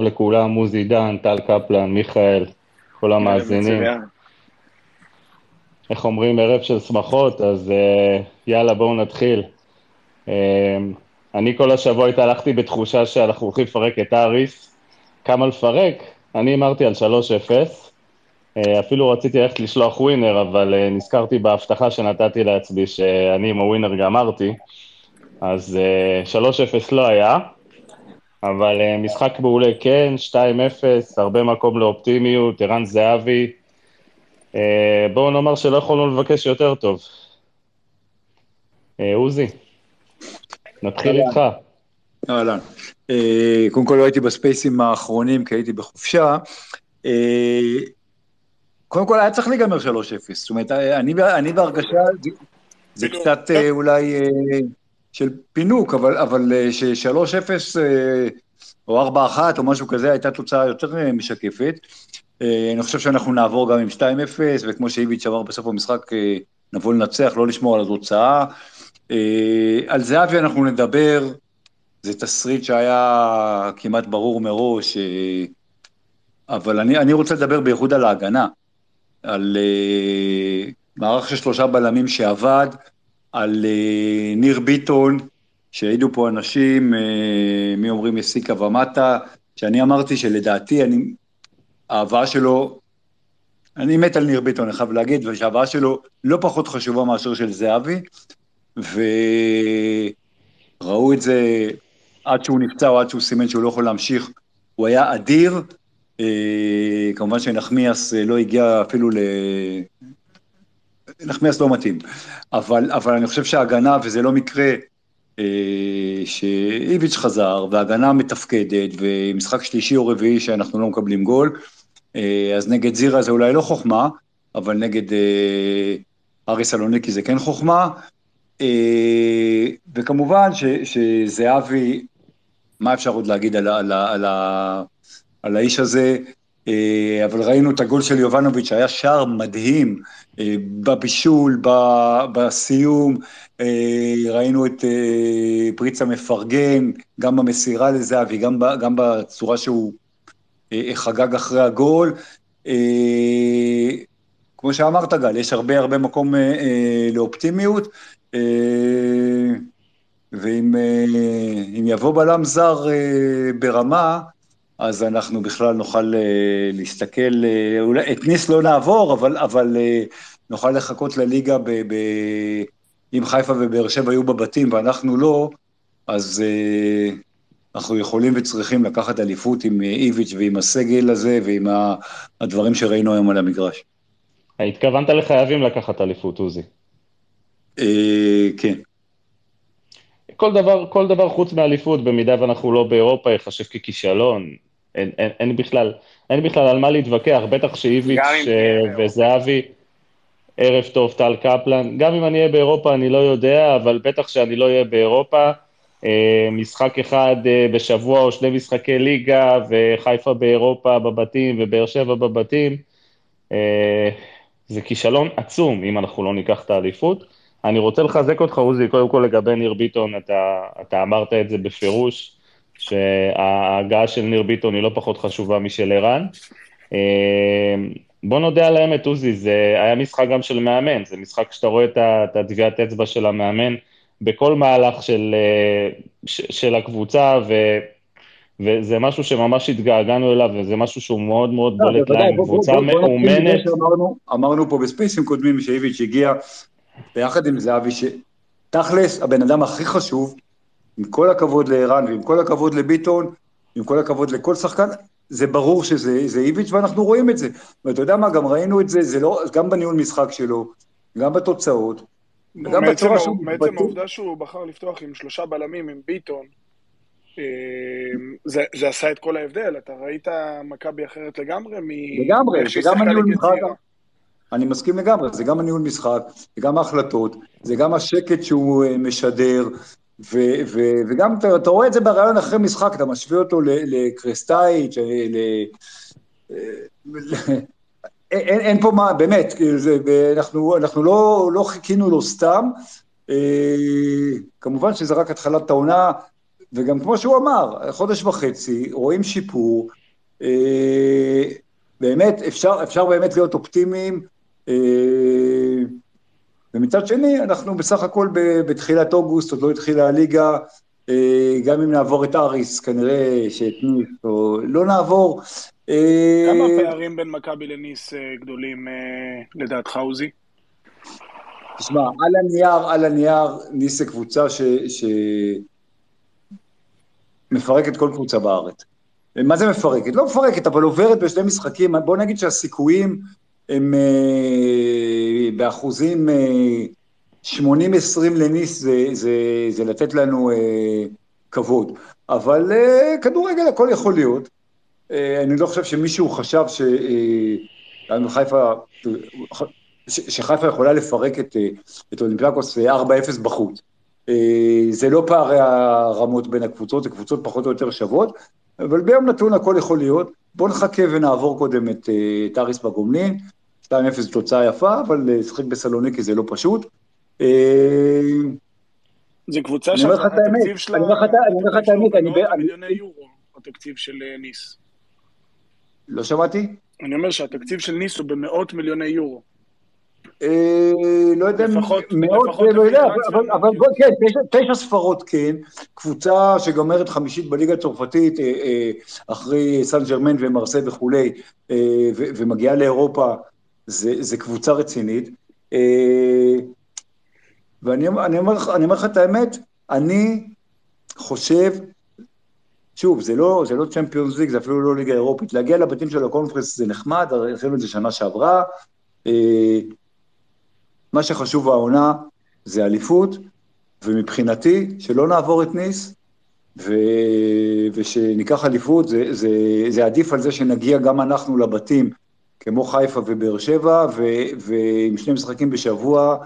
טוב 0.00 0.06
לכולם, 0.06 0.54
עוזי 0.54 0.84
דן, 0.84 1.16
טל 1.22 1.38
קפלן, 1.38 1.90
מיכאל, 1.90 2.46
כל 3.00 3.12
המאזינים. 3.12 3.82
איך 5.90 6.04
אומרים, 6.04 6.38
ערב 6.38 6.62
של 6.62 6.80
שמחות, 6.80 7.40
אז 7.40 7.68
uh, 7.68 8.22
יאללה, 8.46 8.74
בואו 8.74 8.94
נתחיל. 8.94 9.42
Uh, 10.26 10.30
אני 11.34 11.56
כל 11.56 11.70
השבוע 11.70 12.08
התהלכתי 12.08 12.52
בתחושה 12.52 13.06
שאנחנו 13.06 13.46
הולכים 13.46 13.64
לפרק 13.64 13.98
את 13.98 14.12
האריס. 14.12 14.76
כמה 15.24 15.46
לפרק? 15.46 16.02
אני 16.34 16.54
אמרתי 16.54 16.84
על 16.84 16.92
3-0. 16.92 16.96
Uh, 18.58 18.80
אפילו 18.80 19.10
רציתי 19.10 19.38
ללכת 19.38 19.60
לשלוח 19.60 20.00
ווינר, 20.00 20.40
אבל 20.40 20.74
uh, 20.74 20.94
נזכרתי 20.94 21.38
בהבטחה 21.38 21.90
שנתתי 21.90 22.44
לעצמי 22.44 22.86
שאני 22.86 23.50
עם 23.50 23.58
הווינר 23.58 23.96
גמרתי. 23.96 24.52
אז 25.40 25.78
uh, 26.32 26.82
3-0 26.90 26.94
לא 26.94 27.06
היה, 27.06 27.38
אבל 28.42 28.76
uh, 28.80 29.04
משחק 29.04 29.32
מעולה 29.38 29.70
כן, 29.80 30.14
2-0, 30.30 30.34
הרבה 31.16 31.42
מקום 31.42 31.78
לאופטימיות, 31.78 32.60
ערן 32.60 32.84
זהבי. 32.84 33.52
Uh, 34.52 34.56
בואו 35.14 35.30
נאמר 35.30 35.54
שלא 35.54 35.76
יכולנו 35.76 36.20
לבקש 36.20 36.46
יותר 36.46 36.74
טוב. 36.74 37.00
Uh, 39.00 39.02
עוזי, 39.14 39.46
נתחיל 40.82 41.16
איתך. 41.16 41.40
אהלן. 42.30 42.58
Uh, 43.10 43.14
קודם 43.70 43.86
כל 43.86 43.94
לא 43.94 44.04
הייתי 44.04 44.20
בספייסים 44.20 44.80
האחרונים, 44.80 45.44
כי 45.44 45.54
הייתי 45.54 45.72
בחופשה. 45.72 46.38
Uh, 47.06 47.08
קודם 48.88 49.06
כל 49.06 49.20
היה 49.20 49.30
צריך 49.30 49.48
להיגמר 49.48 49.78
3-0, 49.78 49.80
זאת 50.32 50.50
אומרת, 50.50 50.70
אני, 50.70 51.14
אני 51.14 51.52
בהרגשה, 51.52 51.98
זה, 52.22 52.30
זה 52.94 53.08
קצת 53.08 53.50
uh, 53.50 53.70
אולי... 53.70 54.20
של 55.12 55.30
פינוק, 55.52 55.94
אבל, 55.94 56.18
אבל 56.18 56.52
אה, 56.52 56.72
ש-3-0 56.72 57.80
אה, 57.80 58.28
או 58.88 59.08
4-1 59.08 59.38
או 59.58 59.62
משהו 59.62 59.86
כזה 59.86 60.10
הייתה 60.10 60.30
תוצאה 60.30 60.66
יותר 60.66 60.98
אה, 60.98 61.12
משקפת. 61.12 61.74
אני 62.74 62.82
חושב 62.82 62.98
שאנחנו 62.98 63.32
נעבור 63.32 63.72
גם 63.72 63.78
עם 63.78 63.88
2-0, 63.88 64.00
וכמו 64.68 64.90
שאיביץ' 64.90 65.26
אמר 65.26 65.42
בסוף 65.42 65.66
המשחק, 65.66 66.00
נבוא 66.72 66.94
לנצח, 66.94 67.32
לא 67.36 67.46
לשמור 67.46 67.74
על 67.74 67.82
התוצאה. 67.82 68.44
על 69.88 70.02
זהבי 70.02 70.38
אנחנו 70.38 70.64
נדבר, 70.64 71.28
זה 72.02 72.14
תסריט 72.20 72.64
שהיה 72.64 73.70
כמעט 73.76 74.06
ברור 74.06 74.40
מראש, 74.40 74.96
אבל 76.48 76.80
אני, 76.80 76.98
אני 76.98 77.12
רוצה 77.12 77.34
לדבר 77.34 77.60
בייחוד 77.60 77.92
על 77.94 78.04
ההגנה, 78.04 78.46
על 79.22 79.56
מערך 80.96 81.28
של 81.28 81.36
שלושה 81.36 81.66
בלמים 81.66 82.08
שעבד, 82.08 82.68
על 83.32 83.64
uh, 83.64 84.38
ניר 84.38 84.60
ביטון, 84.60 85.18
שהעידו 85.72 86.08
פה 86.12 86.28
אנשים, 86.28 86.94
uh, 86.94 86.96
מי 87.78 87.90
אומרים 87.90 88.14
מסיקה 88.14 88.62
ומטה, 88.62 89.18
שאני 89.56 89.82
אמרתי 89.82 90.16
שלדעתי, 90.16 90.82
אני, 90.82 90.96
ההבאה 91.90 92.26
שלו, 92.26 92.80
אני 93.76 93.96
מת 93.96 94.16
על 94.16 94.24
ניר 94.24 94.40
ביטון, 94.40 94.68
אני 94.68 94.76
חייב 94.76 94.92
להגיד, 94.92 95.26
ושההבאה 95.26 95.66
שלו 95.66 96.02
לא 96.24 96.38
פחות 96.40 96.68
חשובה 96.68 97.04
מאשר 97.04 97.34
של 97.34 97.52
זהבי, 97.52 98.00
וראו 100.80 101.12
את 101.12 101.22
זה 101.22 101.68
עד 102.24 102.44
שהוא 102.44 102.60
נפצע 102.60 102.88
או 102.88 103.00
עד 103.00 103.10
שהוא 103.10 103.20
סימן 103.20 103.48
שהוא 103.48 103.62
לא 103.62 103.68
יכול 103.68 103.84
להמשיך, 103.84 104.30
הוא 104.74 104.86
היה 104.86 105.14
אדיר, 105.14 105.62
uh, 106.20 106.22
כמובן 107.16 107.38
שנחמיאס 107.38 108.12
לא 108.12 108.38
הגיע 108.38 108.82
אפילו. 108.82 109.10
נחמיאס 111.24 111.60
לא 111.60 111.68
מתאים, 111.68 111.98
אבל, 112.52 112.92
אבל 112.92 113.16
אני 113.16 113.26
חושב 113.26 113.44
שההגנה, 113.44 113.98
וזה 114.02 114.22
לא 114.22 114.32
מקרה 114.32 114.74
אה, 115.38 115.44
שאיביץ' 116.24 117.16
חזר, 117.16 117.66
וההגנה 117.70 118.12
מתפקדת, 118.12 118.90
ומשחק 118.98 119.62
שלישי 119.62 119.96
או 119.96 120.06
רביעי 120.06 120.40
שאנחנו 120.40 120.80
לא 120.80 120.88
מקבלים 120.88 121.24
גול, 121.24 121.60
אה, 122.16 122.54
אז 122.56 122.68
נגד 122.68 122.94
זירה 122.94 123.22
זה 123.22 123.30
אולי 123.30 123.52
לא 123.52 123.60
חוכמה, 123.60 124.08
אבל 124.54 124.76
נגד 124.76 125.12
אה, 125.12 125.96
ארי 126.48 126.64
סלוניקי 126.64 127.12
זה 127.12 127.22
כן 127.22 127.38
חוכמה, 127.38 127.88
אה, 128.60 129.66
וכמובן 129.94 130.50
ש, 130.54 130.64
שזהבי, 130.64 132.06
מה 132.80 132.94
אפשר 132.94 133.10
עוד 133.10 133.26
להגיד 133.26 133.56
על, 133.56 133.68
על, 133.68 133.92
על, 133.92 134.24
על, 134.24 134.84
על 135.42 135.56
האיש 135.56 135.80
הזה, 135.80 136.18
אבל 137.24 137.42
ראינו 137.42 137.70
את 137.70 137.80
הגול 137.80 138.02
של 138.02 138.18
יובנוביץ', 138.18 138.66
שהיה 138.66 138.88
שער 138.88 139.24
מדהים, 139.24 140.02
אה, 140.38 140.54
בבישול, 140.80 141.62
בסיום, 142.32 143.16
אה, 143.60 144.14
ראינו 144.30 144.66
את 144.66 144.84
פריצה 145.76 146.04
מפרגן, 146.04 146.90
גם 147.20 147.36
במסירה 147.36 147.90
לזהבי, 147.90 148.38
גם, 148.38 148.58
גם 148.80 148.96
בצורה 148.96 149.56
שהוא 149.56 149.92
חגג 150.94 151.34
אחרי 151.34 151.60
הגול. 151.60 152.14
כמו 154.58 154.74
שאמרת 154.74 155.14
גל, 155.14 155.36
יש 155.36 155.52
הרבה 155.52 155.78
הרבה 155.78 155.98
מקום 155.98 156.34
לאופטימיות, 157.12 157.88
ואם 160.32 160.74
יבוא 161.86 162.14
בלם 162.14 162.44
זר 162.44 162.86
ברמה, 163.58 164.20
אז 164.80 165.02
אנחנו 165.02 165.42
בכלל 165.42 165.72
נוכל 165.72 166.14
uh, 166.14 166.76
להסתכל, 166.76 167.30
uh, 167.30 167.80
אולי 167.80 168.12
את 168.12 168.24
ניס 168.24 168.48
לא 168.48 168.62
נעבור, 168.62 169.12
אבל, 169.12 169.36
אבל 169.36 169.76
uh, 169.76 170.14
נוכל 170.50 170.70
לחכות 170.70 171.16
לליגה, 171.16 171.58
ב, 171.58 171.70
ב, 171.70 171.94
אם 173.12 173.24
חיפה 173.24 173.52
ובאר 173.52 173.88
שבע 173.88 174.12
יהיו 174.12 174.22
בבתים 174.22 174.72
ואנחנו 174.72 175.16
לא, 175.16 175.50
אז 176.06 176.42
אנחנו 177.74 177.98
יכולים 177.98 178.32
וצריכים 178.36 178.84
לקחת 178.84 179.20
אליפות 179.20 179.64
עם 179.64 179.82
איביץ' 179.82 180.34
ועם 180.38 180.56
הסגל 180.56 181.10
הזה 181.10 181.38
ועם 181.44 181.66
הדברים 182.40 182.74
שראינו 182.74 183.14
היום 183.14 183.30
על 183.30 183.38
המגרש. 183.38 183.84
התכוונת 184.58 185.08
לחייבים 185.08 185.62
לקחת 185.62 186.00
אליפות, 186.00 186.38
עוזי. 186.38 186.62
כן. 188.56 188.74
כל 190.36 190.52
דבר, 190.52 190.86
כל 190.90 191.08
דבר 191.08 191.28
חוץ 191.28 191.52
מאליפות, 191.52 192.04
במידה 192.04 192.42
ואנחנו 192.42 192.72
לא 192.72 192.84
באירופה, 192.84 193.30
ייחשב 193.30 193.64
ככישלון. 193.64 194.50
אין, 194.94 195.10
אין, 195.18 195.30
אין, 195.40 195.56
בכלל, 195.56 195.92
אין 196.30 196.42
בכלל 196.42 196.68
על 196.68 196.78
מה 196.78 196.90
להתווכח, 196.90 197.40
בטח 197.50 197.76
שאיביץ' 197.76 198.18
אה, 198.48 198.82
וזהבי, 198.98 199.62
ערב 200.56 200.84
טוב, 200.84 201.12
טל 201.12 201.36
קפלן, 201.36 201.98
גם 201.98 202.14
אם 202.14 202.24
אני 202.24 202.38
אהיה 202.38 202.48
באירופה 202.48 202.94
אני 202.94 203.08
לא 203.08 203.18
יודע, 203.18 203.76
אבל 203.76 204.00
בטח 204.04 204.28
שאני 204.28 204.56
לא 204.56 204.64
אהיה 204.64 204.84
באירופה, 204.84 205.50
אה, 206.04 206.48
משחק 206.52 206.98
אחד 206.98 207.36
אה, 207.46 207.66
בשבוע 207.72 208.20
או 208.20 208.32
שני 208.32 208.50
משחקי 208.50 208.98
ליגה, 208.98 209.58
וחיפה 209.68 210.34
באירופה 210.34 210.98
בבתים 210.98 211.56
ובאר 211.60 211.86
שבע 211.86 212.14
בבתים, 212.14 212.76
זה 214.68 214.80
כישלון 214.80 215.28
עצום 215.36 215.84
אם 215.84 215.98
אנחנו 215.98 216.24
לא 216.24 216.34
ניקח 216.34 216.64
את 216.64 216.70
האליפות. 216.70 217.24
אני 217.64 217.78
רוצה 217.78 218.02
לחזק 218.02 218.40
אותך, 218.40 218.58
עוזי, 218.58 218.88
קודם 218.88 219.08
כל 219.08 219.22
לגבי 219.26 219.56
ניר 219.56 219.74
ביטון, 219.74 220.16
אתה, 220.16 220.60
אתה 220.80 221.02
אמרת 221.02 221.32
את 221.32 221.50
זה 221.50 221.58
בפירוש, 221.58 222.32
שההגעה 222.80 224.06
של 224.06 224.22
ניר 224.22 224.42
ביטון 224.42 224.74
היא 224.74 224.82
לא 224.82 224.90
פחות 224.94 225.18
חשובה 225.18 225.58
משל 225.58 225.92
ערן. 225.92 226.26
אה, 226.92 227.74
בוא 228.22 228.38
נודה 228.38 228.66
על 228.66 228.76
האמת, 228.76 229.06
עוזי, 229.06 229.32
זה 229.32 229.74
היה 229.76 229.94
משחק 229.94 230.26
גם 230.32 230.42
של 230.42 230.58
מאמן, 230.58 231.04
זה 231.04 231.16
משחק 231.16 231.52
שאתה 231.52 231.66
רואה 231.66 231.84
את 231.84 232.36
הטביעת 232.36 232.80
אצבע 232.80 233.06
של 233.06 233.26
המאמן 233.26 233.74
בכל 234.20 234.54
מהלך 234.54 235.02
של, 235.02 235.34
אה, 235.34 236.00
של 236.26 236.74
הקבוצה, 236.74 237.38
ו... 237.48 237.54
וזה 238.60 238.98
משהו 238.98 239.24
שממש 239.24 239.70
התגעגענו 239.70 240.32
אליו, 240.32 240.50
וזה 240.54 240.76
משהו 240.76 241.00
שהוא 241.00 241.20
מאוד 241.20 241.52
מאוד 241.52 241.76
לא, 241.78 241.86
בולט 241.86 242.10
להם, 242.10 242.36
קבוצה 242.36 242.80
מאומנת. 242.80 243.60
אמרנו 244.32 244.70
פה 244.70 244.78
בספייסים 244.78 245.24
קודמים 245.24 245.60
שאיביץ' 245.60 246.00
הגיע, 246.00 246.32
ביחד 247.14 247.46
עם 247.46 247.60
זהבי, 247.60 247.90
שתכלס, 247.90 249.22
הבן 249.22 249.42
אדם 249.42 249.62
הכי 249.62 249.84
חשוב, 249.84 250.34
עם 251.00 251.04
כל 251.10 251.30
הכבוד 251.30 251.68
לערן 251.68 252.04
ועם 252.04 252.22
כל 252.22 252.40
הכבוד 252.40 252.74
לביטון, 252.74 253.34
עם 253.74 253.84
כל 253.84 253.98
הכבוד 253.98 254.30
לכל 254.30 254.54
שחקן, 254.54 254.88
זה 255.28 255.46
ברור 255.46 255.84
שזה 255.84 256.40
איביץ' 256.40 256.72
ואנחנו 256.72 257.04
רואים 257.04 257.30
את 257.30 257.38
זה. 257.38 257.48
ואתה 257.84 258.02
יודע 258.02 258.16
מה, 258.16 258.30
גם 258.30 258.46
ראינו 258.46 258.80
את 258.80 258.88
זה, 258.88 259.02
זה 259.02 259.20
לא, 259.20 259.42
גם 259.52 259.70
בניהול 259.70 259.94
משחק 259.94 260.32
שלו, 260.32 260.72
גם 261.18 261.32
בתוצאות, 261.32 262.02
גם 262.62 262.82
בצורה 262.90 263.18
שהוא... 263.18 263.44
מעצם 263.44 263.78
העובדה 263.78 264.08
שהוא 264.08 264.36
בחר 264.36 264.64
לפתוח 264.64 265.02
עם 265.02 265.14
שלושה 265.14 265.46
בלמים, 265.46 265.88
עם 265.88 266.00
ביטון, 266.06 266.46
אה, 267.38 267.44
זה, 268.44 268.62
זה 268.76 268.88
עשה 268.88 269.12
את 269.12 269.18
כל 269.18 269.36
ההבדל, 269.36 269.74
אתה 269.78 269.92
ראית 269.92 270.28
מכבי 270.64 271.04
אחרת 271.04 271.38
לגמרי? 271.38 271.76
לגמרי, 272.24 272.60
זה 272.68 272.80
גם 272.84 273.02
הניהול 273.02 273.24
משחק, 273.24 273.56
אני 274.52 274.64
מסכים 274.64 274.98
לגמרי, 274.98 275.28
זה 275.32 275.44
גם 275.44 275.60
הניהול 275.60 275.80
משחק, 275.80 276.22
זה 276.56 276.60
גם 276.60 276.78
ההחלטות, 276.78 277.36
זה 277.62 277.76
גם 277.76 277.94
השקט 277.94 278.42
שהוא 278.42 278.84
אה, 278.84 278.98
משדר, 278.98 279.68
ו- 280.32 280.62
ו- 280.66 281.00
וגם 281.10 281.38
אתה, 281.38 281.56
אתה 281.56 281.70
רואה 281.70 281.86
את 281.86 281.92
זה 281.92 282.00
ברעיון 282.00 282.36
אחרי 282.36 282.58
משחק, 282.58 282.92
אתה 282.94 283.04
משווה 283.04 283.38
אותו 283.38 283.60
לקרסטייץ', 283.60 284.98
ל- 284.98 285.64
אין, 288.30 288.60
אין 288.60 288.80
פה 288.80 288.90
מה, 288.90 289.12
באמת, 289.12 289.54
זה, 289.76 289.98
אנחנו, 290.36 290.76
אנחנו 290.76 291.02
לא, 291.02 291.50
לא 291.52 291.62
חיכינו 291.62 292.10
לו 292.10 292.22
סתם, 292.22 292.70
אה, 293.30 293.76
כמובן 294.60 294.94
שזה 294.94 295.14
רק 295.14 295.30
התחלת 295.30 295.70
העונה, 295.70 296.12
וגם 296.72 297.00
כמו 297.00 297.18
שהוא 297.18 297.36
אמר, 297.36 297.92
חודש 297.92 298.24
וחצי, 298.24 298.92
רואים 298.92 299.22
שיפור, 299.22 299.88
אה, 300.42 301.44
באמת, 302.00 302.42
אפשר, 302.48 302.80
אפשר 302.82 303.06
באמת 303.06 303.36
להיות 303.36 303.54
אופטימיים, 303.54 304.22
אה, 304.68 304.74
ומצד 306.74 307.06
שני, 307.06 307.40
אנחנו 307.40 307.76
בסך 307.76 308.02
הכל 308.02 308.28
בתחילת 308.68 309.12
אוגוסט, 309.12 309.52
עוד 309.52 309.62
לא 309.62 309.70
התחילה 309.70 310.08
הליגה, 310.08 310.58
אה, 311.08 311.60
גם 311.64 311.80
אם 311.80 311.90
נעבור 311.90 312.24
את 312.24 312.36
אריס, 312.36 312.80
כנראה 312.80 313.46
שאת 313.50 313.74
ניס, 313.82 314.08
או 314.24 314.58
לא 314.62 314.86
נעבור. 314.86 315.42
כמה 315.86 316.66
פערים 316.82 317.16
בין 317.16 317.30
מכבי 317.30 317.66
לניס 317.66 318.12
גדולים 318.40 318.88
לדעתך, 319.54 319.96
עוזי? 319.96 320.30
תשמע, 321.78 322.00
על 322.00 322.36
הנייר, 322.36 322.88
על 322.88 323.04
הנייר, 323.04 323.48
ניס 323.72 323.98
זה 323.98 324.06
קבוצה 324.06 324.50
ש... 324.50 324.62
ש... 324.88 325.04
מפרקת 327.50 327.96
כל 327.96 328.10
קבוצה 328.14 328.38
בארץ. 328.38 328.84
מה 329.36 329.56
זה 329.56 329.70
מפרקת? 329.70 330.16
לא 330.16 330.24
מפרקת, 330.24 330.66
אבל 330.66 330.82
עוברת 330.82 331.18
בשני 331.18 331.42
משחקים, 331.42 331.94
בוא 332.04 332.16
נגיד 332.16 332.38
שהסיכויים 332.38 333.20
הם 333.68 333.94
אה, 333.94 334.00
באחוזים 335.60 336.28
אה, 336.28 336.84
80-20 337.44 337.58
לניס, 338.36 338.80
זה, 338.80 339.06
זה, 339.12 339.30
זה 339.70 339.84
לתת 339.84 340.14
לנו 340.14 340.50
אה, 340.50 341.04
כבוד. 341.50 341.92
אבל 342.28 342.72
אה, 342.72 343.14
כדורגל 343.22 343.68
הכל 343.68 343.88
יכול 343.92 344.14
להיות. 344.14 344.48
אה, 345.10 345.42
אני 345.42 345.56
לא 345.56 345.66
חושב 345.66 345.84
שמישהו 345.84 346.28
חשב 346.28 346.64
ש... 346.68 346.80
אה, 346.80 348.28
חיפה, 348.28 348.72
שחיפה 350.08 350.66
יכולה 350.66 350.92
לפרק 350.92 351.38
את, 351.38 351.56
אה, 351.56 351.68
את 352.12 352.22
אולימפיאקוס 352.22 352.78
4-0 352.78 352.80
בחוץ. 353.42 353.80
אה, 354.28 354.86
זה 354.90 355.10
לא 355.10 355.24
פערי 355.26 355.58
הרמות 355.60 356.46
בין 356.46 356.62
הקבוצות, 356.62 357.02
זה 357.02 357.10
קבוצות 357.10 357.40
פחות 357.44 357.66
או 357.66 357.70
יותר 357.70 357.90
שוות, 357.90 358.38
אבל 358.78 359.00
ביום 359.00 359.26
נתון 359.26 359.52
הכל 359.52 359.74
יכול 359.78 359.98
להיות. 359.98 360.30
בואו 360.54 360.68
נחכה 360.68 361.02
ונעבור 361.10 361.58
קודם 361.58 361.88
את, 361.88 362.08
אה, 362.08 362.46
את 362.52 362.58
אריס 362.58 362.78
בגומלין, 362.78 363.38
2-0 363.94 364.10
זו 364.10 364.30
תוצאה 364.30 364.64
יפה, 364.64 365.00
אבל 365.00 365.22
לשחק 365.26 365.64
בסלוניקי 365.64 366.22
זה 366.22 366.34
לא 366.34 366.44
פשוט. 366.46 366.86
זה 369.50 369.60
קבוצה 369.64 369.96
שהתקציב 369.96 370.76
שלה... 370.76 370.96
אני 370.96 371.04
אומר 371.04 371.14
לך 371.70 371.78
את 371.84 371.88
האמת, 371.88 372.14
אני... 372.14 372.30
מיליוני 372.56 372.86
יורו, 372.86 373.28
התקציב 373.56 373.96
של 373.96 374.12
ניס. 374.40 374.76
לא 376.08 376.22
שמעתי? 376.24 376.66
אני 377.02 377.14
אומר 377.14 377.30
שהתקציב 377.30 377.78
של 377.78 377.92
ניס 377.92 378.18
הוא 378.18 378.26
במאות 378.26 378.74
מיליוני 378.74 379.06
יורו. 379.06 379.42
אה, 380.42 380.92
לא 381.36 381.46
יודע, 381.46 381.66
מאות, 382.12 382.54
לא 382.74 382.82
יודע, 382.82 383.04
אבל 383.52 383.70
כן, 383.96 384.08
תשע 384.50 384.74
ספרות 384.74 385.22
כן, 385.26 385.56
קבוצה 385.94 386.58
שגומרת 386.58 387.08
חמישית 387.08 387.48
בליגה 387.48 387.74
הצרפתית 387.74 388.40
אה, 388.40 388.44
אה, 388.44 388.90
אחרי 389.26 389.84
סן 389.84 390.04
ג'רמן 390.04 390.36
ומרסה 390.38 390.80
וכולי, 390.86 391.32
ומגיעה 392.16 392.74
לאירופה, 392.74 393.34
זה 394.20 394.36
קבוצה 394.36 394.72
רצינית. 394.72 395.30
ואני 397.82 398.38
אומר 398.38 398.94
לך 398.94 399.04
את 399.04 399.16
האמת, 399.16 399.58
אני 399.90 400.46
חושב, 401.16 401.72
שוב, 402.96 403.20
זה 403.20 403.36
לא, 403.36 403.64
זה 403.68 403.74
לא 403.74 403.84
צ'מפיונס 403.84 404.38
ליג, 404.38 404.50
זה 404.50 404.58
אפילו 404.58 404.80
לא 404.80 404.96
ליגה 404.96 405.12
אירופית, 405.12 405.52
להגיע 405.52 405.78
לבתים 405.78 406.10
של 406.10 406.24
הקונפרנס 406.24 406.76
זה 406.76 406.86
נחמד, 406.86 407.32
עשינו 407.54 407.74
את 407.74 407.80
זה 407.80 407.88
שנה 407.88 408.10
שעברה, 408.10 408.62
מה 411.12 411.22
שחשוב 411.22 411.68
העונה 411.68 412.12
זה 412.64 412.84
אליפות, 412.84 413.36
ומבחינתי, 414.04 414.88
שלא 414.98 415.28
נעבור 415.28 415.62
את 415.62 415.74
ניס, 415.74 416.14
ו... 416.76 416.94
ושניקח 417.92 418.64
אליפות, 418.64 419.08
זה, 419.08 419.34
זה, 419.34 419.48
זה 419.88 420.06
עדיף 420.06 420.32
על 420.32 420.40
זה 420.40 420.52
שנגיע 420.52 420.98
גם 420.98 421.20
אנחנו 421.20 421.58
לבתים, 421.58 422.10
כמו 422.60 422.84
חיפה 422.84 423.20
ובאר 423.26 423.58
שבע. 423.58 424.06
ועם 424.58 425.16
שני 425.16 425.32
משחקים 425.32 425.70
בשבוע, 425.70 426.36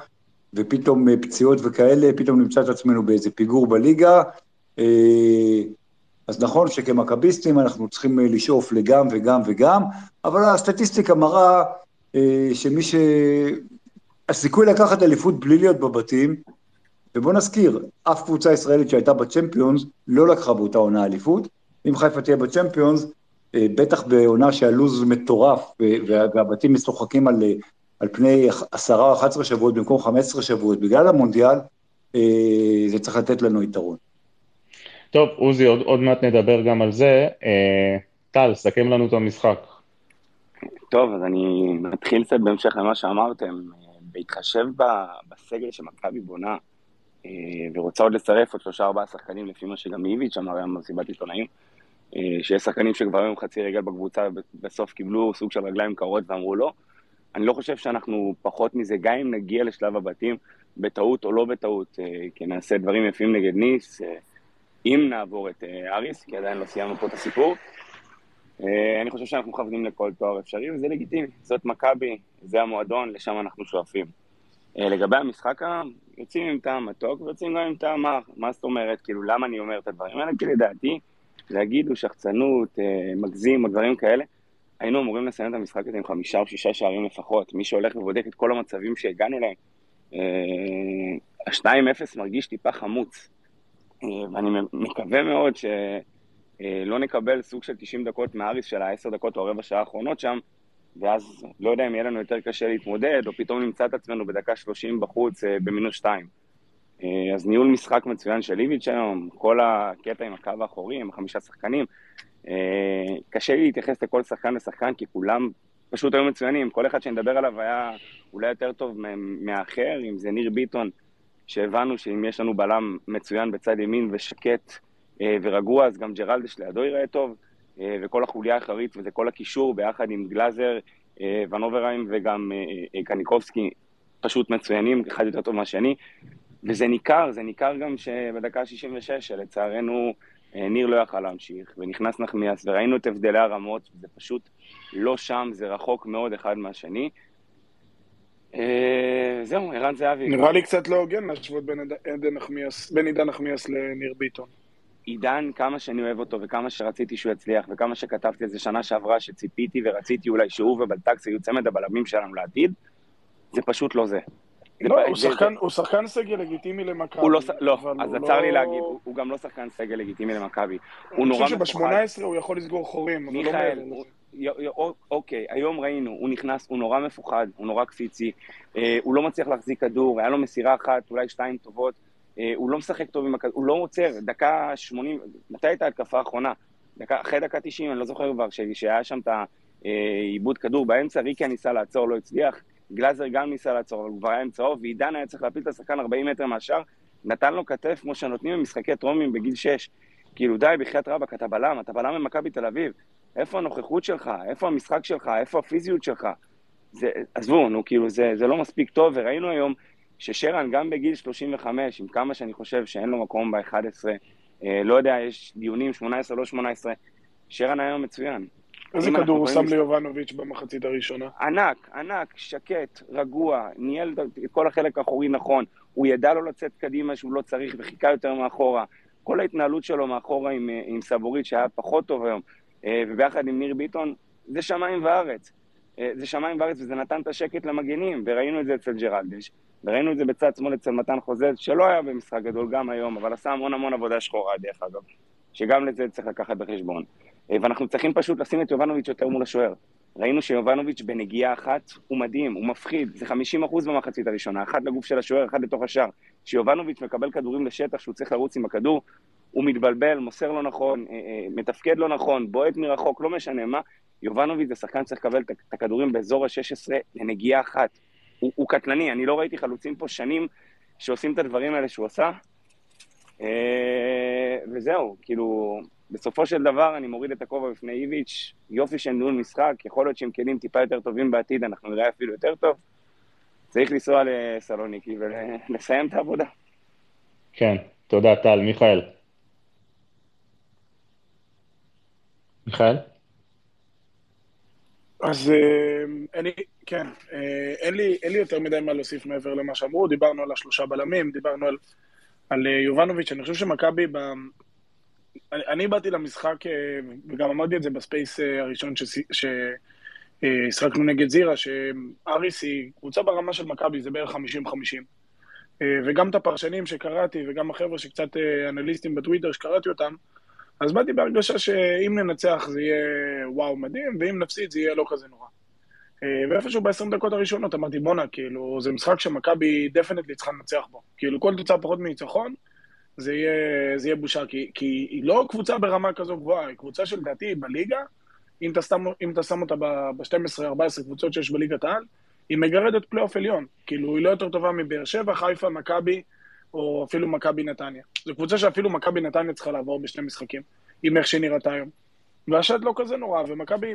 ופתאום 0.55 1.17
פציעות 1.17 1.59
וכאלה, 1.63 2.11
פתאום 2.17 2.41
נמצא 2.41 2.61
את 2.61 2.69
עצמנו 2.69 3.07
באיזה 3.07 3.31
פיגור 3.31 3.67
בליגה. 3.67 4.23
אה, 4.79 5.63
אז 6.29 6.43
נכון 6.43 6.69
שכמכביסטים 6.69 7.59
אנחנו 7.59 7.89
צריכים 7.89 8.19
לשאוף 8.19 8.73
לגם 8.73 9.09
וגם 9.11 9.41
וגם, 9.47 9.83
אבל 10.25 10.45
הסטטיסטיקה 10.45 11.15
מראה 11.15 11.63
אה, 12.15 12.51
שמי 12.53 12.83
ש... 12.83 12.95
הסיכוי 14.29 14.67
לקחת 14.67 15.03
אליפות 15.03 15.41
בלי 15.41 15.59
להיות 15.59 15.77
בבתים, 15.77 16.37
ובוא 17.15 17.33
נזכיר, 17.33 17.87
אף 18.05 18.23
קבוצה 18.23 18.53
ישראלית 18.53 18.89
שהייתה 18.91 19.13
בצ'מפיונס 19.13 19.85
לא 20.09 20.29
לקחה 20.29 20.55
באותה 20.55 20.79
עונה 20.79 21.05
אליפות. 21.05 21.49
אם 21.87 21.97
חיפה 21.97 22.23
תהיה 22.23 22.37
בצ'מפיונס, 22.37 23.05
אה, 23.05 23.09
בטח 23.55 24.07
בעונה 24.07 24.53
שהלו"ז 24.53 25.05
מטורף 25.05 25.73
והבתים 26.35 26.75
משוחקים 26.75 27.29
על, 27.29 27.43
על 28.01 28.09
פני 28.13 28.49
עשרה 28.73 29.09
או 29.09 29.15
11 29.15 29.45
שבועות 29.45 29.75
במקום 29.75 29.99
15 29.99 30.43
שבועות 30.43 30.81
בגלל 30.81 31.09
המונדיאל, 31.09 31.59
אה, 32.15 32.85
זה 32.87 32.99
צריך 32.99 33.17
לתת 33.17 33.43
לנו 33.43 33.63
יתרון. 33.63 33.97
טוב, 35.11 35.29
עוזי, 35.37 35.67
עוד, 35.67 35.83
עוד 35.83 36.01
מעט 36.01 36.25
נדבר 36.25 36.61
גם 36.61 36.83
על 36.83 36.93
זה. 36.93 37.29
אה, 37.45 37.97
טל, 38.31 38.55
סכם 38.55 38.91
לנו 38.91 39.07
את 39.07 39.13
המשחק. 39.13 39.59
טוב, 40.91 41.15
אז 41.15 41.23
אני 41.23 41.73
מתחיל 41.81 42.25
קצת 42.25 42.41
בהמשך 42.41 42.77
למה 42.77 42.95
שאמרתם. 42.95 43.61
בהתחשב 44.15 44.67
בסגל 45.29 45.71
שמכבי 45.71 46.21
בונה, 46.21 46.57
אה, 47.27 47.31
ורוצה 47.75 48.03
עוד 48.03 48.15
לצרף 48.15 48.53
עוד 48.53 48.63
שלושה 48.63 48.85
ארבעה 48.85 49.07
שחקנים, 49.07 49.47
לפי 49.47 49.67
מה 49.67 49.77
שגם 49.77 50.07
איביץ' 50.07 50.37
אמר 50.37 50.57
היום 50.57 50.75
במסיבת 50.75 51.09
עיתונאים, 51.09 51.47
אה, 51.47 51.74
שיש 52.43 52.63
שחקנים 52.63 52.95
שכבר 52.95 53.19
היו 53.19 53.29
עם 53.29 53.37
חצי 53.37 53.63
רגל 53.63 53.81
בקבוצה, 53.81 54.29
ובסוף 54.55 54.93
קיבלו 54.93 55.35
סוג 55.35 55.53
של 55.53 55.61
רגליים 55.61 55.95
קרות 55.95 56.25
ואמרו 56.27 56.57
לא. 56.57 56.73
אני 57.35 57.47
לא 57.47 57.53
חושב 57.53 57.77
שאנחנו 57.77 58.35
פחות 58.43 58.75
מזה, 58.75 58.97
גם 59.01 59.15
אם 59.15 59.35
נגיע 59.35 59.65
לשלב 59.65 59.97
הבתים, 59.97 60.37
בטעות 60.77 61.25
או 61.25 61.33
לא 61.33 61.45
בטעות, 61.45 61.99
אה, 61.99 62.27
כי 62.35 62.47
נעשה 62.47 62.79
דברים 62.79 63.07
יפים 63.07 63.37
נגד 63.37 63.55
ניס, 63.55 64.03
אם 64.87 65.07
נעבור 65.11 65.51
את 65.51 65.65
אריס, 65.93 66.25
כי 66.25 66.37
עדיין 66.37 66.59
לא 66.59 66.65
סיימנו 66.65 66.97
פה 66.97 67.07
את 67.07 67.13
הסיפור. 67.13 67.55
אה, 68.63 69.03
אני 69.03 69.11
חושב 69.11 69.27
שאנחנו 69.27 69.51
מכוונים 69.51 69.85
לכל 69.85 70.13
תואר 70.19 70.41
אפשרי, 70.41 70.71
וזה 70.71 70.89
לגיטימי. 70.89 71.29
זאת 71.43 71.65
מכבי, 71.65 72.19
זה 72.43 72.63
המועדון, 72.63 73.13
לשם 73.13 73.41
אנחנו 73.41 73.65
שואפים. 73.65 74.07
אה, 74.79 74.89
לגבי 74.89 75.17
המשחק, 75.17 75.61
יוצאים 76.19 76.49
עם 76.49 76.59
טעם 76.59 76.87
מתוק 76.87 77.21
ויוצאים 77.21 77.55
גם 77.55 77.61
עם 77.61 77.75
טעם 77.75 78.03
מר. 78.03 78.19
מה 78.37 78.53
זאת 78.53 78.65
אומרת? 78.65 79.01
כאילו, 79.01 79.23
למה 79.23 79.47
אני 79.47 79.59
אומר 79.59 79.79
את 79.79 79.89
הדברים 79.89 80.19
האלה? 80.19 80.33
כי 80.39 80.47
לדעתי, 80.47 80.99
להגיד 81.51 81.89
הוא 81.89 81.97
שחצנות, 81.97 82.79
אה, 82.79 83.13
מגזים 83.17 83.65
או 83.65 83.69
דברים 83.69 83.97
כאלה, 83.97 84.25
היינו 84.81 85.01
אמורים 85.01 85.27
לסיים 85.27 85.51
את 85.51 85.55
המשחק 85.55 85.87
הזה 85.87 85.97
עם 85.99 86.05
חמישה 86.05 86.39
או 86.39 86.47
שישה 86.47 86.75
שערים 86.75 87.05
לפחות. 87.05 87.55
מי 87.55 87.65
שהולך 87.65 87.97
ובודק 87.97 88.27
את 88.27 88.35
כל 88.35 88.53
המצבים 88.53 88.97
שהגענו 88.97 89.39
להם, 89.41 89.55
ה-2-0 91.47 92.19
מרגיש 92.19 92.47
טיפה 92.47 92.73
חמוץ. 92.73 93.29
ואני 94.03 94.51
מקווה 94.73 95.23
מאוד 95.23 95.57
ש... 95.57 95.65
אה, 96.61 96.83
לא 96.87 96.99
נקבל 96.99 97.43
סוג 97.43 97.63
של 97.63 97.77
90 97.77 98.05
דקות 98.05 98.35
מהאריס 98.35 98.65
של 98.65 98.83
ה-10 98.83 99.11
דקות 99.11 99.37
או 99.37 99.47
הרבע 99.47 99.63
שעה 99.63 99.81
האחרונות 99.81 100.21
שם, 100.21 100.39
ואז 100.97 101.45
לא 101.61 101.71
יודע 101.71 101.87
אם 101.87 101.95
יהיה 101.95 102.05
לנו 102.05 102.19
יותר 102.19 102.41
קשה 102.41 102.69
להתמודד, 102.69 103.27
או 103.27 103.33
פתאום 103.33 103.63
נמצא 103.63 103.87
את 103.87 103.95
עצמנו 103.95 104.27
בדקה 104.27 104.57
30 104.57 105.01
בחוץ 105.01 105.45
אה, 105.45 105.57
במינוס 105.65 105.95
2. 105.95 106.27
אה, 107.03 107.35
אז 107.35 107.47
ניהול 107.47 107.67
משחק 107.67 108.07
מצוין 108.07 108.43
של 108.43 108.61
איביץ' 108.61 108.89
היום, 108.89 109.29
כל 109.35 109.61
הקטע 109.61 110.25
עם 110.25 110.35
הקו 110.35 110.51
האחורי, 110.61 111.01
עם 111.01 111.09
החמישה 111.11 111.41
שחקנים. 111.41 111.87
קשה 113.31 113.57
לי 113.57 113.65
להתייחס 113.65 114.03
לכל 114.03 114.23
שחקן 114.23 114.57
ושחקן, 114.57 114.95
כי 114.95 115.05
כולם 115.13 115.51
פשוט 115.91 116.15
היו 116.15 116.25
מצוינים. 116.25 116.71
כל 116.71 116.87
אחד 116.87 117.03
שנדבר 117.03 117.39
עליו 117.39 117.61
היה 117.61 117.91
אולי 118.33 118.49
יותר 118.49 118.73
טוב 118.73 118.97
מהאחר, 119.17 120.01
אם 120.09 120.19
זה 120.19 120.31
ניר 120.31 120.51
ביטון, 120.51 120.91
שהבנו 121.47 121.99
שאם 121.99 122.25
יש 122.25 122.41
לנו 122.41 122.55
בלם 122.55 122.99
מצוין 123.09 123.51
בצד 123.51 123.81
ימין 123.81 124.09
ושקט, 124.13 124.73
אה, 125.21 125.37
ורגוע, 125.43 125.87
אז 125.87 125.99
גם 125.99 126.15
ג'רלדש 126.15 126.59
לידו 126.59 126.85
ייראה 126.85 127.07
טוב, 127.07 127.37
אה, 127.81 127.97
וכל 128.03 128.25
החוליה 128.25 128.55
האחרית 128.55 128.97
וזה 128.97 129.11
כל 129.11 129.29
הקישור 129.29 129.75
ביחד 129.75 130.11
עם 130.11 130.27
גלאזר, 130.29 130.79
אה, 131.21 131.45
ונוברהיים 131.51 132.07
וגם 132.11 132.53
קניקובסקי 133.05 133.71
פשוט 134.21 134.51
מצוינים, 134.51 135.03
אחד 135.09 135.27
יותר 135.27 135.43
טוב 135.43 135.55
מהשני. 135.55 135.95
וזה 136.65 136.87
ניכר, 136.87 137.31
זה 137.31 137.43
ניכר 137.43 137.77
גם 137.77 137.97
שבדקה 137.97 138.61
ה-66, 138.61 139.21
שלצערנו 139.21 140.15
ניר 140.55 140.87
לא 140.87 140.97
יכל 140.97 141.21
להמשיך, 141.21 141.75
ונכנס 141.79 142.21
נחמיאס, 142.21 142.67
וראינו 142.67 142.97
את 142.97 143.07
הבדלי 143.07 143.39
הרמות, 143.39 143.91
זה 144.01 144.09
פשוט 144.15 144.49
לא 144.93 145.17
שם, 145.17 145.49
זה 145.53 145.75
רחוק 145.75 146.07
מאוד 146.07 146.33
אחד 146.33 146.59
מהשני. 146.59 147.11
זהו, 149.43 149.73
ערן 149.73 149.95
זהבי. 149.95 150.29
נראה 150.29 150.53
לי 150.53 150.63
קצת 150.63 150.89
לא 150.89 150.97
הוגן 150.97 151.25
להשוות 151.25 151.65
בין 151.65 153.07
עידן 153.07 153.25
נחמיאס 153.25 153.69
לניר 153.69 154.15
ביטון. 154.19 154.49
עידן, 155.05 155.51
כמה 155.57 155.79
שאני 155.79 156.03
אוהב 156.03 156.19
אותו 156.19 156.41
וכמה 156.41 156.71
שרציתי 156.71 157.17
שהוא 157.17 157.33
יצליח 157.33 157.67
וכמה 157.69 157.95
שכתבתי 157.95 158.45
את 158.45 158.51
זה 158.51 158.59
שנה 158.59 158.83
שעברה 158.83 159.21
שציפיתי 159.21 159.83
ורציתי 159.85 160.29
אולי 160.29 160.51
שהוא 160.51 160.83
ובלטקס 160.83 161.27
יהיו 161.27 161.41
צמד 161.41 161.67
הבלמים 161.67 162.07
שלנו 162.07 162.35
לעתיד, 162.35 162.73
זה 163.53 163.63
פשוט 163.63 163.95
לא 163.95 164.07
זה. 164.07 164.19
לא, 164.81 165.07
הוא 165.07 165.17
שחקן, 165.17 165.55
הוא 165.59 165.71
שחקן 165.71 166.07
סגל 166.07 166.37
לגיטימי 166.37 166.85
למכבי. 166.85 167.23
הוא 167.23 167.31
לא, 167.31 167.41
לא, 167.61 167.79
אז 168.01 168.11
צר 168.27 168.41
לי 168.41 168.53
לא- 168.53 168.61
להגיד, 168.61 168.83
הוא 169.05 169.15
גם 169.15 169.31
לא 169.31 169.39
שחקן 169.39 169.71
סגל 169.71 169.97
לגיטימי 169.97 170.35
למכבי. 170.35 170.79
הוא 171.11 171.27
נורא 171.27 171.45
מפוחד. 171.45 171.85
אני 171.85 172.07
חושב 172.07 172.21
שב-18 172.21 172.25
הוא 172.25 172.37
יכול 172.37 172.57
לסגור 172.57 172.87
חורים, 172.87 173.29
אבל 173.29 173.45
לא 173.45 173.53
מעבר 173.53 173.83
אוקיי, 175.11 175.47
היום 175.51 175.81
ראינו, 175.81 176.11
הוא 176.11 176.29
נכנס, 176.29 176.67
הוא 176.69 176.79
נורא 176.79 177.01
מפוחד, 177.01 177.47
הוא 177.57 177.67
נורא 177.67 177.85
קפיצי, 177.85 178.33
אה, 178.77 178.99
הוא 179.03 179.15
לא 179.15 179.23
מצליח 179.23 179.49
להחזיק 179.49 179.81
כדור, 179.81 180.21
היה 180.21 180.29
לו 180.29 180.39
מסירה 180.39 180.75
אחת, 180.75 181.11
אולי 181.11 181.29
שתיים 181.29 181.57
טובות, 181.57 181.95
אה, 182.39 182.53
הוא 182.57 182.71
לא 182.71 182.79
משחק 182.79 183.11
טוב 183.11 183.27
עם 183.27 183.35
הכדור, 183.35 183.53
הוא 183.55 183.65
לא 183.65 183.73
עוצר, 183.73 184.11
דקה 184.23 184.73
80, 184.77 185.21
מתי 185.51 185.67
הייתה 185.67 185.87
התקפה 185.87 186.19
האחרונה? 186.19 186.53
דקה, 186.99 187.21
אחרי 187.21 187.41
דקה 187.41 187.61
90, 187.61 187.91
אני 187.91 187.99
לא 187.99 188.05
זוכר 188.05 188.33
כבר, 188.33 188.47
שהיה 188.73 189.05
שם 189.05 189.19
את 189.19 189.29
העיבוד 189.85 190.59
כדור 190.59 190.87
באמצע, 190.87 191.21
ריקיה 191.21 191.49
ניסה 191.49 191.73
לעצור, 191.73 192.09
לא 192.09 192.17
הצליח, 192.17 192.63
גלאזר 192.93 193.29
גם 193.29 193.51
ניסה 193.51 193.73
לעצור, 193.73 194.01
אבל 194.01 194.11
הוא 194.11 194.21
כבר 194.21 194.31
היה 194.31 194.41
עם 194.41 194.51
צהוב, 194.51 194.79
ועידן 194.83 195.17
היה 195.17 195.27
צריך 195.27 195.43
להפיל 195.43 195.63
את 195.63 195.67
השחקן 195.67 196.01
40 196.01 196.27
מטר 196.27 196.47
מהשאר, 196.47 196.83
נתן 197.25 197.55
לו 197.55 197.67
כתף 197.67 197.99
כמו 198.03 198.15
שנותנים 198.15 198.59
במשחקי 198.59 198.97
טרומים 198.97 199.33
בגיל 199.33 199.55
6. 199.55 199.91
כאילו 200.35 200.57
די, 200.57 200.75
בחייאת 200.79 201.09
רבאק, 201.09 201.35
אתה 201.35 201.49
בלם, 201.49 201.81
אתה 201.81 201.93
בלם 201.93 202.15
במכבי 202.15 202.51
תל 202.51 202.67
אביב. 202.67 202.93
איפה 203.37 203.59
הנוכחות 203.59 204.05
שלך? 204.05 204.31
איפה 204.49 204.67
המשחק 204.67 205.05
שלך? 205.05 205.31
איפה 205.41 205.59
הפיזיות 205.59 206.03
שלך? 206.03 206.27
זה, 206.93 207.11
עזבו, 207.35 207.69
נו, 207.69 207.85
כאילו, 207.85 208.11
זה, 208.11 208.33
זה 208.35 208.47
לא 208.47 208.57
מספיק 208.57 208.91
טוב, 208.91 209.13
וראינו 209.17 209.51
היום 209.51 209.75
ששרן, 210.19 210.71
גם 210.71 210.91
בגיל 210.91 211.15
35, 211.15 212.01
עם 212.01 212.09
כמה 212.09 212.35
שאני 212.35 212.53
חושב 212.53 212.87
שאין 212.87 213.09
לו 213.09 213.23
מקום 213.23 213.51
ב-11, 213.51 213.77
אה, 214.65 214.83
לא 214.85 214.95
יודע, 214.95 215.17
יש 215.21 215.53
דיונים 215.57 215.93
18, 215.93 216.37
לא 216.37 216.45
18, 216.45 216.93
שרן 217.49 217.81
היום 217.81 218.03
מצוין. 218.03 218.47
איזה 218.95 219.11
כדור 219.11 219.39
הוא 219.39 219.47
שם 219.47 219.65
ליובנוביץ' 219.65 220.33
במחצית 220.33 220.85
הראשונה? 220.85 221.29
ענק, 221.41 221.89
ענק, 221.95 222.33
שקט, 222.37 223.03
רגוע, 223.09 223.69
ניהל 223.77 224.15
את 224.45 224.51
כל 224.53 224.67
החלק 224.67 224.99
האחורי 224.99 225.29
נכון, 225.29 225.65
הוא 225.95 226.07
ידע 226.07 226.35
לו 226.35 226.43
לצאת 226.43 226.73
קדימה 226.79 227.17
שהוא 227.17 227.33
לא 227.33 227.43
צריך 227.43 227.75
וחיכה 227.79 228.11
יותר 228.11 228.35
מאחורה. 228.35 228.85
כל 229.25 229.41
ההתנהלות 229.41 229.85
שלו 229.85 230.07
מאחורה 230.07 230.51
עם, 230.51 230.71
אה, 230.71 230.83
עם 230.87 231.03
סבורית 231.03 231.47
שהיה 231.47 231.69
פחות 231.69 232.07
טוב 232.07 232.25
היום, 232.25 232.41
אה, 232.85 233.03
וביחד 233.09 233.49
עם 233.49 233.59
ניר 233.59 233.75
ביטון, 233.75 234.15
זה 234.47 234.63
שמיים 234.63 235.05
וארץ. 235.05 235.53
אה, 235.99 236.11
זה 236.15 236.27
שמיים 236.27 236.61
וארץ 236.61 236.81
וזה 236.81 236.95
נתן 236.95 237.21
את 237.21 237.27
השקט 237.27 237.67
למגנים, 237.67 238.25
וראינו 238.27 238.61
את 238.61 238.67
זה 238.67 238.75
אצל 238.75 238.93
ג'רלדש, 238.93 239.51
וראינו 239.85 240.13
את 240.13 240.19
זה 240.19 240.25
בצד 240.25 240.57
שמאל 240.57 240.75
אצל 240.75 240.91
מתן 240.91 241.21
חוזז, 241.21 241.57
שלא 241.57 241.85
היה 241.87 242.03
במשחק 242.03 242.43
גדול 242.43 242.69
גם 242.71 242.91
היום, 242.91 243.17
אבל 243.17 243.33
עשה 243.33 243.53
המון 243.53 243.75
המון 243.75 243.95
עבודה 243.95 244.21
שחורה 244.21 244.55
דרך 244.59 244.83
אגב, 244.83 245.03
שגם 245.53 245.87
לזה 245.87 246.09
צריך 246.09 246.27
לקחת 246.29 246.57
בחשבון. 246.57 247.05
אה, 247.51 247.57
ואנחנו 247.63 247.89
צריכים 247.89 248.13
פשוט 248.13 248.41
לשים 248.41 248.63
את 248.63 248.71
יובנוביץ' 248.71 249.09
יותר 249.09 249.29
מול 249.29 249.43
השוער. 249.43 249.75
ראינו 250.17 250.43
שיובנוביץ' 250.43 251.03
בנגיעה 251.03 251.53
אחת 251.53 251.91
הוא 252.09 252.19
מדהים, 252.19 252.55
הוא 252.55 252.67
מפחיד, 252.67 253.09
זה 253.15 253.27
50% 253.27 253.33
במחצית 253.87 254.27
הראשונה, 254.27 254.63
אחד 254.63 254.85
לגוף 254.85 255.05
של 255.05 255.19
השוער, 255.19 255.47
אחד 255.47 255.63
לתוך 255.63 255.83
השער. 255.83 256.09
כשיובנוביץ' 256.45 257.03
מקבל 257.03 257.31
כדורים 257.31 257.67
לשטח 257.67 257.99
שהוא 257.99 258.15
צריך 258.15 258.33
לרוץ 258.33 258.57
עם 258.57 258.65
הכדור, 258.65 259.03
הוא 259.51 259.65
מתבלבל, 259.65 260.19
מוסר 260.19 260.53
לא 260.53 260.63
נכון, 260.63 261.07
אה, 261.11 261.15
אה, 261.15 261.47
מתפקד 261.55 261.99
לא 261.99 262.09
נכון, 262.09 262.53
בועט 262.53 262.77
מרחוק, 262.77 263.21
לא 263.21 263.31
משנה 263.31 263.67
מה. 263.67 263.81
יובנוביץ' 264.23 264.69
זה 264.69 264.75
שחקן 264.75 265.05
שצריך 265.05 265.25
לקבל 265.25 265.43
את 265.43 265.73
הכדורים 265.73 266.13
באזור 266.13 266.45
ה-16 266.45 266.93
לנגיעה 267.15 267.61
אחת. 267.61 267.99
הוא, 268.41 268.53
הוא 268.55 268.69
קטלני, 268.69 269.13
אני 269.13 269.27
לא 269.27 269.39
ראיתי 269.39 269.59
חלוצים 269.59 269.97
פה 269.97 270.09
שנים 270.09 270.49
שעושים 270.99 271.33
את 271.33 271.39
הדברים 271.39 271.75
האלה 271.75 271.89
שהוא 271.89 272.07
עשה. 272.07 272.31
וזהו, 274.75 275.17
כאילו, 275.23 275.81
בסופו 276.11 276.47
של 276.47 276.63
דבר 276.63 276.97
אני 276.97 277.07
מוריד 277.07 277.31
את 277.31 277.43
הכובע 277.43 277.71
בפני 277.71 277.93
איביץ', 277.93 278.53
יופי 278.71 278.99
של 278.99 279.11
ניהול 279.11 279.35
משחק, 279.35 279.75
יכול 279.85 280.07
להיות 280.07 280.19
שעם 280.19 280.31
כלים 280.31 280.59
טיפה 280.59 280.81
יותר 280.81 281.01
טובים 281.01 281.31
בעתיד 281.31 281.65
אנחנו 281.65 281.91
נראה 281.91 282.09
אפילו 282.09 282.33
יותר 282.33 282.55
טוב. 282.55 282.77
צריך 283.69 283.93
לנסוע 283.93 284.23
לסלוניקי 284.25 285.17
ולסיים 285.19 286.07
את 286.07 286.15
העבודה. 286.15 286.45
כן, 287.53 287.77
תודה 288.07 288.37
טל. 288.37 288.61
מיכאל. 288.61 289.03
מיכאל? 292.67 292.97
אז 295.23 295.51
אה, 295.51 296.05
אני, 296.41 296.51
כן, 296.87 297.07
אה, 297.33 297.75
אין 297.81 297.95
לי, 297.95 298.19
אין 298.23 298.33
לי 298.33 298.39
יותר 298.39 298.61
מדי 298.61 298.81
מה 298.81 298.93
להוסיף 298.93 299.27
מעבר 299.27 299.55
למה 299.55 299.75
שאמרו, 299.75 300.09
דיברנו 300.09 300.43
על 300.43 300.53
השלושה 300.53 300.87
בלמים, 300.87 301.31
דיברנו 301.31 301.67
על, 301.67 301.77
על 302.51 302.67
אה, 302.67 302.73
יובנוביץ', 302.73 303.33
אני 303.33 303.43
חושב 303.43 303.55
שמכבי 303.55 304.07
אני, 305.53 305.63
אני 305.69 305.89
באתי 305.89 306.11
למשחק, 306.11 306.57
וגם 307.29 307.51
אמרתי 307.51 307.77
את 307.77 307.83
זה 307.83 307.91
ב 307.91 307.99
space 307.99 308.41
הראשון 308.61 308.95
ששיחקנו 309.33 311.05
נגד 311.05 311.29
זירה, 311.29 311.55
שאריס 311.57 312.63
היא 312.63 312.91
קבוצה 312.99 313.23
ברמה 313.23 313.53
של 313.53 313.67
מכבי, 313.67 314.03
זה 314.03 314.11
בערך 314.11 314.31
50-50. 314.31 314.37
וגם 316.07 316.31
את 316.31 316.35
הפרשנים 316.35 316.87
שקראתי, 316.87 317.45
וגם 317.49 317.71
החבר'ה 317.71 317.99
שקצת 317.99 318.37
אנליסטים 318.69 319.15
בטוויטר 319.15 319.53
שקראתי 319.53 319.89
אותם, 319.89 320.15
אז 320.81 320.93
באתי 320.93 321.13
בהרגשה 321.13 321.59
שאם 321.59 322.19
ננצח 322.19 322.67
זה 322.69 322.81
יהיה 322.81 323.49
וואו 323.49 323.77
מדהים, 323.77 324.17
ואם 324.21 324.39
נפסיד 324.39 324.71
זה 324.71 324.81
יהיה 324.81 324.95
לא 324.95 325.05
כזה 325.09 325.27
נורא. 325.29 325.47
ואיפשהו 326.51 326.81
ב-20 326.81 327.11
דקות 327.11 327.33
הראשונות 327.33 327.75
אמרתי, 327.75 327.99
בואנה, 327.99 328.27
כאילו, 328.27 328.81
זה 328.81 328.93
משחק 328.93 329.21
שמכבי 329.21 329.89
definitely 329.89 330.35
צריכה 330.35 330.53
לנצח 330.53 330.87
בו. 330.91 331.03
כאילו, 331.17 331.41
כל 331.41 331.55
תוצאה 331.57 331.79
פחות 331.79 331.99
מניצחון, 331.99 332.55
זה 333.17 333.35
יהיה, 333.35 333.99
זה 333.99 334.09
יהיה 334.09 334.17
בושה, 334.17 334.47
כי, 334.47 334.71
כי 334.75 335.07
היא 335.11 335.25
לא 335.25 335.47
קבוצה 335.49 335.79
ברמה 335.79 336.13
כזו 336.13 336.37
גבוהה, 336.37 336.67
היא 336.67 336.77
קבוצה 336.77 337.07
שלדעתי 337.07 337.55
בליגה, 337.55 337.99
אם 338.63 338.73
אתה, 338.73 338.83
שם, 338.83 339.05
אם 339.23 339.31
אתה 339.31 339.43
שם 339.43 339.63
אותה 339.63 339.77
ב-12-14 339.77 341.03
קבוצות 341.03 341.33
שיש 341.33 341.51
בליגת 341.51 341.85
העל, 341.85 342.03
היא 342.49 342.59
מגרדת 342.59 343.05
פלייאוף 343.05 343.37
עליון. 343.37 343.67
כאילו, 343.87 344.17
היא 344.17 344.25
לא 344.25 344.31
יותר 344.31 344.49
טובה 344.49 344.73
מבאר 344.73 345.05
שבע, 345.05 345.35
חיפה, 345.35 345.69
מכבי, 345.69 346.23
או 346.75 347.05
אפילו 347.09 347.29
מכבי 347.29 347.63
נתניה. 347.63 348.03
זו 348.25 348.35
קבוצה 348.35 348.59
שאפילו 348.59 348.91
מכבי 348.91 349.21
נתניה 349.21 349.53
צריכה 349.53 349.71
לעבור 349.71 350.01
בשני 350.01 350.23
משחקים, 350.23 350.63
עם 351.03 351.17
איך 351.17 351.27
שהיא 351.27 351.41
נראתה 351.41 351.73
היום. 351.73 351.91
והשד 352.49 352.85
לא 352.85 352.93
כזה 352.97 353.17
נורא, 353.17 353.43
ומכבי 353.49 353.95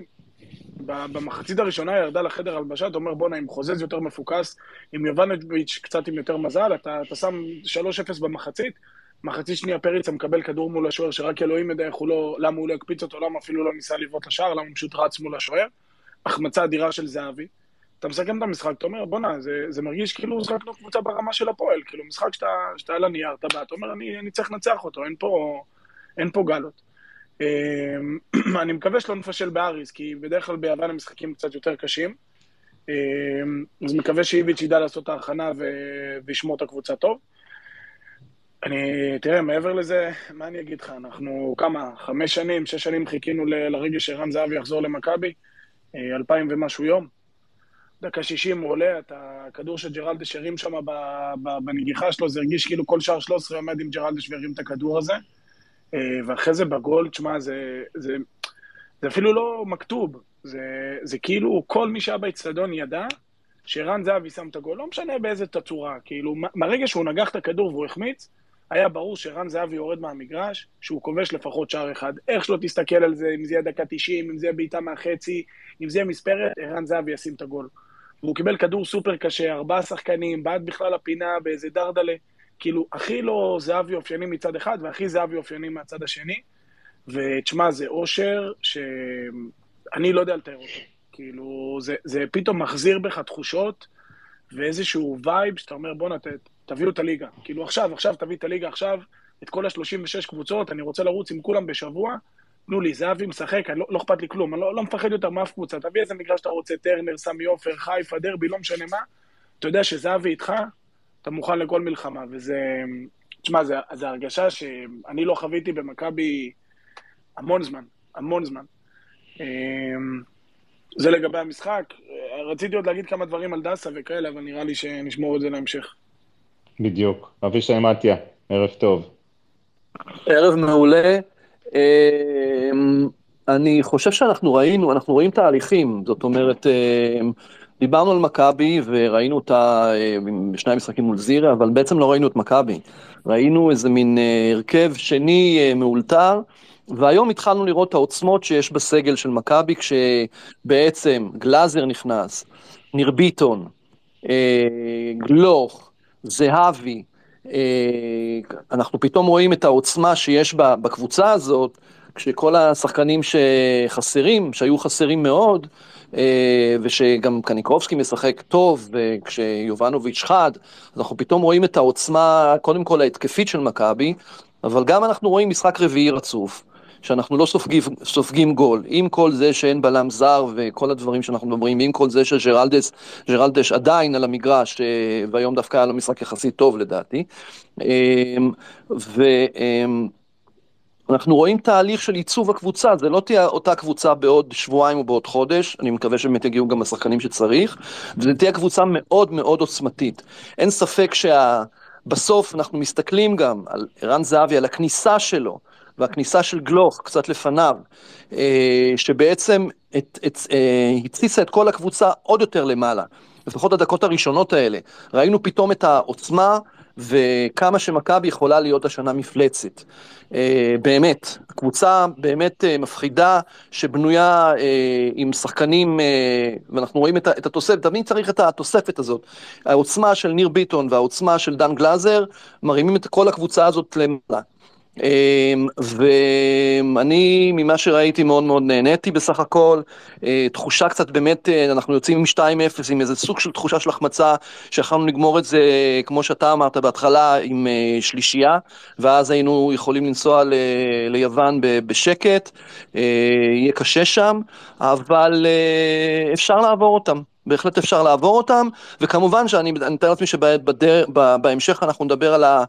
במחצית 0.85 1.59
הראשונה 1.59 1.97
ירדה 1.97 2.21
לחדר 2.21 2.57
הלבשה, 2.57 2.87
אתה 2.87 2.97
אומר 2.97 3.13
בואנה, 3.13 3.37
עם 3.37 3.47
חוזז 3.47 3.81
יותר 3.81 3.99
מפוקס, 3.99 4.57
עם 4.93 5.05
יובנוביץ' 5.05 5.79
קצת 5.83 6.07
עם 6.07 6.13
יותר 6.13 6.37
מזל, 6.37 6.75
אתה, 6.75 7.01
אתה 7.07 7.15
שם 7.15 7.43
3-0 8.17 8.21
במחצית, 8.21 8.73
מחצית 9.23 9.57
שנייה 9.57 9.79
פריצה 9.79 10.11
מקבל 10.11 10.41
כדור 10.41 10.71
מול 10.71 10.87
השוער, 10.87 11.11
שרק 11.11 11.41
אלוהים 11.41 11.69
יודע 11.69 11.87
איך 11.87 11.95
הוא 11.95 12.07
לא, 12.07 12.37
למה 12.39 12.57
הוא 12.57 12.69
לא 12.69 12.73
הקפיץ 12.73 13.03
אותו, 13.03 13.19
למה 13.19 13.39
אפילו 13.39 13.63
לא 13.63 13.73
ניסה 13.73 13.97
לבעוט 13.97 14.27
לשער, 14.27 14.53
למה 14.53 14.61
הוא 14.61 14.75
פשוט 14.75 14.95
רץ 14.95 15.19
מול 15.19 15.35
השוער. 15.35 15.67
החמצה 16.25 16.63
אדירה 16.63 16.91
של 16.91 17.07
זהבי. 17.07 17.47
אתה 17.99 18.07
מסכם 18.07 18.37
את 18.37 18.43
המשחק, 18.43 18.71
אתה 18.77 18.85
אומר, 18.85 19.05
בואנה, 19.05 19.39
זה, 19.41 19.65
זה 19.69 19.81
מרגיש 19.81 20.13
כאילו 20.13 20.43
שחקנו 20.43 20.73
קבוצה 20.73 21.01
ברמה 21.01 21.33
של 21.33 21.49
הפועל, 21.49 21.81
כאילו 21.85 22.05
משחק 22.05 22.33
שאתה, 22.33 22.47
שאתה 22.77 22.93
על 22.93 23.03
הנייר, 23.03 23.29
אתה 23.39 23.47
בא, 23.53 23.61
אתה 23.61 23.75
אומר, 23.75 23.93
אני, 23.93 24.19
אני 24.19 24.31
צריך 24.31 24.51
לנצח 24.51 24.83
אותו, 24.83 25.05
אין 25.05 25.15
פה, 25.19 25.63
אין 26.17 26.31
פה 26.31 26.43
גלות. 26.47 26.81
אמ, 27.41 28.17
אני 28.61 28.73
מקווה 28.73 28.99
שלא 28.99 29.15
נפשל 29.15 29.49
באריס, 29.49 29.91
כי 29.91 30.15
בדרך 30.15 30.45
כלל 30.45 30.55
ביוון 30.55 30.89
המשחקים 30.89 31.33
קצת 31.33 31.55
יותר 31.55 31.75
קשים. 31.75 32.15
אמ, 32.89 33.65
אז 33.85 33.93
מקווה 33.93 34.23
שאיביץ' 34.23 34.61
ידע 34.61 34.79
לעשות 34.79 35.03
את 35.03 35.09
ההכנה 35.09 35.51
וישמור 36.25 36.55
את 36.55 36.61
הקבוצה 36.61 36.95
טוב. 36.95 37.19
אני, 38.65 39.19
תראה, 39.21 39.41
מעבר 39.41 39.73
לזה, 39.73 40.11
מה 40.33 40.47
אני 40.47 40.59
אגיד 40.59 40.81
לך, 40.81 40.89
אנחנו 40.89 41.55
כמה, 41.57 41.91
חמש 41.97 42.35
שנים, 42.35 42.65
שש 42.65 42.83
שנים 42.83 43.07
חיכינו 43.07 43.45
לרגע 43.45 43.99
שרן 43.99 44.31
זהבי 44.31 44.55
יחזור 44.55 44.81
למכבי, 44.81 45.33
אה, 45.95 46.15
אלפיים 46.15 46.47
ומשהו 46.51 46.85
יום. 46.85 47.07
דקה 48.01 48.23
שישים 48.23 48.61
הוא 48.61 48.71
עולה, 48.71 48.99
את 48.99 49.11
הכדור 49.15 49.77
שג'רלדש 49.77 50.35
הרים 50.35 50.57
שם 50.57 50.71
בנגיחה 51.63 52.11
שלו, 52.11 52.29
זה 52.29 52.39
הרגיש 52.39 52.65
כאילו 52.65 52.85
כל 52.85 52.99
שער 52.99 53.19
13 53.19 53.57
עומד 53.57 53.79
עם 53.79 53.89
ג'רלדש 53.89 54.31
והרים 54.31 54.51
את 54.53 54.59
הכדור 54.59 54.97
הזה. 54.97 55.13
אה, 55.93 55.99
ואחרי 56.27 56.53
זה 56.53 56.65
בגול, 56.65 57.09
תשמע, 57.09 57.39
זה, 57.39 57.83
זה, 57.95 58.15
זה 59.01 59.07
אפילו 59.07 59.33
לא 59.33 59.63
מכתוב, 59.67 60.21
זה, 60.43 60.59
זה 61.03 61.17
כאילו 61.19 61.63
כל 61.67 61.87
מי 61.87 62.01
שהיה 62.01 62.17
באצטדיון 62.17 62.73
ידע 62.73 63.07
שרן 63.65 64.03
זהבי 64.03 64.29
שם 64.29 64.47
את 64.47 64.55
הגול, 64.55 64.77
לא 64.77 64.87
משנה 64.87 65.19
באיזה 65.19 65.47
תצורה, 65.47 65.97
כאילו, 66.05 66.35
מהרגע 66.55 66.87
שהוא 66.87 67.05
נגח 67.05 67.29
את 67.29 67.35
הכדור 67.35 67.67
והוא 67.67 67.85
החמיץ, 67.85 68.29
היה 68.71 68.89
ברור 68.89 69.17
שרן 69.17 69.49
זהבי 69.49 69.75
יורד 69.75 69.99
מהמגרש, 69.99 70.67
שהוא 70.81 71.01
כובש 71.01 71.33
לפחות 71.33 71.69
שער 71.69 71.91
אחד. 71.91 72.13
איך 72.27 72.45
שלא 72.45 72.57
תסתכל 72.61 73.03
על 73.03 73.15
זה, 73.15 73.29
אם 73.35 73.45
זה 73.45 73.53
יהיה 73.53 73.61
דקה 73.61 73.83
90, 73.89 74.29
אם 74.29 74.37
זה 74.37 74.45
יהיה 74.45 74.53
בעיטה 74.53 74.81
מהחצי, 74.81 75.43
אם 75.81 75.89
זה 75.89 75.97
יהיה 75.97 76.05
מספרת, 76.05 76.51
ערן 76.59 76.85
זהבי 76.85 77.13
ישים 77.13 77.33
את 77.33 77.41
הגול. 77.41 77.69
והוא 78.23 78.35
קיבל 78.35 78.57
כדור 78.57 78.85
סופר 78.85 79.17
קשה, 79.17 79.53
ארבעה 79.53 79.81
שחקנים, 79.81 80.43
בעט 80.43 80.61
בכלל 80.61 80.93
הפינה 80.93 81.39
באיזה 81.43 81.69
דרדלה. 81.69 82.13
כאילו, 82.59 82.87
הכי 82.93 83.21
לא 83.21 83.57
זהבי 83.61 83.95
אופייני 83.95 84.25
מצד 84.25 84.55
אחד, 84.55 84.77
והכי 84.81 85.09
זהבי 85.09 85.35
אופייני 85.35 85.69
מהצד 85.69 86.03
השני. 86.03 86.41
ותשמע, 87.07 87.71
זה 87.71 87.87
אושר 87.87 88.51
שאני 88.61 90.13
לא 90.13 90.21
יודע 90.21 90.35
לתאר 90.35 90.55
אותו. 90.55 90.79
כאילו, 91.11 91.77
זה, 91.81 91.95
זה 92.03 92.23
פתאום 92.31 92.61
מחזיר 92.61 92.99
בך 92.99 93.19
תחושות 93.19 93.87
ואיזשהו 94.51 95.17
vibe 95.23 95.57
שאתה 95.57 95.73
אומר, 95.73 95.93
בואנה, 95.93 96.15
תביאו 96.69 96.89
את 96.89 96.99
הליגה. 96.99 97.27
כאילו, 97.43 97.63
עכשיו, 97.63 97.93
עכשיו 97.93 98.15
תביא 98.15 98.35
את 98.35 98.43
הליגה, 98.43 98.67
עכשיו, 98.67 98.99
את 99.43 99.49
כל 99.49 99.65
ה-36 99.65 100.27
קבוצות, 100.27 100.71
אני 100.71 100.81
רוצה 100.81 101.03
לרוץ 101.03 101.31
עם 101.31 101.41
כולם 101.41 101.65
בשבוע. 101.65 102.15
תנו 102.65 102.81
לי, 102.81 102.93
זהבי 102.93 103.25
משחק, 103.25 103.69
לא, 103.69 103.85
לא 103.89 103.97
אכפת 103.97 104.21
לי 104.21 104.27
כלום, 104.27 104.53
אני 104.53 104.61
לא, 104.61 104.75
לא 104.75 104.83
מפחד 104.83 105.11
יותר 105.11 105.29
מאף 105.29 105.51
קבוצה. 105.51 105.79
תביא 105.79 106.01
איזה 106.01 106.13
מגרש 106.13 106.39
שאתה 106.39 106.49
רוצה, 106.49 106.77
טרנר, 106.77 107.17
סמי 107.17 107.45
עופר, 107.45 107.75
חיפה, 107.75 108.19
דרבי, 108.19 108.47
לא 108.47 108.59
משנה 108.59 108.85
מה. 108.91 108.97
אתה 109.59 109.67
יודע 109.67 109.83
שזהבי 109.83 110.29
איתך, 110.29 110.53
אתה 111.21 111.31
מוכן 111.31 111.59
לכל 111.59 111.81
מלחמה, 111.81 112.21
וזה... 112.31 112.59
תשמע, 113.41 113.63
זו 113.93 114.07
הרגשה 114.07 114.49
שאני 114.49 115.25
לא 115.25 115.35
חוויתי 115.35 115.71
במכבי 115.71 116.51
המון 117.37 117.63
זמן, 117.63 117.83
המון 118.15 118.45
זמן. 118.45 118.63
אמ, 119.39 120.21
זה 120.97 121.11
לגבי 121.11 121.37
המשחק. 121.37 121.93
רציתי 122.51 122.75
עוד 122.75 122.87
להגיד 122.87 123.05
כמה 123.05 123.25
דברים 123.25 123.53
על 123.53 123.61
דסה 123.61 123.89
וכאלה, 123.95 124.29
אבל 124.29 124.41
נראה 124.41 124.63
לי 124.63 124.75
שנשמור 124.75 125.35
את 125.35 125.41
זה 125.41 125.49
להמשך. 125.49 125.93
בדיוק. 126.79 127.31
אבישי 127.43 127.79
מתיה, 127.79 128.15
ערב 128.49 128.69
טוב. 128.69 129.09
ערב 130.25 130.55
מעולה. 130.55 131.19
אמ, 131.75 133.07
אני 133.47 133.83
חושב 133.83 134.11
שאנחנו 134.11 134.53
ראינו, 134.53 134.91
אנחנו 134.91 135.13
רואים 135.13 135.31
תהליכים, 135.31 136.03
זאת 136.05 136.23
אומרת, 136.23 136.67
אמ, 136.67 137.31
דיברנו 137.79 138.11
על 138.11 138.17
מכבי 138.17 138.81
וראינו 138.85 139.35
אותה 139.35 139.91
בשני 140.51 140.73
המשחקים 140.73 141.03
מול 141.03 141.17
זירה, 141.17 141.51
אבל 141.51 141.69
בעצם 141.69 141.99
לא 141.99 142.11
ראינו 142.11 142.27
את 142.27 142.35
מכבי. 142.35 142.79
ראינו 143.25 143.71
איזה 143.71 143.89
מין 143.89 144.17
אה, 144.17 144.51
הרכב 144.53 144.93
שני 144.95 145.57
אה, 145.59 145.73
מאולתר, 145.73 146.39
והיום 146.87 147.29
התחלנו 147.29 147.65
לראות 147.65 147.89
את 147.89 147.93
העוצמות 147.93 148.43
שיש 148.43 148.71
בסגל 148.71 149.15
של 149.15 149.29
מכבי, 149.29 149.75
כשבעצם 149.75 151.29
גלאזר 151.37 151.85
נכנס, 151.85 152.45
ניר 152.93 153.11
ביטון, 153.11 153.67
אה, 154.29 155.11
גלוך, 155.17 155.88
זהבי, 156.23 157.03
אנחנו 158.71 158.99
פתאום 158.99 159.27
רואים 159.27 159.53
את 159.53 159.63
העוצמה 159.63 160.15
שיש 160.15 160.53
בקבוצה 160.53 161.31
הזאת, 161.31 161.77
כשכל 162.15 162.55
השחקנים 162.55 163.21
שחסרים, 163.23 164.53
שהיו 164.53 164.77
חסרים 164.77 165.23
מאוד, 165.23 165.67
אה, 166.17 166.75
ושגם 166.81 167.41
קניקובסקי 167.41 167.95
משחק 167.95 168.41
טוב, 168.41 168.89
וכשיובנוביץ' 168.91 170.23
חד, 170.23 170.51
אנחנו 170.97 171.17
פתאום 171.17 171.41
רואים 171.41 171.63
את 171.63 171.77
העוצמה, 171.77 172.55
קודם 172.61 172.83
כל 172.83 173.01
ההתקפית 173.01 173.47
של 173.47 173.59
מכבי, 173.59 174.13
אבל 174.63 174.83
גם 174.83 175.03
אנחנו 175.03 175.29
רואים 175.29 175.49
משחק 175.49 175.81
רביעי 175.81 176.11
רצוף. 176.11 176.63
שאנחנו 177.01 177.37
לא 177.37 177.45
סופגים, 177.45 177.81
סופגים 178.03 178.55
גול, 178.55 178.83
עם 178.87 179.09
כל 179.09 179.31
זה 179.31 179.53
שאין 179.53 179.81
בלם 179.81 180.09
זר 180.09 180.45
וכל 180.55 180.91
הדברים 180.91 181.21
שאנחנו 181.21 181.47
מדברים, 181.47 181.79
עם 181.79 181.91
כל 181.91 182.09
זה 182.09 182.25
שג'רלדס 182.25 182.91
ג'רלדש 183.29 183.71
עדיין 183.71 184.15
על 184.15 184.23
המגרש, 184.23 184.81
אה, 184.81 184.85
והיום 185.31 185.55
דווקא 185.55 185.77
היה 185.77 185.85
לו 185.85 185.93
משחק 185.93 186.21
יחסית 186.21 186.55
טוב 186.55 186.77
לדעתי. 186.77 187.23
אה, 187.81 188.37
ו... 188.99 189.23
אנחנו 191.09 191.35
רואים 191.35 191.57
תהליך 191.57 192.01
של 192.01 192.15
עיצוב 192.15 192.49
הקבוצה, 192.49 192.95
זה 192.97 193.09
לא 193.09 193.19
תהיה 193.19 193.45
אותה 193.45 193.75
קבוצה 193.75 194.13
בעוד 194.13 194.51
שבועיים 194.51 194.97
או 194.97 195.03
בעוד 195.03 195.27
חודש, 195.27 195.77
אני 195.79 195.91
מקווה 195.91 196.17
שבאמת 196.17 196.45
יגיעו 196.45 196.67
גם 196.67 196.81
השחקנים 196.81 197.19
שצריך, 197.19 197.77
וזו 198.17 198.29
תהיה 198.37 198.51
קבוצה 198.51 198.83
מאוד 198.85 199.31
מאוד 199.31 199.61
עוצמתית. 199.61 200.21
אין 200.57 200.69
ספק 200.69 201.13
שבסוף 201.13 202.55
אנחנו 202.55 202.79
מסתכלים 202.79 203.35
גם 203.35 203.63
על 203.67 203.87
ערן 204.01 204.23
זהבי, 204.23 204.57
על 204.57 204.65
הכניסה 204.65 205.19
שלו, 205.19 205.59
והכניסה 205.99 206.43
של 206.43 206.59
גלוך 206.59 207.01
קצת 207.03 207.29
לפניו, 207.29 207.75
אה, 208.33 208.93
שבעצם 208.95 209.67
את, 209.97 210.19
את, 210.25 210.39
אה, 210.51 210.91
התסיסה 211.05 211.41
את 211.41 211.49
כל 211.49 211.67
הקבוצה 211.67 212.11
עוד 212.23 212.41
יותר 212.41 212.65
למעלה. 212.65 213.03
לפחות 213.47 213.73
הדקות 213.73 214.03
הראשונות 214.03 214.53
האלה, 214.53 214.79
ראינו 215.13 215.43
פתאום 215.43 215.71
את 215.71 215.83
העוצמה 215.83 216.57
וכמה 216.97 217.79
שמכבי 217.79 218.27
יכולה 218.27 218.59
להיות 218.59 218.85
השנה 218.85 219.13
מפלצת. 219.13 219.81
אה, 220.33 220.75
באמת, 220.81 221.37
קבוצה 221.47 222.05
באמת 222.17 222.63
מפחידה, 222.79 223.39
שבנויה 223.71 224.53
עם 225.15 225.33
שחקנים, 225.33 225.99
ואנחנו 226.69 226.99
רואים 226.99 227.17
את 227.17 227.45
התוספת, 227.45 227.81
תמיד 227.81 228.07
צריך 228.07 228.29
את 228.29 228.39
התוספת 228.39 228.99
הזאת. 228.99 229.25
העוצמה 229.65 230.15
של 230.15 230.31
ניר 230.31 230.49
ביטון 230.49 230.87
והעוצמה 230.91 231.39
של 231.39 231.55
דן 231.55 231.75
גלאזר, 231.75 232.23
מרימים 232.63 232.95
את 232.95 233.07
כל 233.07 233.27
הקבוצה 233.27 233.65
הזאת 233.65 233.97
למעלה. 233.97 234.41
אמ, 234.97 235.67
ואני 235.77 237.51
ממה 237.51 237.77
שראיתי 237.77 238.23
מאוד 238.23 238.43
מאוד 238.43 238.63
נהניתי 238.63 239.11
בסך 239.11 239.39
הכל, 239.39 239.81
אה, 240.23 240.47
תחושה 240.53 240.89
קצת 240.89 241.11
באמת, 241.11 241.49
אה, 241.49 241.71
אנחנו 241.71 241.93
יוצאים 241.93 242.17
עם 242.17 242.25
2-0 242.25 242.91
עם 242.91 243.01
איזה 243.01 243.15
סוג 243.15 243.39
של 243.39 243.51
תחושה 243.51 243.79
של 243.79 243.89
החמצה, 243.89 244.35
שיכולנו 244.71 245.05
לגמור 245.05 245.39
את 245.39 245.45
זה 245.45 245.61
כמו 246.05 246.23
שאתה 246.23 246.53
אמרת 246.53 246.77
בהתחלה 246.77 247.35
עם 247.35 247.67
אה, 247.67 248.01
שלישייה, 248.01 248.57
ואז 248.99 249.31
היינו 249.31 249.71
יכולים 249.73 250.05
לנסוע 250.05 250.43
ל- 250.43 250.53
ליוון 251.09 251.61
בשקט, 251.61 252.51
יהיה 252.93 253.71
קשה 253.71 254.05
שם, 254.05 254.41
אבל 254.81 255.45
אפשר 256.33 256.57
לעבור 256.57 256.93
אותם. 256.95 257.21
בהחלט 257.45 257.77
אפשר 257.77 258.03
לעבור 258.03 258.37
אותם, 258.37 258.67
וכמובן 259.01 259.47
שאני 259.47 259.71
מתאר 259.71 260.09
לעצמי 260.09 260.27
שבהמשך 260.27 261.79
אנחנו 261.83 262.05
נדבר 262.05 262.33
על 262.33 262.43
ה... 262.43 262.63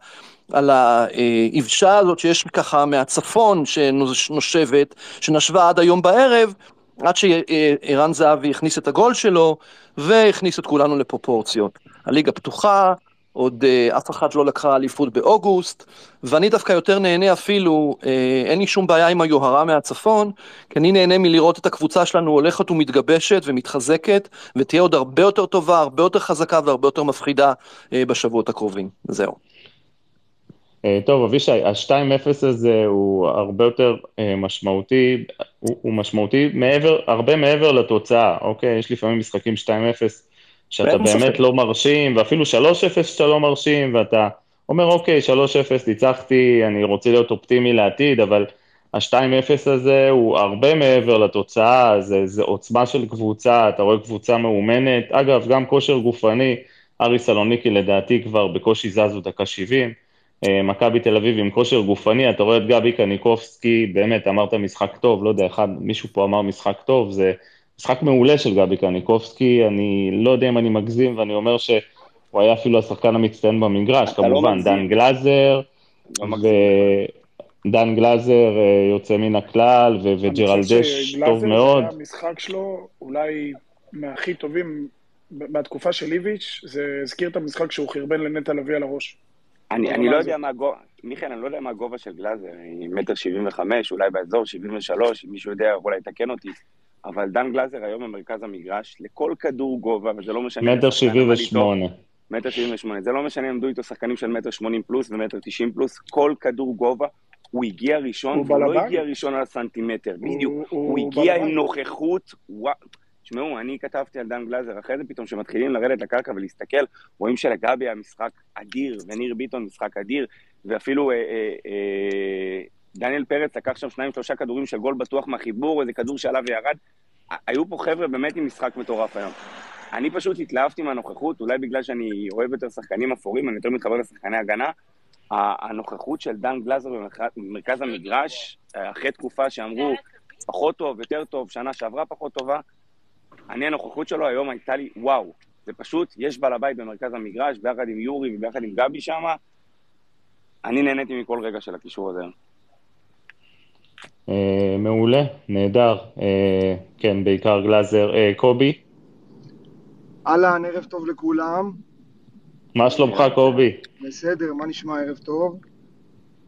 על 0.53 0.71
היבשה 0.73 1.99
הזאת 1.99 2.19
שיש 2.19 2.45
ככה 2.45 2.85
מהצפון 2.85 3.67
שנושבת, 3.67 4.95
שנשבה 5.21 5.69
עד 5.69 5.79
היום 5.79 6.03
בערב, 6.03 6.55
עד 7.03 7.17
שערן 7.17 8.13
זהבי 8.13 8.51
הכניס 8.51 8.79
את 8.79 8.89
הגול 8.89 9.15
שלו 9.15 9.57
והכניס 9.97 10.59
את 10.59 10.67
כולנו 10.67 10.97
לפרופורציות. 10.97 11.79
הליגה 12.07 12.33
פתוחה, 12.33 12.95
עוד 13.33 13.65
אה, 13.65 13.97
אף 13.97 14.11
אחת 14.11 14.35
לא 14.35 14.47
לקחה 14.47 14.77
אליפות 14.77 15.13
באוגוסט, 15.13 15.85
ואני 16.23 16.49
דווקא 16.49 16.73
יותר 16.73 16.99
נהנה 16.99 17.33
אפילו, 17.33 17.97
אה, 18.07 18.43
אין 18.47 18.59
לי 18.59 18.67
שום 18.67 18.87
בעיה 18.87 19.09
עם 19.09 19.21
היוהרה 19.21 19.65
מהצפון, 19.65 20.31
כי 20.71 20.79
אני 20.79 20.93
נהנה 20.93 21.19
מלראות 21.19 21.59
את 21.59 21.67
הקבוצה 21.67 22.07
שלנו 22.07 22.31
הולכת 22.31 22.71
ומתגבשת 22.71 23.43
ומתחזקת, 23.45 24.29
ותהיה 24.57 24.83
עוד 24.83 24.95
הרבה 24.95 25.23
יותר 25.23 25.47
טובה, 25.47 25.79
הרבה 25.79 26.03
יותר 26.03 26.19
חזקה 26.19 26.61
והרבה 26.65 26.87
יותר 26.89 27.03
מפחידה 27.03 27.53
אה, 27.93 28.05
בשבועות 28.07 28.49
הקרובים. 28.49 28.89
זהו. 29.09 29.50
אה, 30.85 30.99
טוב, 31.07 31.25
אבישי, 31.25 31.53
ה-2-0 31.53 32.29
הזה 32.47 32.85
הוא 32.87 33.29
הרבה 33.29 33.65
יותר 33.65 33.97
אה, 34.19 34.37
משמעותי, 34.37 35.25
הוא, 35.61 35.77
הוא 35.83 35.93
משמעותי 35.93 36.51
מעבר, 36.55 37.01
הרבה 37.07 37.37
מעבר 37.37 37.73
לתוצאה, 37.73 38.37
אוקיי? 38.41 38.79
יש 38.79 38.93
לפעמים 38.93 39.19
משחקים 39.19 39.55
2-0 39.55 39.67
שאתה 40.71 40.99
באמת 40.99 41.09
ספק. 41.09 41.39
לא 41.39 41.53
מרשים, 41.53 42.17
ואפילו 42.17 42.45
3-0 42.45 43.03
שאתה 43.03 43.27
לא 43.27 43.41
מרשים, 43.41 43.95
ואתה 43.95 44.29
אומר, 44.69 44.85
אוקיי, 44.85 45.21
3-0 45.27 45.33
ניצחתי, 45.87 46.63
אני 46.67 46.85
רוצה 46.85 47.11
להיות 47.11 47.31
אופטימי 47.31 47.73
לעתיד, 47.73 48.21
אבל 48.21 48.47
ה-2-0 48.95 49.71
הזה 49.71 50.11
הוא 50.11 50.39
הרבה 50.39 50.75
מעבר 50.75 51.19
לתוצאה, 51.19 52.01
זה, 52.01 52.27
זה 52.27 52.43
עוצמה 52.43 52.87
של 52.87 53.07
קבוצה, 53.07 53.69
אתה 53.69 53.83
רואה 53.83 53.99
קבוצה 53.99 54.39
מאומנת, 54.39 55.13
אגב, 55.13 55.49
גם 55.49 55.67
כושר 55.67 55.99
גופני, 55.99 56.57
ארי 57.01 57.19
סלוניקי 57.19 57.71
לדעתי 57.71 58.23
כבר 58.23 58.47
בקושי 58.47 58.91
זזו 58.91 59.21
דקה 59.21 59.47
70, 59.47 59.89
אה, 59.89 59.95
מכבי 60.49 61.01
תל 61.01 61.17
אביב 61.17 61.39
עם 61.39 61.51
כושר 61.51 61.81
גופני, 61.81 62.31
אתה 62.31 62.43
רואה 62.43 62.57
את 62.57 62.67
גבי 62.67 62.93
קניקובסקי, 62.93 63.87
באמת, 63.87 64.29
אמרת 64.29 64.55
משחק 64.55 64.97
טוב, 65.01 65.25
לא 65.25 65.29
יודע, 65.29 65.47
אחד, 65.47 65.69
מישהו 65.81 66.09
פה 66.13 66.25
אמר 66.25 66.43
משחק 66.43 66.77
טוב, 66.85 67.11
זה 67.11 67.33
משחק 67.79 68.03
מעולה 68.03 68.39
של 68.39 68.55
גבי 68.55 68.77
קניקובסקי, 68.77 69.67
אני 69.67 70.11
לא 70.13 70.31
יודע 70.31 70.49
אם 70.49 70.59
אני 70.59 70.69
מגזים, 70.69 71.19
ואני 71.19 71.35
אומר 71.35 71.59
שהוא 71.59 71.81
היה 72.33 72.53
אפילו 72.53 72.79
השחקן 72.79 73.15
המצטיין 73.15 73.61
במגרש, 73.61 74.09
לא 74.09 74.15
כמובן, 74.15 74.59
לא 74.59 74.65
דן 74.65 74.89
גלאזר, 74.89 75.61
לא 76.21 76.37
ודן 77.67 77.95
גלאזר 77.97 78.59
אה, 78.59 78.89
יוצא 78.91 79.17
מן 79.17 79.37
הכלל, 79.37 79.99
ו- 80.05 80.15
וג'רלדש 80.21 81.17
טוב 81.25 81.47
מאוד. 81.47 81.85
המשחק 81.93 82.39
שלו 82.39 82.89
אולי 83.03 83.53
מהכי 83.93 84.35
טובים 84.35 84.89
בתקופה 85.31 85.93
של 85.93 86.07
ליביץ', 86.07 86.61
זה 86.65 87.01
הזכיר 87.03 87.29
את 87.29 87.37
המשחק 87.37 87.73
שהוא 87.73 87.89
חרבן 87.89 88.21
לנטע 88.21 88.53
לביא 88.53 88.77
על 88.77 88.83
הראש. 88.83 89.17
אני, 89.71 89.95
אני 89.95 90.09
לא 90.09 90.17
יודע 90.17 90.37
מה 90.37 90.49
הגובה, 90.49 90.77
מיכאל, 91.05 91.33
אני 91.33 91.41
לא 91.41 91.47
יודע 91.47 91.61
מה 91.61 91.71
הגובה 91.71 91.99
של 91.99 92.13
גלאזר, 92.13 92.49
היא 92.65 92.89
מטר 92.89 93.15
שבעים 93.15 93.47
וחמש, 93.47 93.93
אולי 93.93 94.11
באזור 94.11 94.47
שבעים 94.47 94.77
ושלוש, 94.77 95.25
אם 95.25 95.31
מישהו 95.31 95.51
יודע, 95.51 95.75
אולי 95.75 95.99
יתקן 95.99 96.31
אותי, 96.31 96.49
אבל 97.05 97.29
דן 97.29 97.53
גלאזר 97.53 97.85
היום 97.85 98.03
במרכז 98.03 98.43
המגרש, 98.43 98.97
לכל 99.01 99.35
כדור 99.39 99.81
גובה, 99.81 100.13
וזה 100.17 100.33
לא 100.33 100.43
משנה... 100.43 100.75
מטר 100.77 100.91
שבעים 100.91 101.31
ושמונה. 101.31 101.87
מטר 102.31 102.51
שבעים 102.51 102.75
ושמונה, 102.75 103.01
זה 103.01 103.13
לא 103.13 103.23
משנה 103.23 103.49
אם 103.49 103.55
עמדו 103.55 103.69
איתו 103.69 103.83
שחקנים 103.83 104.17
של 104.17 104.27
מטר 104.27 104.51
שמונים 104.51 104.83
פלוס 104.83 105.11
ומטר 105.11 105.39
תשעים 105.43 105.73
פלוס, 105.73 105.99
כל 105.99 106.35
כדור 106.41 106.77
גובה, 106.77 107.07
הוא 107.51 107.65
הגיע 107.65 107.99
ראשון, 107.99 108.39
הוא 108.39 108.59
לא 108.59 108.81
הגיע 108.81 109.03
ראשון 109.03 109.35
על 109.35 109.43
הסנטימטר, 109.43 110.15
בדיוק, 110.21 110.53
הוא, 110.53 110.65
הוא, 110.69 110.99
הוא 110.99 111.09
הגיע 111.09 111.37
עם 111.37 111.49
נוכחות, 111.49 112.35
וואו. 112.49 112.75
תשמעו, 113.31 113.59
אני 113.59 113.79
כתבתי 113.79 114.19
על 114.19 114.29
דן 114.29 114.47
גלאזר, 114.47 114.79
אחרי 114.79 114.99
זה 114.99 115.05
פתאום, 115.09 115.27
כשמתחילים 115.27 115.73
לרדת 115.73 116.03
לקרקע 116.03 116.33
ולהסתכל, 116.37 116.85
רואים 117.19 117.37
שלגבי 117.37 117.85
היה 117.85 117.95
משחק 117.95 118.31
אדיר, 118.55 118.99
וניר 119.09 119.35
ביטון 119.35 119.65
משחק 119.65 119.97
אדיר, 119.97 120.27
ואפילו 120.65 121.11
אה, 121.11 121.17
אה, 121.17 121.23
אה, 121.67 122.63
דניאל 122.97 123.25
פרץ 123.25 123.57
לקח 123.57 123.77
שם 123.77 123.91
שניים 123.91 124.13
שלושה 124.13 124.37
כדורים 124.37 124.67
של 124.67 124.79
גול 124.79 124.95
בטוח 124.95 125.29
מהחיבור, 125.29 125.81
איזה 125.81 125.93
כדור 125.93 126.19
שעלה 126.19 126.41
וירד. 126.47 126.77
היו 127.47 127.69
פה 127.69 127.77
חבר'ה 127.85 128.09
באמת 128.09 128.37
עם 128.37 128.47
משחק 128.47 128.77
מטורף 128.77 129.17
היום. 129.17 129.33
אני 129.93 130.11
פשוט 130.11 130.39
התלהבתי 130.39 130.83
מהנוכחות, 130.83 131.41
אולי 131.41 131.59
בגלל 131.59 131.83
שאני 131.83 132.29
אוהב 132.33 132.53
יותר 132.53 132.69
שחקנים 132.69 133.13
אפורים, 133.13 133.49
אני 133.49 133.57
יותר 133.57 133.71
מתחבר 133.71 133.97
לשחקני 133.97 134.37
הגנה. 134.37 134.71
הנוכחות 135.31 136.21
של 136.21 136.37
דן 136.37 136.61
גלאזר 136.61 136.91
במרכז 137.37 137.83
המגרש, 137.83 138.59
אחרי 138.75 139.13
תקופה 139.13 139.51
שאמרו 139.51 139.95
פחות 140.47 140.77
טוב, 140.77 141.01
יותר 141.01 141.25
טוב, 141.25 141.51
שנה 141.51 141.73
שעברה 141.73 142.07
פחות 142.07 142.33
טובה, 142.33 142.61
אני, 143.51 143.67
הנוכחות 143.67 144.09
שלו 144.09 144.27
היום 144.27 144.51
הייתה 144.51 144.77
לי, 144.77 144.89
וואו, 144.97 145.33
זה 145.67 145.73
פשוט, 145.73 146.15
יש 146.19 146.39
בעל 146.39 146.53
הבית 146.53 146.77
במרכז 146.77 147.15
המגרש, 147.15 147.59
ביחד 147.59 147.89
עם 147.89 148.01
יורי 148.01 148.37
וביחד 148.37 148.63
עם 148.63 148.71
גבי 148.75 149.01
שם. 149.01 149.23
אני 150.65 150.83
נהניתי 150.83 151.21
מכל 151.21 151.41
רגע 151.45 151.61
של 151.61 151.75
הקישור 151.75 152.11
הזה. 152.11 152.21
אה, 154.29 154.77
מעולה, 154.79 155.23
נהדר. 155.49 155.99
אה, 156.21 156.77
כן, 156.99 157.25
בעיקר 157.25 157.61
גלאזר. 157.61 158.15
אה, 158.15 158.33
קובי, 158.37 158.73
אהלן, 160.27 160.65
ערב 160.65 160.85
טוב 160.85 161.07
לכולם. 161.07 161.73
מה 162.75 162.91
שלומך 162.91 163.23
קובי? 163.35 163.77
בסדר, 164.07 164.55
מה 164.55 164.67
נשמע 164.67 165.01
ערב 165.01 165.19
טוב? 165.19 165.61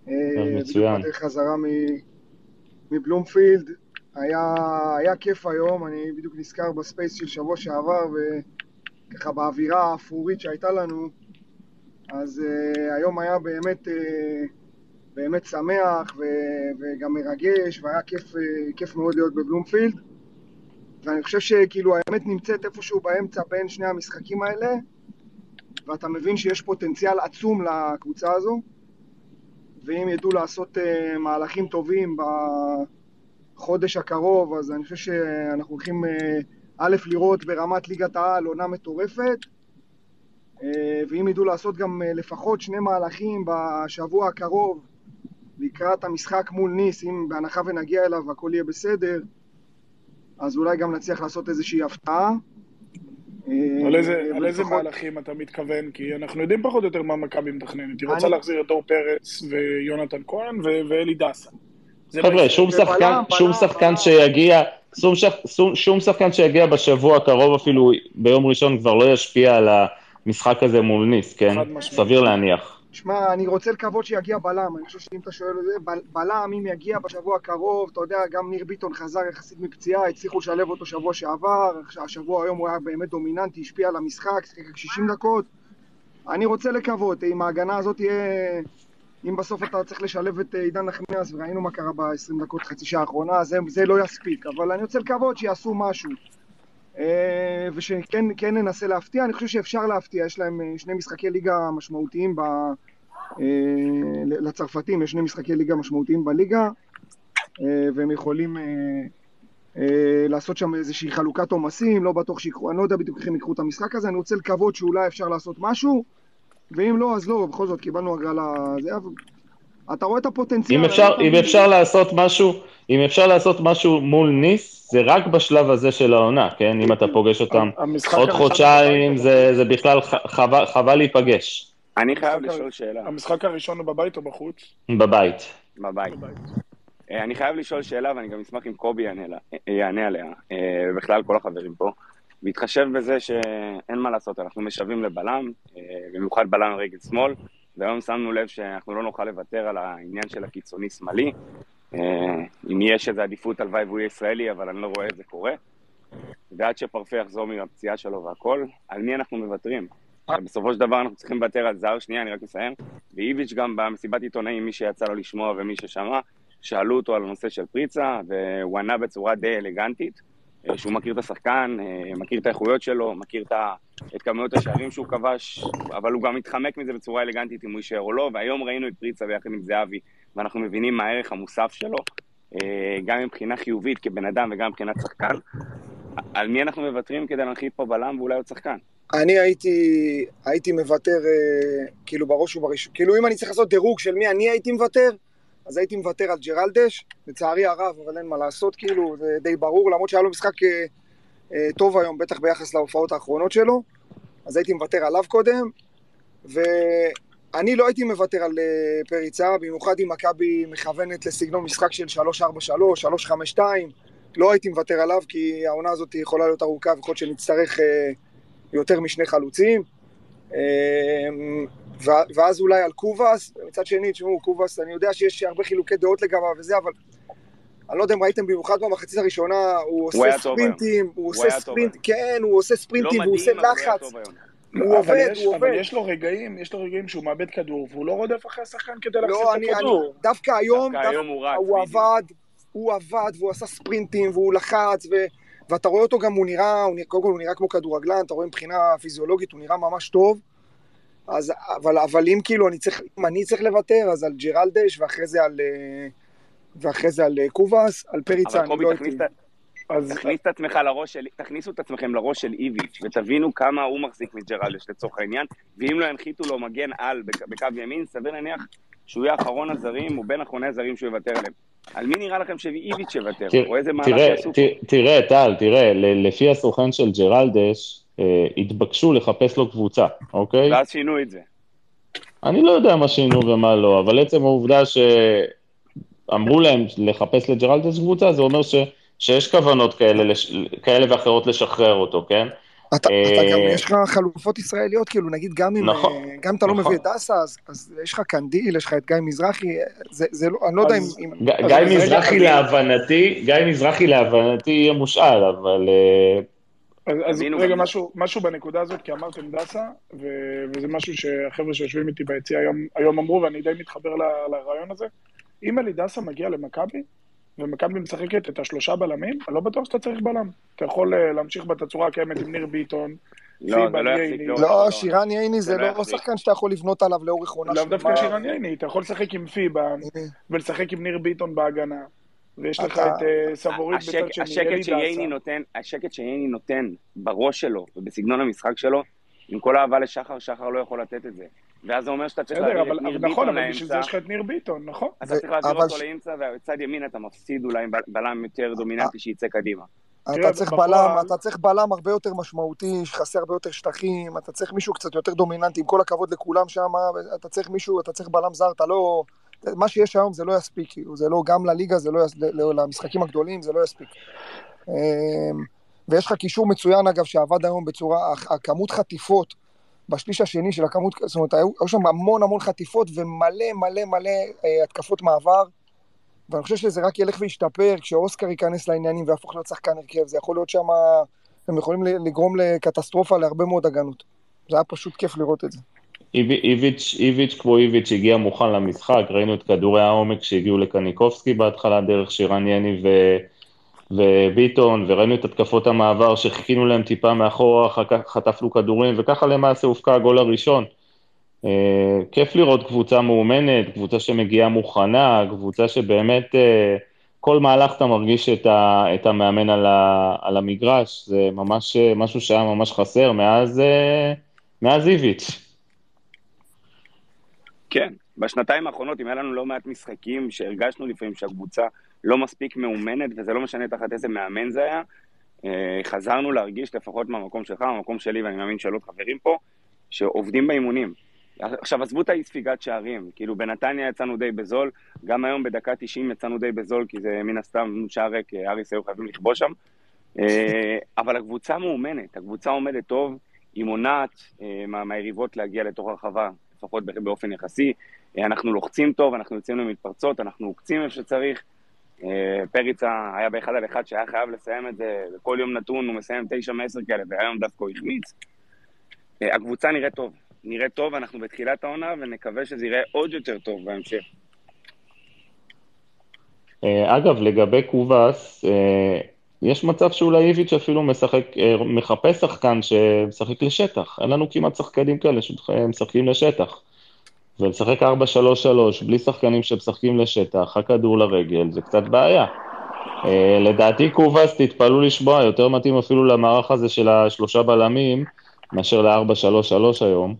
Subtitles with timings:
[0.08, 0.14] אה,
[0.56, 0.94] מצוין.
[0.94, 1.96] בדיוק בדרך חזרה מ-
[2.90, 3.70] מבלומפילד.
[4.14, 4.54] היה,
[4.98, 8.06] היה כיף היום, אני בדיוק נזכר ב space של שבוע שעבר,
[9.10, 11.08] וככה באווירה האפרורית שהייתה לנו,
[12.12, 13.90] אז אה, היום היה באמת, אה,
[15.14, 16.22] באמת שמח ו,
[16.80, 18.38] וגם מרגש, והיה כיף, אה,
[18.76, 20.00] כיף מאוד להיות בבלומפילד.
[21.04, 24.74] ואני חושב שכאילו האמת נמצאת איפשהו באמצע בין שני המשחקים האלה,
[25.86, 28.62] ואתה מבין שיש פוטנציאל עצום לקבוצה הזו,
[29.84, 32.16] ואם ידעו לעשות uh, מהלכים טובים
[33.56, 36.08] בחודש הקרוב, אז אני חושב שאנחנו הולכים uh,
[36.78, 39.38] א', לראות ברמת ליגת העל עונה מטורפת,
[40.56, 40.62] uh,
[41.08, 44.86] ואם ידעו לעשות גם uh, לפחות שני מהלכים בשבוע הקרוב
[45.58, 49.20] לקראת המשחק מול ניס, אם בהנחה ונגיע אליו והכל יהיה בסדר,
[50.38, 52.32] אז אולי גם נצליח לעשות איזושהי הפתעה.
[53.86, 55.90] על איזה, אה, על איזה ולפחות- מהלכים אתה מתכוון?
[55.90, 58.00] כי אנחנו יודעים פחות או יותר מה מכבי מתכננת.
[58.00, 61.50] היא רוצה אני- להחזיר את אור פרץ ויונתן כהן ואלי דסה.
[62.20, 63.96] חבר'ה, שום שחקן, שום בלם, שחקן.
[63.96, 64.62] שיגיע,
[65.00, 69.68] שום שח- שום- שום שחקן שיגיע בשבוע הקרוב אפילו ביום ראשון כבר לא ישפיע על
[70.26, 71.54] המשחק הזה מול ניס, כן?
[71.80, 72.78] סביר להניח.
[72.92, 76.50] שמע, אני רוצה לקוות שיגיע בלם, אני חושב שאם אתה שואל את זה, בל- בלם,
[76.58, 80.86] אם יגיע בשבוע הקרוב, אתה יודע, גם ניר ביטון חזר יחסית מפציעה, הצליחו לשלב אותו
[80.86, 81.70] שבוע שעבר,
[82.04, 85.44] השבוע היום הוא היה באמת דומיננטי, השפיע על המשחק, שיחק רק 60 דקות.
[86.30, 88.12] אני רוצה לקוות, אם ההגנה הזאת תהיה...
[89.24, 92.86] אם בסוף אתה צריך לשלב את אה, עידן נחמיאס, וראינו מה קרה ב-20 דקות, חצי
[92.86, 96.10] שעה האחרונה, זה, זה לא יספיק, אבל אני רוצה לקוות שיעשו משהו.
[96.98, 101.70] אה, ושכן כן ננסה להפתיע, אני חושב שאפשר להפתיע, יש להם אה, שני משחקי ליגה
[101.70, 102.42] משמעותיים ב...
[104.26, 106.68] לצרפתים יש שני משחקי ליגה משמעותיים בליגה
[107.94, 108.56] והם יכולים
[110.28, 113.52] לעשות שם איזושהי חלוקת עומסים, לא בטוח שיקחו, אני לא יודע בדיוק איך הם ייקחו
[113.52, 116.04] את המשחק הזה, אני רוצה לקוות שאולי אפשר לעשות משהו
[116.76, 118.90] ואם לא, אז לא, בכל זאת קיבלנו הגרלה זה,
[119.92, 120.78] אתה רואה את הפוטנציאל.
[120.78, 122.54] אם אפשר, אם אפשר לעשות משהו,
[122.90, 126.80] אם אפשר לעשות משהו מול ניס, זה רק בשלב הזה של העונה, כן?
[126.80, 127.70] אם אתה פוגש אותם
[128.16, 133.86] עוד חודשיים, זה, זה בכלל חבל, חבל להיפגש אני חייב לשאול שאלה, המשחק הראשון הוא
[133.86, 134.74] בבית או בחוץ?
[134.88, 135.54] בבית.
[135.78, 136.16] בבית.
[136.16, 136.38] בבית.
[137.10, 140.56] אה, אני חייב לשאול שאלה, ואני גם אשמח אם קובי יענה אה, יענה עליה, אה,
[140.90, 141.90] ובכלל כל החברים פה.
[142.42, 145.82] בהתחשב בזה שאין מה לעשות, אנחנו משווים לבלם, אה,
[146.14, 147.34] במיוחד בלם רגל שמאל,
[147.76, 151.32] והיום שמנו לב שאנחנו לא נוכל לוותר על העניין של הקיצוני שמאלי.
[151.94, 152.00] אה,
[152.70, 155.52] אם יש איזו עדיפות, הלוואי והוא יהיה ישראלי, אבל אני לא רואה את זה קורה.
[156.52, 159.86] ועד שפרפה יחזור מהפציעה שלו והכל, על מי אנחנו מוותרים?
[160.44, 162.74] בסופו של דבר אנחנו צריכים לוותר על זר, שנייה, אני רק מסיים.
[163.14, 166.20] ואיביץ' גם במסיבת עיתונאים, מי שיצא לו לשמוע ומי ששמע,
[166.62, 170.22] שאלו אותו על הנושא של פריצה, והוא ענה בצורה די אלגנטית,
[170.76, 173.44] שהוא מכיר את השחקן, אה, מכיר את האיכויות שלו, מכיר
[174.16, 178.00] את, כמויות השערים שהוא כבש, אבל הוא גם מתחמק מזה בצורה אלגנטית אם הוא יישאר
[178.00, 180.00] או לא, והיום ראינו את פריצה ביחד עם זהבי,
[180.36, 181.98] ואנחנו מבינים מה הערך המוסף שלו,
[182.54, 185.34] אה, גם מבחינה חיובית כבן אדם וגם מבחינת שחקן.
[186.34, 188.76] על מי אנחנו מוותרים כדי להנחית פה בלם ואולי עוד שחקן?
[189.14, 194.14] אני הייתי, הייתי מוותר, אה, כאילו בראש ובראשון, כאילו אם אני צריך לעשות דירוג של
[194.14, 195.08] מי אני הייתי מוותר,
[195.66, 199.90] אז הייתי מוותר על ג'רלדש, לצערי הרב, אבל אין מה לעשות, כאילו, זה די ברור,
[199.90, 200.84] למרות שהיה לו משחק אה,
[201.54, 203.82] אה, טוב היום, בטח ביחס להופעות האחרונות שלו,
[204.46, 205.70] אז הייתי מוותר עליו קודם,
[206.44, 208.64] ואני לא הייתי מוותר על אה,
[209.08, 212.44] פריצה, במיוחד אם מכבי מכוונת לסגנון משחק של 3-4-3,
[213.56, 213.60] 3-5-2,
[214.36, 218.10] לא הייתי מוותר עליו, כי העונה הזאת יכולה להיות ארוכה, ויכול להיות שנצטרך אה,
[218.72, 219.82] יותר משני חלוצים.
[220.54, 220.60] אה,
[222.34, 226.40] ואז אולי על קובאס, מצד שני, תשמעו, קובאס, אני יודע שיש הרבה חילוקי דעות לגביו
[226.58, 226.90] וזה, אבל
[227.90, 231.96] אני לא יודע אם ראיתם במיוחד במחצית הראשונה, הוא עושה ספרינטים, הוא הוא עושה ספרינט.
[232.02, 234.12] כן, הוא עושה לא ספרינטים, והוא עושה אבל הוא היה לחץ.
[234.74, 235.80] הוא אבל עובד, יש- הוא אבל עובד.
[235.80, 239.20] יש לו רגעים, יש לו רגעים שהוא מאבד כדור, והוא לא רודף אחרי השחקן כדי
[239.20, 240.14] להחזיר לא, את אני, אני, הכדור.
[240.22, 241.96] דווקא היום, דווקא היום הוא רץ, הוא בדיוק.
[241.96, 242.22] עבד,
[242.72, 245.14] הוא עבד, והוא עשה ספרינטים, והוא לחץ, ו...
[245.70, 248.34] ואתה רואה אותו גם, הוא נראה, הוא נראה, קודם כל הוא נראה כמו כדורגלן, אתה
[248.34, 250.40] רואה מבחינה פיזיולוגית, הוא נראה ממש טוב.
[251.28, 255.26] אז, אבל, אבל אם כאילו אני צריך, אם אני צריך לוותר, אז על ג'רלדש, ואחרי
[255.26, 256.06] זה על, אה,
[256.76, 259.16] ואחרי זה על אה, קובאס, על פריצה, אני קובי, לא הייתי.
[259.90, 264.00] אז תכניס את עצמך לראש של, תכניסו את עצמכם לראש של איביץ' ותבינו כמה הוא
[264.00, 265.46] מחזיק מג'רלדש לצורך העניין,
[265.78, 268.66] ואם לא ינחיתו לו מגן על בק- בקו ימין, סביר להניח
[269.06, 271.52] שהוא יהיה אחרון הזרים, או בין אחרוני הזרים שהוא יוותר עליהם.
[271.94, 273.48] על מי נראה לכם שאיביץ' יוותר?
[273.66, 274.52] או איזה מהלך תראה, יעשו
[274.88, 278.01] תראה, טל, תראה, ל- לפי הסוכן של ג'רלדש,
[278.56, 280.72] התבקשו לחפש לו קבוצה, אוקיי?
[280.72, 281.38] ואז שינו את זה.
[282.44, 288.32] אני לא יודע מה שינו ומה לא, אבל עצם העובדה שאמרו להם לחפש לג'רלדש קבוצה,
[288.32, 288.74] זה אומר ש...
[289.18, 290.56] שיש כוונות כאלה, לש...
[290.82, 292.48] כאלה ואחרות לשחרר אותו, כן?
[292.94, 296.50] אתה, אה, אתה גם, יש לך חלופות ישראליות, כאילו, נגיד, גם אם, נכון, אה, גם
[296.50, 296.92] אם אתה לא נכון.
[296.92, 299.66] מביא את דסה, אז, אז יש לך קנדיל, יש לך את גיא מזרחי,
[300.10, 301.34] זה, זה לא, אני לא יודע אם...
[301.66, 306.40] גיא מזרחי להבנתי, גיא מזרחי להבנתי יהיה מושאל, אבל אה,
[307.06, 309.82] אז, אז רגע, משהו, משהו בנקודה הזאת, כי אמרתם דסה,
[310.20, 310.26] ו,
[310.76, 315.06] וזה משהו שהחבר'ה שיושבים איתי ביציע היום, היום אמרו, ואני די מתחבר ל- לרעיון הזה.
[315.64, 317.02] אם אלי דסה מגיע למכבי,
[317.58, 320.48] ומכבי משחקת את השלושה בלמים, אני לא בטוח שאתה צריך בלם.
[320.76, 323.14] אתה יכול אה, להמשיך בתצורה הקיימת עם ניר ביטון,
[323.60, 324.46] לא, זה לא יחזיק ייני.
[324.46, 324.90] לאורך לא, העונה.
[324.90, 326.04] שירן ייני זה זה לא לא.
[326.04, 327.96] שחקן שאתה יכול לבנות עליו לאורך עונה לאו שלמה.
[327.96, 330.00] דווקא שירן ייני, אתה יכול לשחק עם פיבן,
[330.50, 332.04] ולשחק עם ניר ביטון בהגנה,
[332.58, 335.26] ויש לך את אה, סבורית בצד שני, השקט שייני.
[335.26, 339.02] נותן, השקט שייני נותן בראש שלו ובסגנון המשחק שלו,
[339.48, 341.44] עם כל האהבה לשחר, שחר לא יכול לתת את זה.
[341.84, 344.08] ואז זה אומר שאתה צריך להעביר אבל את ניר נכון, ביטון אבל בשביל זה לאמצע.
[344.08, 345.08] יש לך את ניר ביטון, נכון?
[345.22, 349.84] אתה צריך להעביר אותו לאמצע, ובצד ימין אתה מפסיד אולי בלם יותר דומיננטי שיצא קדימה.
[350.22, 354.72] אתה צריך בלם, אתה צריך בלם הרבה יותר משמעותי, שחסר הרבה יותר שטחים, אתה צריך
[354.72, 356.90] מישהו קצת יותר דומיננטי, עם כל הכבוד לכולם שם,
[357.34, 359.22] אתה צריך מישהו, אתה צריך בלם זר, אתה לא...
[359.76, 363.22] מה שיש היום זה לא יספיק, כאילו, זה לא, גם לליגה זה לא יספיק, למשחקים
[363.22, 364.08] הגדולים זה לא יספיק.
[364.88, 364.94] אמ,
[366.08, 369.54] ויש לך קישור מצוין אגב, שעבד היום בצורה, הכ- הכמות חטיפות,
[370.08, 374.30] בשליש השני של הכמות, זאת אומרת, היו, היו שם המון המון חטיפות ומלא מלא מלא
[374.64, 375.64] אה, התקפות מעבר.
[376.48, 380.56] ואני חושב שזה רק ילך וישתפר כשאוסקר ייכנס לעניינים ויהפוך להיות שחקן הרכב, זה יכול
[380.56, 380.86] להיות שם,
[381.68, 384.24] הם יכולים לגרום לקטסטרופה להרבה מאוד הגנות.
[384.70, 385.78] זה היה פשוט כיף לראות את זה.
[386.34, 392.00] איבי- איביץ', איביץ' כמו איביץ' הגיע מוכן למשחק, ראינו את כדורי העומק שהגיעו לקניקובסקי בהתחלה
[392.00, 393.36] דרך שירן יני ו...
[394.10, 399.86] וביטון, וראינו את התקפות המעבר שחיכינו להם טיפה מאחורה, אחר כך חטפנו כדורים, וככה למעשה
[399.86, 400.84] הופקע הגול הראשון.
[401.64, 401.70] אה,
[402.32, 406.96] כיף לראות קבוצה מאומנת, קבוצה שמגיעה מוכנה, קבוצה שבאמת אה,
[407.40, 412.12] כל מהלך אתה מרגיש את, ה, את המאמן על, ה, על המגרש, זה ממש אה,
[412.16, 414.32] משהו שהיה ממש חסר מאז, אה,
[414.82, 415.71] מאז איביץ'.
[417.92, 421.82] כן, בשנתיים האחרונות, אם היה לנו לא מעט משחקים שהרגשנו לפעמים שהקבוצה
[422.24, 425.02] לא מספיק מאומנת, וזה לא משנה תחת איזה מאמן זה היה,
[425.64, 429.58] אה, חזרנו להרגיש לפחות מהמקום שלך, מהמקום שלי, ואני מאמין עוד חברים פה,
[430.10, 431.14] שעובדים באימונים.
[431.60, 434.90] עכשיו, עזבו את האי ספיגת שערים, כאילו בנתניה יצאנו די בזול,
[435.24, 438.92] גם היום בדקה 90 יצאנו די בזול, כי זה מן הסתם שער ריק, אה, אריס
[438.92, 439.72] היו חייבים לכבוש שם.
[440.38, 443.38] אה, אבל הקבוצה מאומנת, הקבוצה עומדת טוב,
[443.74, 444.30] היא מונעת
[444.88, 446.50] מה- מהיריבות להגיע לתוך הרחבה,
[446.82, 447.92] לפחות באופן יחסי.
[448.38, 451.62] אה, אנחנו לוחצים טוב, אנחנו יוצאים למתפרצות, אנחנו עוקצים איפה שצריך.
[452.24, 456.14] אה, פריצה היה באחד על אחד שהיה חייב לסיים את זה, וכל יום נתון הוא
[456.14, 458.34] מסיים תשע מעשר כאלה, והיום דווקא הוא החמיץ.
[459.42, 460.32] אה, הקבוצה נראית טוב,
[460.64, 464.22] נראית טוב, אנחנו בתחילת העונה, ונקווה שזה יראה עוד יותר טוב בהמשך.
[467.06, 468.64] אגב, לגבי קובאס,
[469.62, 474.18] יש מצב שאולי איביץ' אפילו משחק, אה, מחפש שחקן שמשחק לשטח.
[474.20, 476.80] אין לנו כמעט שחקנים כאלה שמשחקים לשטח.
[477.60, 482.46] ולשחק 4-3-3 בלי שחקנים שמשחקים לשטח, הכדור לרגל, זה קצת בעיה.
[483.24, 488.24] אה, לדעתי קובאס, תתפלאו לשמוע, יותר מתאים אפילו למערך הזה של השלושה בלמים,
[488.72, 490.34] מאשר ל-4-3-3 היום.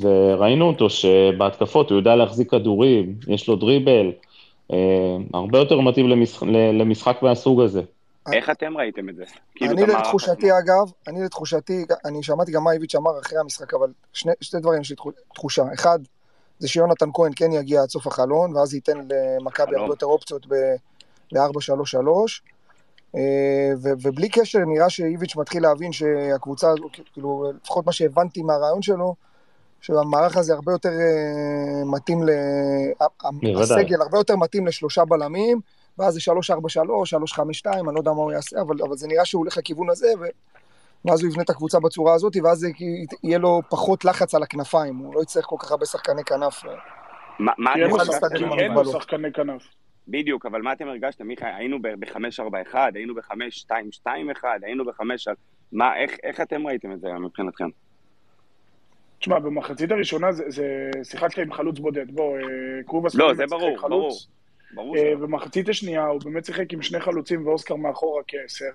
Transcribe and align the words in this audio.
וראינו 0.00 0.68
אותו 0.68 0.90
שבהתקפות 0.90 1.90
הוא 1.90 1.98
יודע 1.98 2.16
להחזיק 2.16 2.50
כדורים, 2.50 3.14
יש 3.28 3.48
לו 3.48 3.56
דריבל, 3.56 4.12
אה, 4.72 5.16
הרבה 5.34 5.58
יותר 5.58 5.80
מתאים 5.80 6.08
למשחק, 6.50 7.22
מהסוג 7.22 7.60
הזה. 7.60 7.82
איך 8.32 8.50
אתם 8.50 8.76
ראיתם 8.76 9.08
את 9.08 9.16
זה? 9.16 9.24
כאילו, 9.54 9.72
אני 9.72 9.86
לתחושתי. 9.86 10.58
אגב, 10.58 10.92
אני 11.08 11.24
לתחושתי, 11.24 11.84
אני 12.04 12.22
שמעתי 12.22 12.52
גם 12.52 12.64
מה 12.64 12.72
איביץ' 12.72 12.94
אמר 12.94 13.20
אחרי 13.20 13.38
המשחק, 13.38 13.74
אבל 13.74 13.92
שני, 14.12 14.32
דברים 14.60 14.82
יש 14.82 14.90
לי 14.90 14.96
תחו- 14.96 15.10
תחושה. 15.34 15.64
אחד, 15.74 15.98
זה 16.58 16.68
שיונתן 16.68 17.08
כהן 17.14 17.32
כן 17.36 17.52
יגיע 17.52 17.82
עד 17.82 17.88
סוף 17.88 18.06
החלון, 18.06 18.56
ואז 18.56 18.74
ייתן 18.74 18.98
למכבי. 18.98 19.76
הרבה 19.76 19.92
יותר 19.92 20.06
אופציות 20.06 20.46
ב-4-3-3. 20.46 23.16
ובלי 23.82 24.28
קשר, 24.28 24.58
נראה 24.58 24.90
שאיביץ' 24.90 25.36
מתחיל 25.36 25.62
להבין 25.62 25.92
שהקבוצה, 25.92 26.70
הזו, 26.70 26.82
כאילו, 27.12 27.52
לפחות 27.62 27.86
מה 27.86 27.92
שהבנתי 27.92 28.42
מהרעיון 28.42 28.82
שלו, 28.82 29.14
שהמערך 29.80 30.36
הזה 30.36 30.54
הרבה 30.54 30.72
יותר 30.72 30.88
אה, 30.88 31.84
מתאים 31.84 32.22
ל... 32.22 32.30
הסגל 33.62 34.02
הרבה 34.02 34.18
יותר 34.18 34.36
מתאים 34.36 34.66
לשלושה 34.66 35.04
בלמים, 35.04 35.60
ואז 35.98 36.14
זה 36.14 36.20
3-4-3, 36.32 36.34
3-5-2, 37.66 37.70
אני 37.74 37.94
לא 37.94 37.98
יודע 37.98 38.12
מה 38.12 38.22
הוא 38.22 38.32
יעשה, 38.32 38.60
אבל, 38.60 38.76
אבל 38.82 38.96
זה 38.96 39.08
נראה 39.08 39.24
שהוא 39.24 39.40
הולך 39.40 39.58
לכיוון 39.58 39.90
הזה, 39.90 40.08
ו... 40.20 40.24
ואז 41.04 41.22
הוא 41.22 41.30
יבנה 41.30 41.42
את 41.42 41.50
הקבוצה 41.50 41.80
בצורה 41.80 42.14
הזאת, 42.14 42.36
ואז 42.44 42.58
זה, 42.58 42.68
יהיה 43.22 43.38
לו 43.38 43.60
פחות 43.68 44.04
לחץ 44.04 44.34
על 44.34 44.42
הכנפיים, 44.42 44.96
הוא 44.96 45.14
לא 45.14 45.22
יצטרך 45.22 45.44
כל 45.44 45.56
כך 45.58 45.70
הרבה 45.70 45.86
שחקני 45.86 46.24
כנף. 46.24 46.62
מה 47.38 47.52
אתם 47.74 47.80
עם 48.36 48.58
אין 48.58 48.72
לו. 48.72 48.84
שחקני 48.84 49.32
כנף. 49.32 49.62
בדיוק, 50.08 50.46
אבל 50.46 50.62
מה 50.62 50.72
אתם 50.72 50.88
הרגשתם, 50.88 51.26
מיכאל? 51.26 51.48
היינו 51.56 51.82
ב-541, 51.82 52.74
היינו 52.94 53.14
ב-5221, 53.14 54.44
היינו 54.62 54.84
ב-5... 54.84 55.00
מה, 55.72 55.96
איך, 55.96 56.16
איך 56.22 56.40
אתם 56.40 56.66
ראיתם 56.66 56.92
את 56.92 57.00
זה 57.00 57.12
מבחינתכם? 57.12 57.68
תשמע, 59.18 59.38
במחצית 59.38 59.92
הראשונה 59.92 60.32
זה, 60.32 60.44
זה 60.48 60.90
שיחקת 61.02 61.38
עם 61.38 61.52
חלוץ 61.52 61.78
בודד. 61.78 62.10
בוא, 62.10 62.38
אה, 62.38 62.42
קובאס 62.86 63.14
לא, 63.14 63.34
זה 63.34 63.44
ברור, 63.46 63.78
חלוץ. 63.78 63.90
ברור. 63.90 64.12
ברור 64.74 64.96
אה. 64.96 65.16
במחצית 65.16 65.68
השנייה 65.68 66.06
הוא 66.06 66.20
באמת 66.24 66.44
שיחק 66.44 66.72
עם 66.72 66.82
שני 66.82 67.00
חלוצים 67.00 67.46
ואוסקר 67.46 67.76
מאחורה 67.76 68.22
כעשר. 68.28 68.70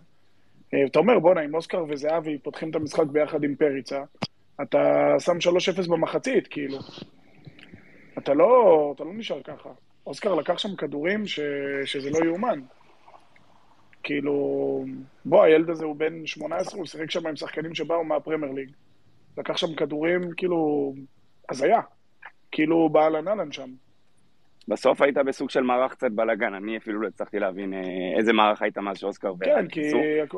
אה, 0.74 0.86
אתה 0.86 1.00
אומר, 1.00 1.20
בואנה, 1.20 1.46
אם 1.46 1.56
אוסקר 1.56 1.86
וזהבי 1.90 2.38
פותחים 2.38 2.70
את 2.70 2.76
המשחק 2.76 3.06
ביחד 3.06 3.44
עם 3.44 3.56
פריצה, 3.56 4.04
אתה 4.62 4.80
שם 5.20 5.38
3-0 5.86 5.90
במחצית, 5.90 6.48
כאילו. 6.48 6.78
אתה 8.18 8.34
לא, 8.34 8.94
אתה 8.96 9.04
לא 9.04 9.14
נשאר 9.14 9.42
ככה. 9.44 9.70
אוסקר 10.08 10.36
לקח 10.36 10.58
שם 10.58 10.76
כדורים 10.76 11.28
ש... 11.28 11.40
שזה 11.86 12.10
לא 12.10 12.26
יאומן. 12.26 12.60
כאילו, 14.04 14.86
בוא, 15.26 15.44
הילד 15.44 15.70
הזה 15.70 15.86
הוא 15.86 15.96
בן 15.96 16.26
18, 16.26 16.80
הוא 16.80 16.86
שיחק 16.86 17.12
שם 17.12 17.28
עם 17.28 17.36
שחקנים 17.36 17.76
שבאו 17.76 18.04
מהפרמייר 18.04 18.52
ליג. 18.52 18.72
לקח 19.38 19.58
שם 19.58 19.76
כדורים, 19.76 20.22
כאילו, 20.38 20.94
הזיה. 21.50 21.82
כאילו, 22.52 22.76
הוא 22.76 22.92
באהלן 22.92 23.28
אהלן 23.28 23.52
שם. 23.52 23.70
בסוף 24.68 25.02
היית 25.02 25.18
בסוג 25.18 25.50
של 25.50 25.62
מערך 25.62 25.92
קצת 25.92 26.12
בלאגן, 26.12 26.54
אני 26.54 26.78
אפילו 26.78 27.02
לא 27.02 27.08
הצלחתי 27.08 27.40
להבין 27.40 27.74
אה, 27.74 27.80
איזה 28.18 28.34
מערך 28.34 28.62
היית 28.62 28.78
מאז 28.78 28.98
שאוסקר 28.98 29.34
כן, 29.42 29.68
כי 29.68 29.82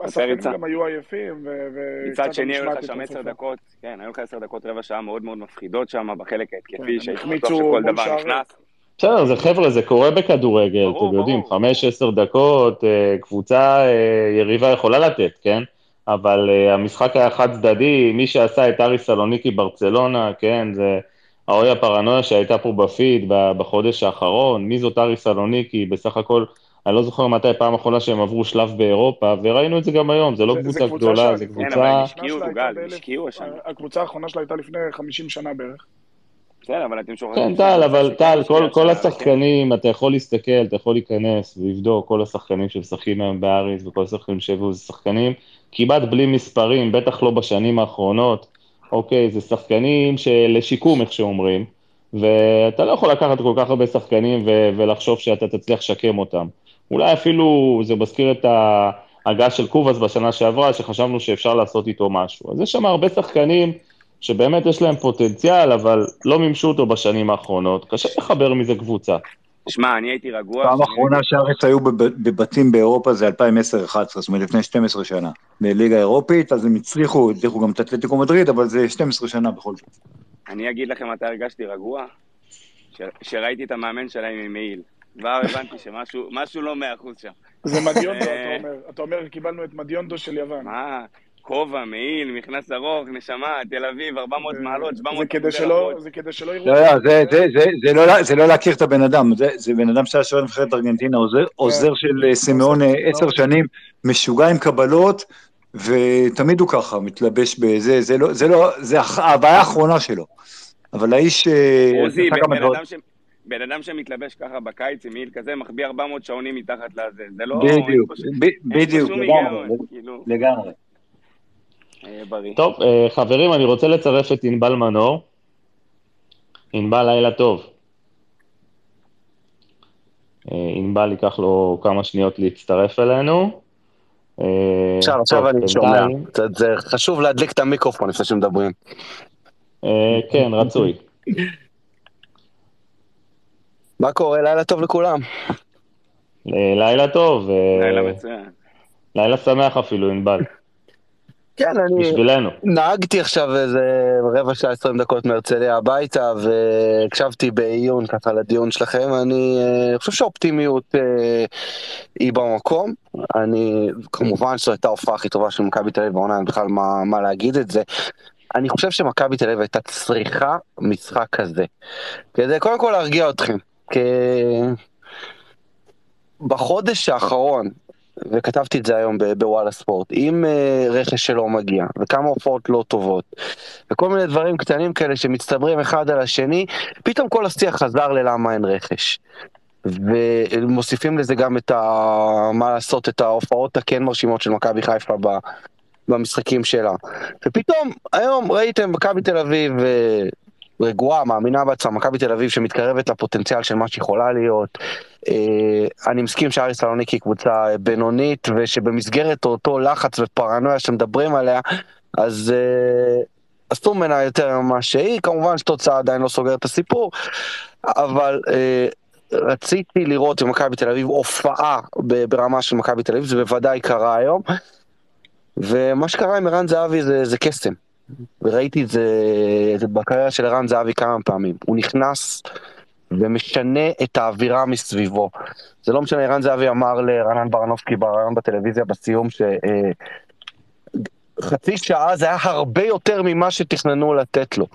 השחקנים 0.04 0.38
גם 0.54 0.64
היו 0.64 0.86
עייפים, 0.86 1.34
ו... 1.46 1.70
מצד 2.12 2.34
שני, 2.34 2.56
היו 2.56 2.66
לך 2.66 2.84
שם 2.84 3.02
עשר 3.02 3.22
דקות, 3.22 3.60
כן, 3.82 4.02
היו 4.02 4.10
לך 4.10 4.20
עשר 4.20 4.40
דקות, 4.40 4.66
רבע 4.66 4.84
שעה 4.84 5.02
מאוד 5.02 5.24
מאוד 5.24 5.38
מפחידות 5.38 5.90
שם, 5.90 6.08
בחלק 6.18 6.54
ההתקפי, 6.54 7.00
כן, 7.00 7.00
שהייתי 7.00 7.28
בטוח 7.28 7.50
שכל 7.50 7.82
דבר 7.82 8.16
נכנס. 8.16 8.56
בסדר, 8.98 9.26
זה 9.26 9.36
חבר'ה, 9.36 9.70
זה 9.70 9.82
קורה 9.82 10.12
בכדורגל, 10.12 10.92
אתם 10.98 11.16
יודעים, 11.16 11.46
חמש, 11.46 11.84
עשר 11.84 12.10
דקות, 12.10 12.84
אה, 12.84 13.16
קבוצה 13.22 13.86
אה, 13.86 14.30
יריבה 14.40 14.68
יכולה 14.68 15.00
לתת, 15.00 15.32
כן? 15.44 15.64
אבל 16.08 16.50
המשחק 16.70 17.16
היה 17.16 17.30
חד 17.30 17.54
צדדי, 17.54 18.12
מי 18.14 18.28
שעשה 18.28 18.70
את 18.70 18.82
אריס 18.82 19.06
סלוניקי 19.06 19.52
ברצלונה, 19.52 20.32
כן, 20.40 20.74
זה... 20.74 21.00
האוי 21.48 21.70
הפרנויה 21.70 22.24
שהייתה 22.24 22.58
פה 22.58 22.72
בפיד 22.72 23.26
בחודש 23.28 24.04
האחרון, 24.04 24.66
מי 24.66 24.80
זאת 24.80 24.98
ארי 24.98 25.18
סלוניקי, 25.18 25.86
בסך 25.86 26.18
הכל, 26.18 26.46
אני 26.86 26.96
לא 26.96 27.04
זוכר 27.04 27.28
מתי 27.28 27.48
פעם 27.58 27.74
אחרונה 27.74 28.00
שהם 28.00 28.22
עברו 28.22 28.46
שלב 28.46 28.74
באירופה, 28.78 29.34
וראינו 29.44 29.78
את 29.78 29.84
זה 29.84 29.92
גם 29.92 30.10
היום, 30.10 30.36
זה 30.36 30.46
לא 30.46 30.56
קבוצה 30.62 30.88
גדולה, 30.88 31.38
זה 31.38 31.46
קבוצה... 31.46 31.70
כן, 31.70 31.80
אבל 31.80 31.88
הם 31.88 32.04
השקיעו, 32.04 32.40
גל, 32.54 32.74
הם 32.78 32.88
השקיעו 32.88 33.28
השנה. 33.28 33.48
הקבוצה 33.66 34.02
האחרונה 34.02 34.30
שלה 34.30 34.42
הייתה 34.42 34.56
לפני 34.56 34.80
50 34.92 35.30
שנה 35.30 35.54
בערך. 35.54 35.86
בסדר, 36.62 36.86
אבל 36.86 37.00
אתם 37.00 37.16
שוכחים... 37.16 37.44
כן, 37.44 37.56
טל, 37.56 37.84
אבל 37.84 38.14
טל, 38.14 38.42
כל 38.72 38.90
השחקנים, 38.90 39.74
אתה 39.74 39.88
יכול 39.88 40.12
להסתכל, 40.12 40.64
אתה 40.68 40.76
יכול 40.76 40.96
להיכנס 40.96 41.58
ולבדוק, 41.58 42.08
כל 42.08 42.22
השחקנים 42.22 42.70
שמשחקים 42.70 43.22
היום 43.22 43.42
באריס 43.42 43.86
וכל 43.86 44.04
השחקנים 44.04 44.40
שהביאו, 44.40 44.74
זה 44.74 44.80
שחקנים 44.80 45.34
כמעט 45.72 46.02
בלי 46.02 46.26
מספרים, 46.26 46.92
בטח 46.92 47.24
לא 47.24 47.32
בשנים 47.32 47.80
האחרונות. 47.80 48.53
אוקיי, 48.94 49.32
זה 49.32 49.42
שחקנים 49.42 50.16
לשיקום, 50.50 51.02
איך 51.02 51.14
שאומרים, 51.14 51.66
ואתה 52.14 52.86
לא 52.86 52.92
יכול 52.92 53.12
לקחת 53.12 53.38
כל 53.38 53.54
כך 53.58 53.70
הרבה 53.70 53.88
שחקנים 53.88 54.44
ו- 54.46 54.70
ולחשוב 54.78 55.20
שאתה 55.20 55.48
תצליח 55.48 55.80
לשקם 55.80 56.18
אותם. 56.18 56.48
אולי 56.92 57.14
אפילו, 57.14 57.80
זה 57.84 57.96
מזכיר 57.96 58.32
את 58.32 58.46
ההגעה 58.46 59.50
של 59.50 59.68
קובאס 59.68 59.98
בשנה 59.98 60.32
שעברה, 60.32 60.74
שחשבנו 60.74 61.20
שאפשר 61.20 61.54
לעשות 61.54 61.88
איתו 61.88 62.10
משהו. 62.10 62.52
אז 62.52 62.62
יש 62.62 62.72
שם 62.72 62.86
הרבה 62.86 63.10
שחקנים 63.10 63.74
שבאמת 64.22 64.66
יש 64.66 64.82
להם 64.82 64.96
פוטנציאל, 64.96 65.72
אבל 65.72 66.08
לא 66.26 66.40
מימשו 66.40 66.68
אותו 66.68 66.86
בשנים 66.86 67.30
האחרונות. 67.30 67.86
קשה 67.90 68.10
לחבר 68.18 68.54
מזה 68.54 68.76
קבוצה. 68.76 69.18
שמע, 69.70 69.98
אני 69.98 70.10
הייתי 70.10 70.32
רגוע. 70.32 70.64
פעם 70.64 70.82
אחרונה 70.82 71.18
שהארץ 71.22 71.64
היו 71.64 71.80
בבתים 72.24 72.72
באירופה 72.72 73.14
זה 73.14 73.28
2010-2011, 73.28 73.32
זאת 74.06 74.28
אומרת 74.28 74.42
לפני 74.42 74.64
12 74.64 75.06
שנה. 75.06 75.32
בליגה 75.62 75.96
האירופית, 75.96 76.52
אז 76.52 76.66
הם 76.66 76.76
הצליחו, 76.76 77.32
הצליחו 77.32 77.60
גם 77.60 77.72
את 77.72 77.82
אתלטיקו 77.82 78.18
מדריד, 78.18 78.50
אבל 78.50 78.66
זה 78.66 78.90
12 78.90 79.28
שנה 79.28 79.52
בכל 79.52 79.76
זאת. 79.76 79.98
אני 80.50 80.70
אגיד 80.70 80.88
לכם 80.88 81.12
מתי 81.12 81.26
הרגשתי 81.26 81.66
רגוע, 81.66 82.06
שראיתי 83.22 83.64
את 83.64 83.72
המאמן 83.72 84.10
שלהם 84.10 84.40
עם 84.46 84.54
מעיל. 84.54 84.82
כבר 85.20 85.42
הבנתי 85.44 85.78
שמשהו 85.78 86.62
לא 86.62 86.76
מאה 86.76 86.94
אחוז 86.94 87.16
שם. 87.18 87.32
זה 87.64 87.82
מדיונדו, 87.82 88.24
אתה 88.24 88.56
אומר. 88.58 88.76
אתה 88.90 89.02
אומר, 89.02 89.28
קיבלנו 89.28 89.64
את 89.64 89.74
מדיונדו 89.74 90.18
של 90.18 90.38
יוון. 90.38 90.66
מה? 90.66 91.06
כובע, 91.46 91.86
מעיל, 91.86 92.32
מכנס 92.32 92.72
ארוך, 92.72 93.08
נשמה, 93.12 93.48
תל 93.70 93.86
אביב, 93.86 94.18
400 94.18 94.56
מעלות, 94.60 94.98
700 94.98 95.18
זה 95.20 95.26
כדי 95.26 95.52
שלא, 95.52 95.94
זה 96.00 96.12
כדי 96.12 96.32
שלא 96.32 96.52
יראו... 96.52 96.66
לא, 96.66 96.74
לא, 96.74 97.00
זה, 97.00 97.24
זה, 97.32 97.46
זה, 97.54 97.66
זה, 97.86 97.94
לא, 97.94 98.24
זה 98.24 98.36
לא 98.36 98.46
להכיר 98.46 98.74
את 98.74 98.82
הבן 98.82 99.02
אדם, 99.02 99.36
זה, 99.36 99.50
זה 99.56 99.74
בן 99.74 99.90
אדם 99.90 100.06
שהיה 100.06 100.24
שוער 100.24 100.44
נבחרת 100.44 100.74
ארגנטינה, 100.74 101.18
עוזר, 101.18 101.46
עוזר 101.56 101.94
של 101.96 102.34
סימאון 102.34 102.80
עשר 103.06 103.30
שנים, 103.30 103.66
משוגע 104.04 104.48
עם 104.48 104.58
קבלות, 104.58 105.26
ותמיד 105.74 106.60
הוא 106.60 106.68
ככה, 106.68 107.00
מתלבש 107.00 107.60
בזה, 107.60 108.02
זה 108.02 108.18
לא, 108.18 108.34
זה 108.34 108.48
לא, 108.48 108.70
זה 108.78 108.98
הבעיה 109.18 109.58
האחרונה 109.58 110.00
שלו. 110.00 110.26
אבל 110.94 111.14
האיש... 111.14 111.48
עוזי, 112.04 112.30
בן 112.30 112.64
אדם 112.64 112.86
ש... 112.86 112.94
בן 113.46 113.62
אדם 113.62 113.84
שמתלבש 113.84 114.36
ככה 114.36 114.60
בקיץ 114.60 115.06
עם 115.06 115.14
מעיל 115.14 115.30
כזה, 115.34 115.56
מחביא 115.56 115.86
400 115.86 116.26
שעונים 116.26 116.56
מתחת 116.56 116.92
לזה, 116.94 117.24
זה 117.38 117.46
לא... 117.46 117.60
בדיוק, 117.60 118.14
בדיוק, 118.66 119.12
לגמרי, 119.12 119.68
לגמרי. 120.28 120.72
בריא. 122.30 122.56
טוב, 122.56 122.76
חברים, 123.10 123.54
אני 123.54 123.66
רוצה 123.66 123.88
לצרף 123.88 124.32
את 124.32 124.44
ענבל 124.44 124.76
מנור. 124.76 125.24
ענבל, 126.74 127.06
לילה 127.06 127.32
טוב. 127.32 127.64
ענבל 130.52 131.12
ייקח 131.12 131.40
לו 131.40 131.80
כמה 131.84 132.04
שניות 132.04 132.40
להצטרף 132.40 133.00
אלינו. 133.00 133.62
עכשיו, 134.98 135.22
עכשיו 135.22 135.50
אני 135.50 135.68
שומע. 135.68 136.06
זה 136.56 136.74
חשוב 136.78 137.22
להדליק 137.22 137.52
את 137.52 137.60
המיקרופון 137.60 138.10
לפני 138.10 138.26
שמדברים. 138.26 138.72
כן, 140.32 140.52
רצוי. 140.54 140.94
מה 144.00 144.12
קורה? 144.14 144.42
לילה 144.42 144.64
טוב 144.64 144.82
לכולם. 144.82 145.20
לילה 146.46 147.08
טוב. 147.08 147.50
לילה 147.82 148.02
מצוין. 148.02 148.50
לילה 149.16 149.38
שמח 149.38 149.78
אפילו, 149.78 150.10
ענבל. 150.10 150.40
כן, 151.58 151.74
אני 151.78 152.10
בשבילנו. 152.10 152.50
נהגתי 152.64 153.20
עכשיו 153.20 153.56
איזה 153.56 153.80
רבע 154.36 154.56
שעה 154.56 154.72
עשרים 154.72 154.98
דקות 154.98 155.26
מהרצליה 155.26 155.78
הביתה 155.78 156.34
והקשבתי 156.38 157.52
בעיון 157.52 158.08
ככה 158.08 158.34
לדיון 158.34 158.72
שלכם, 158.72 159.14
אני 159.22 159.60
uh, 159.96 160.00
חושב 160.00 160.12
שהאופטימיות 160.12 160.84
uh, 160.96 160.98
היא 162.20 162.34
במקום, 162.34 162.94
אני 163.36 163.90
כמובן 164.12 164.58
שזו 164.58 164.72
הייתה 164.72 164.88
ההופעה 164.88 165.16
הכי 165.16 165.30
טובה 165.30 165.52
של 165.52 165.64
מכבי 165.64 165.92
תל 165.92 166.02
אביב 166.02 166.14
בעונה, 166.14 166.38
אין 166.38 166.46
בכלל 166.46 166.68
מה, 166.68 167.04
מה 167.06 167.22
להגיד 167.22 167.58
את 167.58 167.72
זה. 167.72 167.82
אני 168.56 168.70
חושב 168.70 168.92
שמכבי 168.92 169.38
תל 169.38 169.46
אביב 169.46 169.60
הייתה 169.60 169.80
צריכה 169.82 170.58
משחק 170.80 171.28
כזה, 171.32 171.66
כדי 172.34 172.60
קודם 172.60 172.80
כל 172.80 172.92
להרגיע 172.92 173.30
אתכם, 173.30 173.58
כי 173.92 174.00
בחודש 176.42 177.10
האחרון 177.10 177.70
וכתבתי 178.32 178.78
את 178.78 178.86
זה 178.86 178.96
היום 178.96 179.18
בוואלה 179.38 179.72
ספורט, 179.72 180.12
אם 180.12 180.46
uh, 180.46 180.92
רכש 180.92 181.26
שלו 181.26 181.50
מגיע, 181.50 181.86
וכמה 182.00 182.28
הופעות 182.28 182.70
לא 182.70 182.84
טובות, 182.88 183.26
וכל 183.92 184.10
מיני 184.10 184.28
דברים 184.28 184.58
קטנים 184.58 184.94
כאלה 184.94 185.16
שמצטברים 185.16 185.80
אחד 185.80 186.10
על 186.10 186.20
השני, 186.20 186.66
פתאום 187.04 187.30
כל 187.30 187.46
השיח 187.46 187.76
חזר 187.76 188.08
ללמה 188.12 188.54
אין 188.54 188.66
רכש. 188.66 189.20
ומוסיפים 189.86 191.18
לזה 191.18 191.36
גם 191.36 191.58
את 191.58 191.72
ה... 191.72 191.82
מה 192.54 192.74
לעשות, 192.74 193.10
את 193.10 193.22
ההופעות 193.22 193.78
הכן 193.78 194.04
מרשימות 194.04 194.42
של 194.42 194.50
מכבי 194.50 194.82
חיפה 194.82 195.14
ב... 195.22 195.28
במשחקים 196.08 196.64
שלה. 196.64 196.92
ופתאום, 197.48 197.92
היום 198.14 198.52
ראיתם 198.52 198.92
מכבי 198.92 199.22
תל 199.22 199.38
אביב 199.38 199.74
רגועה, 200.82 201.26
מאמינה 201.26 201.66
בעצמה, 201.66 201.92
מכבי 201.92 202.18
תל 202.18 202.32
אביב 202.32 202.50
שמתקרבת 202.50 203.10
לפוטנציאל 203.10 203.64
של 203.64 203.76
מה 203.76 203.88
שיכולה 203.88 204.32
להיות. 204.32 204.78
אני 206.08 206.22
מסכים 206.22 206.52
שאריס 206.52 206.78
סלוניקי 206.78 207.16
היא 207.16 207.22
קבוצה 207.22 207.66
בינונית, 207.80 208.48
ושבמסגרת 208.56 209.46
אותו 209.46 209.80
לחץ 209.80 210.20
ופרנויה 210.20 210.80
שמדברים 210.80 211.36
עליה, 211.36 211.60
אז 212.18 212.54
עשו 213.70 213.94
ממנה 213.94 214.24
יותר 214.24 214.60
ממה 214.60 214.82
שהיא, 214.82 215.20
כמובן 215.24 215.58
שתוצאה 215.58 215.98
עדיין 215.98 216.22
לא 216.22 216.28
סוגרת 216.28 216.60
את 216.60 216.66
הסיפור, 216.66 217.12
אבל 217.86 218.42
רציתי 219.32 220.06
לראות 220.06 220.44
במכבי 220.44 220.76
תל 220.76 220.90
אביב 220.90 221.08
הופעה 221.08 221.80
ברמה 222.30 222.62
של 222.62 222.76
מכבי 222.76 223.04
תל 223.04 223.12
אביב, 223.12 223.26
זה 223.26 223.36
בוודאי 223.36 223.80
קרה 223.80 224.16
היום, 224.16 224.42
ומה 225.58 226.08
שקרה 226.08 226.38
עם 226.38 226.48
ערן 226.48 226.68
זהבי 226.68 227.02
זה, 227.02 227.26
זה 227.26 227.38
קסם. 227.38 227.74
וראיתי 228.42 228.84
את 228.84 228.90
זה, 228.90 229.06
זה 229.78 229.88
בקריירה 229.88 230.32
של 230.32 230.46
ערן 230.46 230.68
זהבי 230.68 230.94
כמה 230.94 231.18
פעמים. 231.26 231.56
הוא 231.66 231.76
נכנס 231.76 232.44
ומשנה 233.12 233.90
את 234.04 234.18
האווירה 234.18 234.66
מסביבו. 234.66 235.30
זה 235.84 235.94
לא 235.94 236.02
משנה, 236.02 236.24
ערן 236.24 236.42
זהבי 236.42 236.70
אמר 236.70 236.94
לרנן 237.02 237.50
ברנובסקי 237.50 237.96
בריאיון 237.96 238.36
בטלוויזיה 238.36 238.86
בסיום 238.86 239.28
שחצי 241.40 241.78
שעה 241.78 242.16
זה 242.16 242.26
היה 242.26 242.38
הרבה 242.42 242.84
יותר 242.84 243.22
ממה 243.24 243.52
שתכננו 243.52 244.14
לתת 244.14 244.58
לו. 244.58 244.68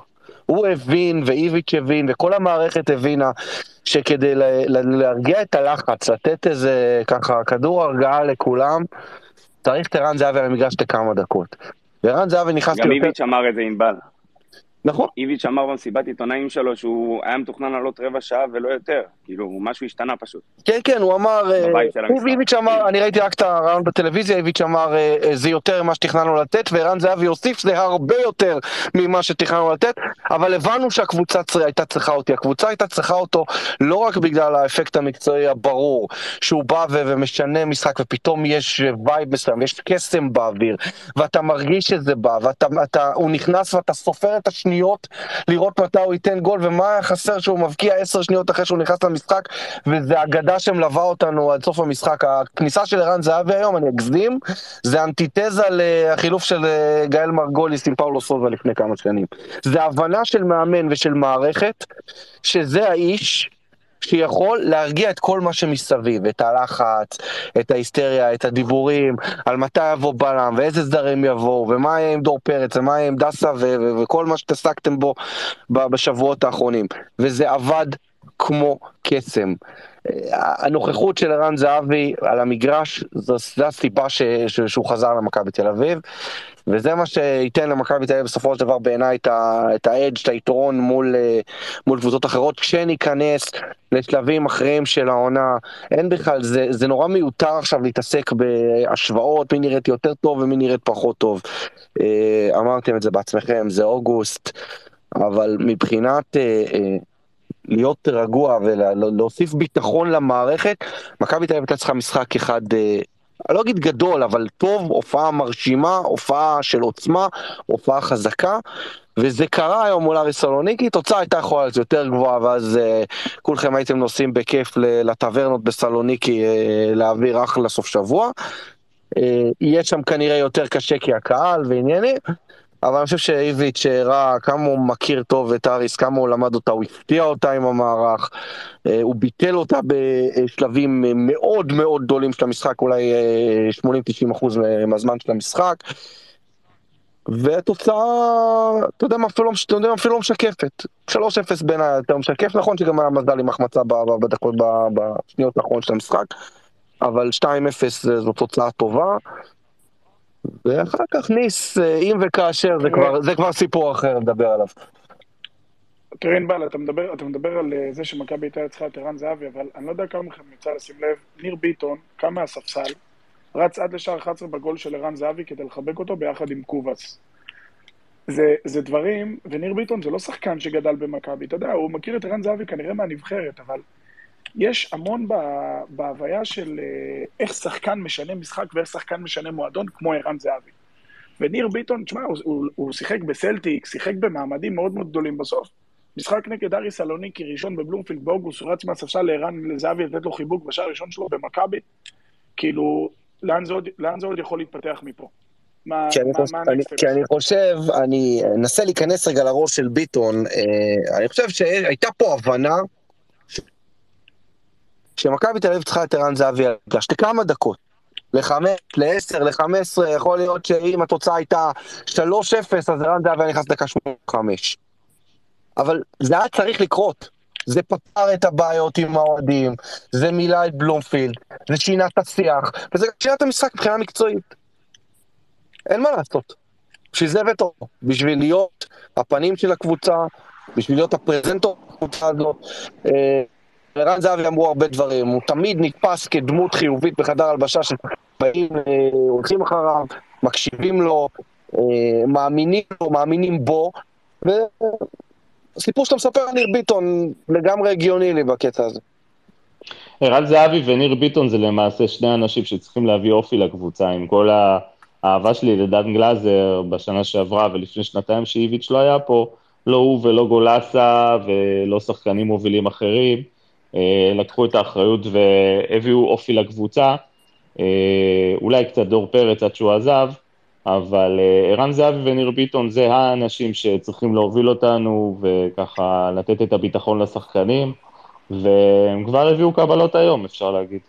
הוא 0.46 0.66
הבין 0.66 1.22
ואיביץ' 1.26 1.74
הבין 1.74 2.06
וכל 2.10 2.32
המערכת 2.32 2.90
הבינה 2.90 3.30
שכדי 3.84 4.34
להרגיע 4.68 5.42
את 5.42 5.54
הלחץ, 5.54 6.08
לתת 6.08 6.46
איזה 6.46 7.02
ככה 7.06 7.44
כדור 7.44 7.82
הרגעה 7.82 8.24
לכולם, 8.24 8.82
צריך 9.64 9.86
את 9.86 9.96
ערן 9.96 10.18
זהבי 10.18 10.38
על 10.38 10.44
המגרש 10.44 10.74
לכמה 10.80 11.14
דקות. 11.14 11.56
וערן 12.04 12.28
זהבי 12.28 12.52
נכנס... 12.52 12.76
גם 12.76 12.92
איביץ' 12.92 13.20
אמר 13.20 13.48
את 13.48 13.54
זה 13.54 13.60
ענבל. 13.60 13.94
נכון. 14.88 15.08
איביץ' 15.16 15.44
אמר 15.44 15.66
במסיבת 15.66 16.06
עיתונאים 16.06 16.50
שלו 16.50 16.76
שהוא 16.76 17.20
היה 17.24 17.38
מתוכנן 17.38 17.72
לעלות 17.72 18.00
רבע 18.00 18.20
שעה 18.20 18.44
ולא 18.52 18.68
יותר, 18.68 19.00
כאילו 19.24 19.50
משהו 19.60 19.86
השתנה 19.86 20.16
פשוט. 20.16 20.42
כן, 20.64 20.78
כן, 20.84 20.98
הוא 21.00 21.14
אמר, 21.14 21.52
אה. 21.52 21.80
איביץ' 22.26 22.54
אמר, 22.54 22.88
אני 22.88 23.00
ראיתי 23.00 23.20
רק 23.20 23.34
את 23.34 23.42
הרעיון 23.42 23.84
בטלוויזיה, 23.84 24.36
איביץ' 24.36 24.60
אמר, 24.60 24.94
אה, 24.94 25.16
אה, 25.24 25.36
זה 25.36 25.50
יותר 25.50 25.82
ממה 25.82 25.94
שתכננו 25.94 26.34
לתת, 26.34 26.70
וערן 26.72 27.00
זהבי 27.00 27.26
הוסיף, 27.26 27.60
זה 27.60 27.78
הרבה 27.78 28.14
יותר 28.24 28.58
ממה 28.94 29.22
שתכננו 29.22 29.72
לתת, 29.72 29.94
אבל 30.30 30.54
הבנו 30.54 30.90
שהקבוצה 30.90 31.40
הייתה 31.54 31.84
צריכה 31.84 32.12
אותי, 32.12 32.32
הקבוצה 32.32 32.68
הייתה 32.68 32.86
צריכה 32.86 33.14
אותו 33.14 33.44
לא 33.80 33.96
רק 33.96 34.16
בגלל 34.16 34.54
האפקט 34.54 34.96
המקצועי 34.96 35.46
הברור, 35.46 36.08
שהוא 36.40 36.64
בא 36.64 36.86
ומשנה 36.90 37.64
משחק, 37.64 38.00
ופתאום 38.00 38.46
יש 38.46 38.82
vibe 39.06 39.32
מסוים, 39.32 39.62
יש 39.62 39.80
קסם 39.80 40.32
באוויר, 40.32 40.76
ואתה 41.16 41.42
מרגיש 41.42 41.84
שזה 41.84 42.14
בא, 42.14 42.38
ואתה, 42.42 42.66
אתה, 42.82 43.12
הוא 43.14 43.30
נכנס 43.30 43.74
ואתה 43.74 43.92
סופר 43.92 44.36
את 44.36 44.48
השניות 44.48 44.77
לראות 45.48 45.80
מתי 45.80 45.98
הוא 45.98 46.12
ייתן 46.12 46.40
גול, 46.40 46.60
ומה 46.62 46.90
היה 46.90 47.02
חסר 47.02 47.38
שהוא 47.38 47.58
מבקיע 47.58 47.94
עשר 47.94 48.22
שניות 48.22 48.50
אחרי 48.50 48.64
שהוא 48.64 48.78
נכנס 48.78 49.02
למשחק, 49.04 49.42
וזה 49.86 50.22
אגדה 50.22 50.58
שמלווה 50.58 51.02
אותנו 51.02 51.52
עד 51.52 51.64
סוף 51.64 51.78
המשחק. 51.78 52.24
הכניסה 52.24 52.86
של 52.86 53.00
ערן 53.00 53.22
זהבי 53.22 53.54
היום, 53.54 53.76
אני 53.76 53.88
אגזים, 53.88 54.38
זה 54.82 55.04
אנטיתזה 55.04 55.62
לחילוף 55.70 56.44
של 56.44 56.64
אה, 56.64 57.04
גאל 57.08 57.30
מרגוליס 57.30 57.88
עם 57.88 57.94
פאולו 57.94 58.20
סובה 58.20 58.50
לפני 58.50 58.74
כמה 58.74 58.96
שנים. 58.96 59.26
זה 59.64 59.82
הבנה 59.82 60.24
של 60.24 60.44
מאמן 60.44 60.92
ושל 60.92 61.14
מערכת, 61.14 61.84
שזה 62.42 62.88
האיש 62.88 63.50
שיכול 64.00 64.58
להרגיע 64.62 65.10
את 65.10 65.18
כל 65.20 65.40
מה 65.40 65.52
שמסביב, 65.52 66.26
את 66.26 66.40
הלחץ, 66.40 67.18
את 67.60 67.70
ההיסטריה, 67.70 68.34
את 68.34 68.44
הדיבורים, 68.44 69.16
על 69.46 69.56
מתי 69.56 69.92
יבוא 69.92 70.14
בלם, 70.16 70.54
ואיזה 70.56 70.84
זרים 70.84 71.24
יבואו, 71.24 71.68
ומה 71.68 72.00
יהיה 72.00 72.12
עם 72.12 72.20
דור 72.20 72.38
פרץ, 72.42 72.76
ומה 72.76 72.98
יהיה 72.98 73.08
עם 73.08 73.16
דסה, 73.16 73.52
ו- 73.56 73.76
ו- 73.80 74.02
וכל 74.02 74.26
מה 74.26 74.36
שהתעסקתם 74.36 74.98
בו 74.98 75.14
בשבועות 75.70 76.44
האחרונים. 76.44 76.86
וזה 77.18 77.50
עבד 77.50 77.86
כמו 78.38 78.78
קסם. 79.02 79.54
הנוכחות 80.32 81.18
של 81.18 81.32
ערן 81.32 81.56
זהבי 81.56 82.14
על 82.20 82.40
המגרש, 82.40 83.04
זו, 83.12 83.36
זו 83.56 83.64
הסיבה 83.64 84.08
ש, 84.08 84.22
ש, 84.46 84.60
שהוא 84.60 84.90
חזר 84.90 85.14
למכבי 85.14 85.50
תל 85.50 85.66
אביב, 85.66 85.98
וזה 86.66 86.94
מה 86.94 87.06
שייתן 87.06 87.68
למכבי 87.68 88.06
תל 88.06 88.12
אביב 88.12 88.24
בסופו 88.24 88.54
של 88.54 88.60
דבר 88.60 88.78
בעיניי 88.78 89.16
את 89.16 89.28
את 89.74 89.86
האדג', 89.86 90.18
את 90.22 90.28
היתרון 90.28 90.80
מול, 90.80 91.16
אה, 91.16 91.40
מול 91.86 92.00
קבוצות 92.00 92.26
אחרות, 92.26 92.60
כשניכנס 92.60 93.44
לשלבים 93.92 94.46
אחרים 94.46 94.86
של 94.86 95.08
העונה. 95.08 95.56
אין 95.90 96.08
בכלל, 96.08 96.42
זה, 96.42 96.66
זה 96.70 96.86
נורא 96.86 97.08
מיותר 97.08 97.52
עכשיו 97.58 97.82
להתעסק 97.82 98.32
בהשוואות, 98.32 99.52
מי 99.52 99.58
נראית 99.58 99.88
יותר 99.88 100.14
טוב 100.14 100.38
ומי 100.38 100.56
נראית 100.56 100.80
פחות 100.84 101.18
טוב. 101.18 101.42
אה, 102.00 102.50
אמרתם 102.58 102.96
את 102.96 103.02
זה 103.02 103.10
בעצמכם, 103.10 103.70
זה 103.70 103.84
אוגוסט, 103.84 104.58
אבל 105.14 105.56
מבחינת... 105.60 106.36
אה, 106.36 106.64
אה, 106.74 106.96
להיות 107.68 108.08
רגוע 108.08 108.58
ולהוסיף 108.62 109.54
ביטחון 109.54 110.10
למערכת, 110.10 110.84
מכבי 111.20 111.46
תל 111.46 111.52
אביב 111.52 111.62
הייתה 111.62 111.76
צריכה 111.76 111.94
משחק 111.94 112.36
אחד, 112.36 112.74
אה, 112.74 113.00
אני 113.48 113.56
לא 113.56 113.60
אגיד 113.60 113.78
גדול, 113.78 114.22
אבל 114.22 114.46
טוב, 114.58 114.90
הופעה 114.90 115.30
מרשימה, 115.30 115.96
הופעה 115.96 116.58
של 116.62 116.80
עוצמה, 116.80 117.26
הופעה 117.66 118.00
חזקה, 118.00 118.58
וזה 119.18 119.46
קרה 119.46 119.84
היום 119.84 120.02
מול 120.02 120.16
אריס 120.16 120.40
סלוניקי, 120.40 120.90
תוצאה 120.90 121.18
הייתה 121.18 121.38
יכולה 121.38 121.62
להיות 121.62 121.76
יותר 121.76 122.08
גבוהה, 122.08 122.42
ואז 122.42 122.76
אה, 122.76 123.04
כולכם 123.42 123.74
הייתם 123.74 123.98
נוסעים 123.98 124.34
בכיף 124.34 124.76
לטברנות 124.76 125.64
בסלוניקי 125.64 126.44
אה, 126.44 126.94
להעביר 126.94 127.44
אחלה 127.44 127.68
סוף 127.68 127.86
שבוע. 127.86 128.30
אה, 129.16 129.48
יהיה 129.60 129.84
שם 129.84 130.02
כנראה 130.02 130.36
יותר 130.36 130.66
קשה 130.66 130.98
כי 130.98 131.14
הקהל 131.14 131.62
ועניינים, 131.68 132.16
אבל 132.82 132.96
אני 132.96 133.04
חושב 133.04 133.16
שאיביץ' 133.16 133.86
הראה 133.86 134.40
כמה 134.40 134.66
הוא 134.66 134.78
מכיר 134.78 135.22
טוב 135.22 135.52
את 135.52 135.66
אריס, 135.66 135.96
כמה 135.96 136.18
הוא 136.18 136.28
למד 136.28 136.54
אותה, 136.54 136.72
הוא 136.72 136.84
הפתיע 136.84 137.22
אותה 137.22 137.52
עם 137.52 137.64
המערך, 137.64 138.30
אה, 138.86 139.00
הוא 139.02 139.14
ביטל 139.16 139.56
אותה 139.56 139.78
בשלבים 139.86 141.04
אה, 141.04 141.12
מאוד 141.14 141.72
מאוד 141.72 142.02
גדולים 142.02 142.32
של 142.32 142.44
המשחק, 142.44 142.80
אולי 142.82 143.12
אה, 143.12 143.90
80-90 144.28 144.32
אחוז 144.32 144.56
מהזמן 144.86 145.20
של 145.20 145.30
המשחק. 145.32 145.74
והתוצאה, 147.28 147.94
אתה 148.96 149.04
יודע 149.04 149.16
מה, 149.16 149.26
אפילו 149.26 149.46
לא, 149.50 149.52
אתה 149.66 149.74
יודע, 149.74 149.94
אפילו 149.94 150.14
לא 150.14 150.20
משקפת. 150.20 150.84
3-0 151.10 151.14
בעיניי 151.64 151.96
יותר 151.96 152.16
משקף, 152.16 152.56
נכון 152.56 152.78
שגם 152.78 153.00
היה 153.00 153.10
מזל 153.10 153.40
עם 153.40 153.48
החמצה 153.48 153.80
בדקות, 154.20 154.54
בשניות 154.94 155.56
האחרונות 155.56 155.84
של 155.84 155.92
המשחק, 155.92 156.24
אבל 157.02 157.30
2-0 157.32 158.02
זה- 158.02 158.20
זו 158.20 158.32
תוצאה 158.32 158.70
טובה. 158.70 159.16
ואחר 160.64 161.04
כך 161.10 161.30
ניס, 161.30 161.78
אה, 161.78 161.98
אם 161.98 162.18
וכאשר, 162.20 162.78
זה 162.80 162.90
כבר, 162.90 163.22
זה 163.22 163.34
כבר 163.34 163.52
סיפור 163.52 163.92
אחר 163.92 164.18
לדבר 164.18 164.48
עליו. 164.48 164.66
תראה 166.20 166.36
ענבל, 166.36 166.66
אתה 166.66 166.78
מדבר, 166.78 167.14
אתה 167.14 167.24
מדבר 167.24 167.58
על 167.58 167.72
אה, 167.72 167.88
זה 167.92 168.04
שמכבי 168.04 168.46
הייתה 168.46 168.68
צריכה 168.68 168.86
את 168.86 168.98
ערן 168.98 169.16
זהבי, 169.16 169.46
אבל 169.54 169.66
אני 169.76 169.86
לא 169.86 169.90
יודע 169.90 170.06
כמה 170.06 170.22
מכם 170.22 170.42
יצא 170.54 170.70
לשים 170.76 170.96
לב, 171.00 171.42
ניר 171.42 171.54
ביטון 171.54 171.98
קם 172.16 172.34
מהספסל, 172.34 172.92
רץ 173.54 173.78
עד 173.78 173.92
לשער 173.92 174.18
11 174.18 174.48
בגול 174.48 174.76
של 174.76 174.94
ערן 174.94 175.16
זהבי 175.16 175.44
כדי 175.44 175.64
לחבק 175.64 175.98
אותו 175.98 176.16
ביחד 176.16 176.50
עם 176.50 176.62
קובאס. 176.62 177.18
זה, 178.26 178.54
זה 178.64 178.82
דברים, 178.82 179.38
וניר 179.44 179.74
ביטון 179.74 180.02
זה 180.02 180.10
לא 180.10 180.18
שחקן 180.18 180.60
שגדל 180.60 180.94
במכבי, 180.96 181.46
אתה 181.46 181.56
יודע, 181.56 181.72
הוא 181.72 181.90
מכיר 181.90 182.16
את 182.16 182.24
ערן 182.24 182.42
זהבי 182.42 182.66
כנראה 182.66 182.94
מהנבחרת, 182.94 183.60
אבל 183.60 183.80
יש 184.58 184.92
המון 184.92 185.28
ב, 185.28 185.34
בהוויה 185.88 186.44
של 186.44 186.80
אה, 186.82 187.24
איך 187.40 187.54
שחקן 187.54 187.94
משנה 187.94 188.34
משחק 188.34 188.74
ואיך 188.74 188.86
שחקן 188.88 189.16
משנה 189.16 189.50
מועדון 189.50 189.86
כמו 189.94 190.12
ערן 190.12 190.38
זהבי. 190.38 190.70
וניר 191.40 191.68
ביטון, 191.68 192.04
תשמע, 192.04 192.22
הוא, 192.22 192.36
הוא, 192.44 192.66
הוא 192.74 192.92
שיחק 192.92 193.20
בסלטיק, 193.20 193.86
שיחק 193.86 194.14
במעמדים 194.14 194.74
מאוד 194.74 194.94
מאוד 194.94 195.10
גדולים 195.10 195.38
בסוף. 195.38 195.68
משחק 196.16 196.48
נגד 196.48 196.74
ארי 196.74 196.90
סלוניקי 196.90 197.52
ראשון 197.52 197.76
בבלומפילד 197.76 198.24
באוגוסט, 198.24 198.60
הוא 198.60 198.72
רץ 198.72 198.84
מהספסל 198.84 199.22
לערן 199.22 199.64
לזהבי 199.64 200.04
לתת 200.04 200.24
לו 200.24 200.32
חיבוק 200.32 200.64
בשער 200.64 200.84
הראשון 200.84 201.10
שלו 201.10 201.28
במכבי. 201.30 201.78
כאילו, 202.56 203.10
לאן 203.42 203.64
זה, 203.64 203.72
עוד, 203.72 203.88
לאן 203.98 204.20
זה 204.20 204.26
עוד 204.26 204.38
יכול 204.38 204.58
להתפתח 204.58 205.00
מפה? 205.02 205.28
מה, 205.86 206.08
כי 206.10 206.20
אני, 206.20 206.30
מה, 206.30 206.34
חושב, 206.34 206.56
מה 206.56 206.62
אני, 206.68 206.82
כי? 206.96 207.08
אני 207.08 207.24
חושב, 207.24 207.76
אני 208.02 208.42
אנסה 208.54 208.84
להיכנס 208.84 209.28
רגע 209.28 209.44
לראש 209.44 209.76
של 209.76 209.88
ביטון, 209.88 210.34
אה, 210.46 211.18
אני 211.18 211.28
חושב 211.28 211.48
שהייתה 211.48 212.08
פה 212.16 212.34
הבנה 212.34 212.76
שמכבי 215.18 215.60
תל 215.60 215.68
אביב 215.68 215.82
צריכה 215.82 216.04
את 216.04 216.14
ערן 216.14 216.36
זהבי 216.36 216.66
על 216.66 216.74
המגרש 216.86 217.06
לכמה 217.12 217.44
דקות. 217.44 217.78
לחמש, 218.34 218.78
לעשר, 218.96 219.38
לחמש 219.38 219.80
עשרה, 219.80 220.10
יכול 220.10 220.38
להיות 220.38 220.64
שאם 220.64 221.02
התוצאה 221.02 221.36
הייתה 221.36 221.70
3-0, 222.06 222.14
אז 222.78 223.02
ערן 223.02 223.22
זהבי 223.24 223.46
נכנס 223.46 223.64
דקה 223.64 223.86
85. 223.86 224.78
אבל 225.76 226.02
זה 226.22 226.38
היה 226.38 226.48
צריך 226.48 226.80
לקרות. 226.80 227.28
זה 227.66 227.82
פתר 227.82 228.34
את 228.34 228.44
הבעיות 228.44 228.98
עם 228.98 229.16
האוהדים, 229.16 229.74
זה 230.12 230.32
מילא 230.32 230.66
את 230.66 230.74
בלומפילד, 230.74 231.34
זה 231.68 231.76
שינה 231.76 232.06
את 232.06 232.18
השיח, 232.18 232.70
וזה 232.94 233.06
שינה 233.22 233.34
את 233.34 233.42
המשחק 233.42 233.74
מבחינה 233.74 233.96
מקצועית. 233.96 234.54
אין 235.88 236.02
מה 236.02 236.10
לעשות. 236.10 236.54
בשביל 237.12 237.30
זה 237.30 237.40
אותו, 237.50 237.72
בשביל 238.02 238.38
להיות 238.38 238.86
הפנים 239.16 239.56
של 239.56 239.72
הקבוצה, 239.72 240.16
בשביל 240.76 240.98
להיות 240.98 241.14
הפרזנטור 241.14 241.76
בקבוצה 241.88 242.26
הזאת. 242.26 242.56
ערן 243.94 244.20
זהבי 244.20 244.46
אמרו 244.46 244.66
הרבה 244.66 244.86
דברים, 244.86 245.26
הוא 245.26 245.40
תמיד 245.46 245.76
נתפס 245.80 246.26
כדמות 246.26 246.74
חיובית 246.74 247.14
בחדר 247.18 247.44
הלבשה 247.44 247.80
שבאים, 247.82 248.68
אה, 248.76 249.08
הולכים 249.12 249.62
אחריו, 249.62 250.04
מקשיבים 250.42 251.02
לו, 251.02 251.28
אה, 251.74 251.80
מאמינים 252.26 252.82
לו, 253.00 253.10
מאמינים 253.10 253.64
בו, 253.64 253.92
והסיפור 254.42 256.04
שאתה 256.04 256.16
מספר 256.16 256.40
על 256.40 256.54
ניר 256.54 256.66
ביטון 256.72 257.32
לגמרי 257.48 257.90
הגיוני 257.90 258.34
לי 258.34 258.44
בקטע 258.44 258.84
הזה. 258.84 259.00
ערן 260.20 260.46
זהבי 260.46 260.82
וניר 260.86 261.14
ביטון 261.14 261.48
זה 261.48 261.58
למעשה 261.58 262.08
שני 262.08 262.34
אנשים 262.34 262.64
שצריכים 262.64 263.06
להביא 263.06 263.32
אופי 263.32 263.56
לקבוצה, 263.56 264.08
עם 264.08 264.26
כל 264.26 264.48
האהבה 265.22 265.54
שלי 265.54 265.76
לדן 265.76 266.14
גלאזר 266.14 266.82
בשנה 266.82 267.24
שעברה 267.24 267.68
ולפני 267.72 268.04
שנתיים 268.04 268.46
שאיביץ' 268.46 268.90
לא 268.90 268.98
היה 268.98 269.18
פה, 269.18 269.50
לא 269.86 269.96
הוא 269.96 270.20
ולא 270.22 270.46
גולסה 270.46 271.36
ולא 271.46 272.00
שחקנים 272.00 272.46
מובילים 272.46 272.86
אחרים, 272.86 273.42
לקחו 274.34 274.64
את 274.64 274.74
האחריות 274.74 275.20
והביאו 275.26 276.28
אופי 276.28 276.52
לקבוצה, 276.52 277.16
אה, 277.80 278.54
אולי 278.60 278.84
קצת 278.84 279.06
דור 279.06 279.26
פרץ 279.26 279.62
עד 279.62 279.74
שהוא 279.74 279.92
עזב, 279.92 280.30
אבל 280.86 281.40
אה, 281.40 281.72
ערן 281.72 281.92
זהבי 281.92 282.30
וניר 282.30 282.50
ביטון 282.50 282.90
זה 282.90 283.12
האנשים 283.12 283.74
שצריכים 283.74 284.34
להוביל 284.34 284.68
אותנו 284.68 285.38
וככה 285.40 286.30
לתת 286.36 286.62
את 286.62 286.72
הביטחון 286.72 287.22
לשחקנים. 287.22 287.92
והם 288.50 289.24
כבר 289.24 289.48
הביאו 289.48 289.72
קבלות 289.72 290.14
היום, 290.14 290.44
אפשר 290.44 290.70
להגיד. 290.70 291.00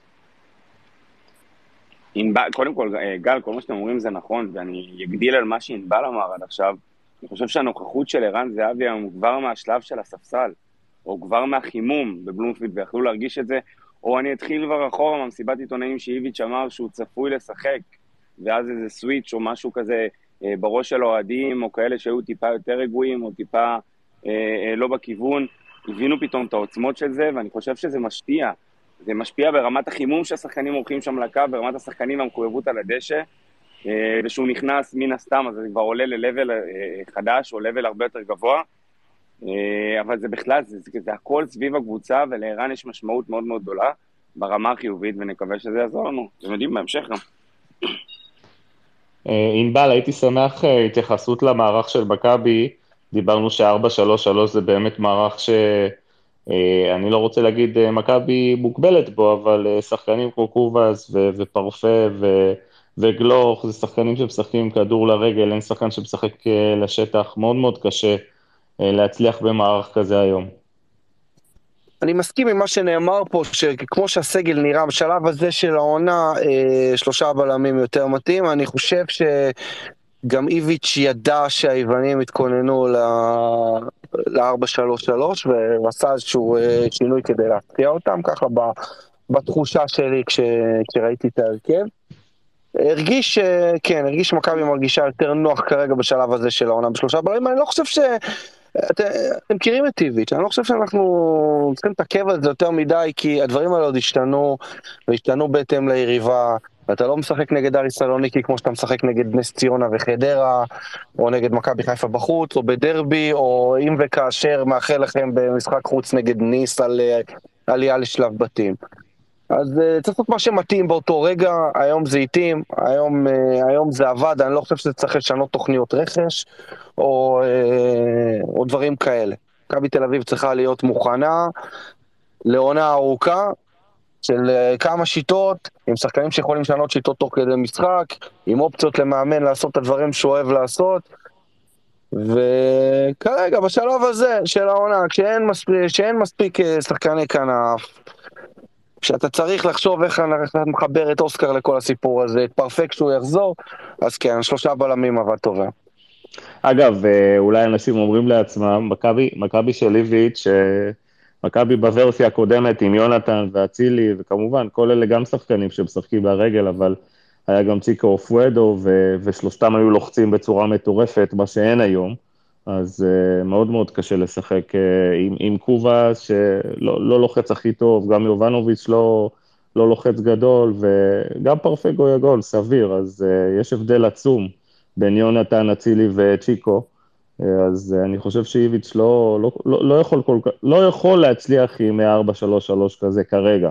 ענבל, 2.15 2.47
קודם 2.55 2.75
כל, 2.75 2.95
אה, 2.95 3.17
גל, 3.17 3.41
כל 3.41 3.53
מה 3.53 3.61
שאתם 3.61 3.73
אומרים 3.73 3.99
זה 3.99 4.09
נכון, 4.09 4.49
ואני 4.53 5.03
אגדיל 5.03 5.35
על 5.35 5.43
מה 5.43 5.61
שענבל 5.61 6.05
אמר 6.05 6.33
עד 6.35 6.43
עכשיו. 6.43 6.75
אני 7.21 7.29
חושב 7.29 7.47
שהנוכחות 7.47 8.09
של 8.09 8.23
ערן 8.23 8.51
זהבי 8.51 8.87
היום 8.87 9.09
כבר 9.09 9.39
מהשלב 9.39 9.81
של 9.81 9.99
הספסל, 9.99 10.51
או 11.09 11.21
כבר 11.21 11.45
מהחימום 11.45 12.25
בבלומפילד, 12.25 12.77
ויכלו 12.77 13.01
להרגיש 13.01 13.37
את 13.37 13.47
זה, 13.47 13.59
או 14.03 14.19
אני 14.19 14.33
אתחיל 14.33 14.65
כבר 14.65 14.87
אחורה 14.87 15.17
מהמסיבת 15.17 15.59
עיתונאים 15.59 15.99
שאיביץ' 15.99 16.41
אמר 16.41 16.69
שהוא 16.69 16.89
צפוי 16.89 17.29
לשחק, 17.29 17.79
ואז 18.43 18.69
איזה 18.69 18.89
סוויץ' 18.89 19.33
או 19.33 19.39
משהו 19.39 19.73
כזה 19.73 20.07
אה, 20.43 20.53
בראש 20.59 20.89
של 20.89 21.01
האוהדים, 21.01 21.63
או 21.63 21.71
כאלה 21.71 21.99
שהיו 21.99 22.21
טיפה 22.21 22.47
יותר 22.47 22.73
רגועים, 22.73 23.23
או 23.23 23.31
טיפה 23.31 23.75
אה, 24.25 24.31
אה, 24.31 24.75
לא 24.75 24.87
בכיוון, 24.87 25.47
הבינו 25.87 26.19
פתאום 26.19 26.45
את 26.45 26.53
העוצמות 26.53 26.97
של 26.97 27.11
זה, 27.11 27.29
ואני 27.35 27.49
חושב 27.49 27.75
שזה 27.75 27.99
משפיע. 27.99 28.51
זה 28.99 29.13
משפיע 29.13 29.51
ברמת 29.51 29.87
החימום 29.87 30.23
שהשחקנים 30.23 30.73
עורכים 30.73 31.01
שם 31.01 31.19
לקו, 31.19 31.41
ברמת 31.49 31.75
השחקנים 31.75 32.19
והמחויבות 32.19 32.67
על 32.67 32.77
הדשא, 32.77 33.21
אה, 33.85 34.19
וכשהוא 34.23 34.47
נכנס, 34.47 34.93
מן 34.93 35.11
הסתם, 35.11 35.45
אז 35.49 35.55
זה 35.55 35.67
כבר 35.71 35.81
עולה 35.81 36.05
ל-level 36.05 36.51
אה, 36.51 37.13
חדש, 37.13 37.53
או 37.53 37.59
level 37.59 37.85
הרבה 37.85 38.05
יותר 38.05 38.21
גבוה. 38.21 38.61
אה, 39.47 40.01
אבל 40.01 40.19
זה 40.19 40.27
בכלל, 40.27 40.63
זה, 40.67 40.79
זה, 40.79 40.99
זה 40.99 41.13
הכל 41.13 41.45
סביב 41.45 41.75
הקבוצה, 41.75 42.23
ולערן 42.31 42.71
יש 42.71 42.85
משמעות 42.85 43.29
מאוד 43.29 43.43
מאוד 43.43 43.61
גדולה 43.61 43.91
ברמה 44.35 44.71
החיובית, 44.71 45.15
ונקווה 45.19 45.59
שזה 45.59 45.79
יעזור 45.79 46.07
לנו. 46.07 46.29
אתם 46.39 46.51
יודעים, 46.51 46.73
בהמשך 46.73 47.03
גם. 47.09 47.17
אה, 49.29 49.51
ענבל, 49.53 49.91
הייתי 49.91 50.11
שמח 50.11 50.65
אה, 50.65 50.85
התייחסות 50.85 51.43
למערך 51.43 51.89
של 51.89 52.03
מכבי, 52.03 52.69
דיברנו 53.13 53.49
ש-4-3-3 53.49 54.45
זה 54.45 54.61
באמת 54.61 54.99
מערך 54.99 55.39
שאני 55.39 57.09
לא 57.09 57.17
רוצה 57.17 57.41
להגיד 57.41 57.89
מכבי 57.91 58.55
מוגבלת 58.55 59.09
בו, 59.09 59.33
אבל 59.33 59.67
שחקנים 59.81 60.31
כמו 60.31 60.47
קובאס 60.47 61.11
ופרפה 61.37 62.07
וגלוך, 62.97 63.65
זה 63.67 63.73
שחקנים 63.73 64.15
שמשחקים 64.15 64.71
כדור 64.71 65.07
לרגל, 65.07 65.51
אין 65.51 65.61
שחקן 65.61 65.91
שמשחק 65.91 66.33
לשטח, 66.81 67.33
מאוד 67.37 67.55
מאוד 67.55 67.77
קשה 67.77 68.15
להצליח 68.79 69.41
במערך 69.41 69.89
כזה 69.93 70.19
היום. 70.19 70.47
אני 72.01 72.13
מסכים 72.13 72.47
עם 72.47 72.57
מה 72.57 72.67
שנאמר 72.67 73.21
פה, 73.31 73.41
שכמו 73.51 74.07
שהסגל 74.07 74.59
נראה 74.59 74.85
בשלב 74.85 75.27
הזה 75.27 75.51
של 75.51 75.75
העונה, 75.75 76.33
אה, 76.37 76.97
שלושה 76.97 77.33
בלמים 77.33 77.79
יותר 77.79 78.07
מתאים. 78.07 78.45
אני 78.45 78.65
חושב 78.65 79.03
שגם 79.07 80.47
איביץ' 80.47 80.97
ידע 80.97 81.45
שהיוונים 81.49 82.19
התכוננו 82.19 82.87
ל-4-3-3 82.87 85.11
ועשה 85.83 86.13
איזשהו 86.13 86.57
אה, 86.57 86.85
שינוי 86.91 87.21
כדי 87.23 87.47
להפתיע 87.49 87.89
אותם, 87.89 88.21
ככה 88.23 88.45
בתחושה 89.29 89.87
שלי 89.87 90.23
כש, 90.25 90.39
כשראיתי 90.91 91.27
את 91.27 91.39
ההרכב. 91.39 91.83
הרגיש, 92.75 93.37
אה, 93.37 93.71
כן, 93.83 94.05
הרגיש 94.05 94.29
שמכבי 94.29 94.63
מרגישה 94.63 95.05
יותר 95.05 95.33
נוח 95.33 95.61
כרגע 95.61 95.93
בשלב 95.93 96.33
הזה 96.33 96.51
של 96.51 96.67
העונה 96.67 96.89
בשלושה 96.89 97.21
בלמים, 97.21 97.47
אני 97.47 97.59
לא 97.59 97.65
חושב 97.65 97.85
ש... 97.85 97.99
אתם 98.77 99.03
מכירים 99.55 99.85
את 99.85 99.93
טיביץ', 99.95 100.33
אני 100.33 100.43
לא 100.43 100.47
חושב 100.47 100.63
שאנחנו 100.63 101.71
צריכים 101.75 101.91
להתעכב 101.91 102.29
על 102.29 102.43
זה 102.43 102.49
יותר 102.49 102.71
מדי, 102.71 103.11
כי 103.15 103.41
הדברים 103.41 103.73
האלה 103.73 103.85
עוד 103.85 103.97
השתנו, 103.97 104.57
והשתנו 105.07 105.47
בהתאם 105.47 105.87
ליריבה. 105.87 106.57
ואתה 106.89 107.07
לא 107.07 107.17
משחק 107.17 107.51
נגד 107.51 107.75
אריס 107.75 107.95
סלוניקי 107.95 108.43
כמו 108.43 108.57
שאתה 108.57 108.71
משחק 108.71 109.03
נגד 109.03 109.35
נס 109.35 109.51
ציונה 109.51 109.85
וחדרה, 109.91 110.63
או 111.19 111.29
נגד 111.29 111.51
מכבי 111.51 111.83
חיפה 111.83 112.07
בחוץ, 112.07 112.55
או 112.55 112.63
בדרבי, 112.63 113.33
או 113.33 113.77
אם 113.79 113.95
וכאשר 113.99 114.63
מאחל 114.65 114.97
לכם 114.97 115.29
במשחק 115.33 115.87
חוץ 115.87 116.13
נגד 116.13 116.41
ניס 116.41 116.81
על 116.81 116.99
אה, 116.99 117.21
עלייה 117.67 117.97
לשלב 117.97 118.37
בתים. 118.37 118.75
אז 119.49 119.67
uh, 119.67 120.01
צריך 120.03 120.07
לעשות 120.07 120.29
מה 120.29 120.39
שמתאים 120.39 120.87
באותו 120.87 121.21
רגע, 121.21 121.53
היום 121.75 122.05
זה 122.05 122.19
התאים, 122.19 122.63
היום, 122.77 123.27
uh, 123.27 123.31
היום 123.69 123.91
זה 123.91 124.09
עבד, 124.09 124.41
אני 124.41 124.53
לא 124.53 124.61
חושב 124.61 124.75
שצריך 124.75 125.15
לשנות 125.15 125.51
תוכניות 125.51 125.93
רכש 125.93 126.45
או, 126.97 127.41
uh, 127.43 128.47
או 128.47 128.65
דברים 128.65 128.95
כאלה. 128.95 129.35
מכבי 129.69 129.89
תל 129.89 130.03
אביב 130.03 130.23
צריכה 130.23 130.53
להיות 130.53 130.83
מוכנה 130.83 131.47
לעונה 132.45 132.91
ארוכה 132.91 133.49
של 134.21 134.43
uh, 134.45 134.77
כמה 134.77 135.05
שיטות, 135.05 135.69
עם 135.87 135.95
שחקנים 135.95 136.31
שיכולים 136.31 136.61
לשנות 136.61 136.91
שיטות 136.91 137.17
תוך 137.17 137.35
כדי 137.35 137.55
משחק, 137.57 138.05
עם 138.45 138.59
אופציות 138.59 138.99
למאמן 138.99 139.43
לעשות 139.43 139.71
את 139.71 139.77
הדברים 139.77 140.13
שהוא 140.13 140.31
אוהב 140.31 140.49
לעשות. 140.49 141.01
וכרגע, 142.13 143.59
בשלב 143.59 144.03
הזה 144.03 144.39
של 144.45 144.69
העונה, 144.69 145.01
כשאין 145.09 145.47
מספיק, 145.47 145.75
כשאין 145.87 146.17
מספיק 146.17 146.57
שחקני 146.81 147.27
כנף, 147.27 147.81
כשאתה 149.01 149.29
צריך 149.29 149.65
לחשוב 149.65 150.03
איך 150.03 150.21
אתה 150.49 150.63
מחבר 150.67 151.11
את 151.11 151.21
אוסקר 151.21 151.51
לכל 151.51 151.77
הסיפור 151.77 152.23
הזה, 152.23 152.43
את 152.43 152.53
פרפקט 152.53 152.93
שהוא 152.93 153.11
יחזור, 153.11 153.55
אז 154.01 154.17
כן, 154.17 154.43
שלושה 154.43 154.75
בלמים 154.75 155.17
עבד 155.17 155.37
טובה. 155.37 155.69
אגב, 156.61 157.05
אה, 157.05 157.37
אולי 157.37 157.63
אנשים 157.63 157.95
אומרים 157.95 158.27
לעצמם, 158.27 158.91
מכבי 159.35 159.73
של 159.73 159.95
איביץ', 159.95 160.47
אה, 160.47 160.91
מכבי 161.43 161.75
בוורסיה 161.75 162.27
הקודמת 162.27 162.81
עם 162.81 162.95
יונתן 162.95 163.49
ואצילי, 163.53 164.13
וכמובן, 164.17 164.67
כל 164.71 164.91
אלה 164.91 165.05
גם 165.05 165.25
שחקנים 165.25 165.71
שמשחקים 165.71 166.23
ברגל, 166.23 166.67
אבל 166.67 166.95
היה 167.47 167.63
גם 167.63 167.79
ציקו 167.79 168.07
אופואדו, 168.07 168.77
ושלושתם 169.23 169.75
היו 169.75 169.89
לוחצים 169.89 170.31
בצורה 170.31 170.67
מטורפת, 170.67 171.29
מה 171.33 171.47
שאין 171.47 171.81
היום. 171.81 172.15
אז 172.69 173.05
uh, 173.05 173.43
מאוד 173.43 173.69
מאוד 173.69 173.91
קשה 173.91 174.15
לשחק 174.15 174.71
uh, 174.71 174.77
עם, 175.19 175.35
עם 175.39 175.57
קובה 175.57 176.15
שלא 176.15 177.07
לא 177.07 177.21
לוחץ 177.21 177.51
הכי 177.51 177.73
טוב, 177.73 178.13
גם 178.13 178.25
יובנוביץ' 178.25 178.87
לא, 178.89 179.29
לא 179.75 179.89
לוחץ 179.89 180.19
גדול, 180.19 180.73
וגם 180.79 181.59
פרפגו 181.59 182.09
יגול, 182.09 182.41
סביר, 182.41 182.93
אז 182.93 183.25
uh, 183.27 183.61
יש 183.61 183.73
הבדל 183.73 184.05
עצום 184.05 184.47
בין 184.97 185.17
יונתן, 185.17 185.69
אצילי 185.69 186.07
וצ'יקו, 186.15 186.83
uh, 187.41 187.43
אז 187.71 187.95
uh, 187.97 188.05
אני 188.05 188.17
חושב 188.17 188.43
שאיביץ' 188.43 188.95
לא, 188.95 189.39
לא, 189.41 189.51
לא, 189.65 189.85
לא, 189.85 189.99
יכול 189.99 190.21
כל, 190.21 190.39
לא 190.63 190.87
יכול 190.87 191.21
להצליח 191.21 191.81
עם 191.81 191.99
4-3-3 191.99 192.03
כזה 193.01 193.23
כרגע. 193.23 193.69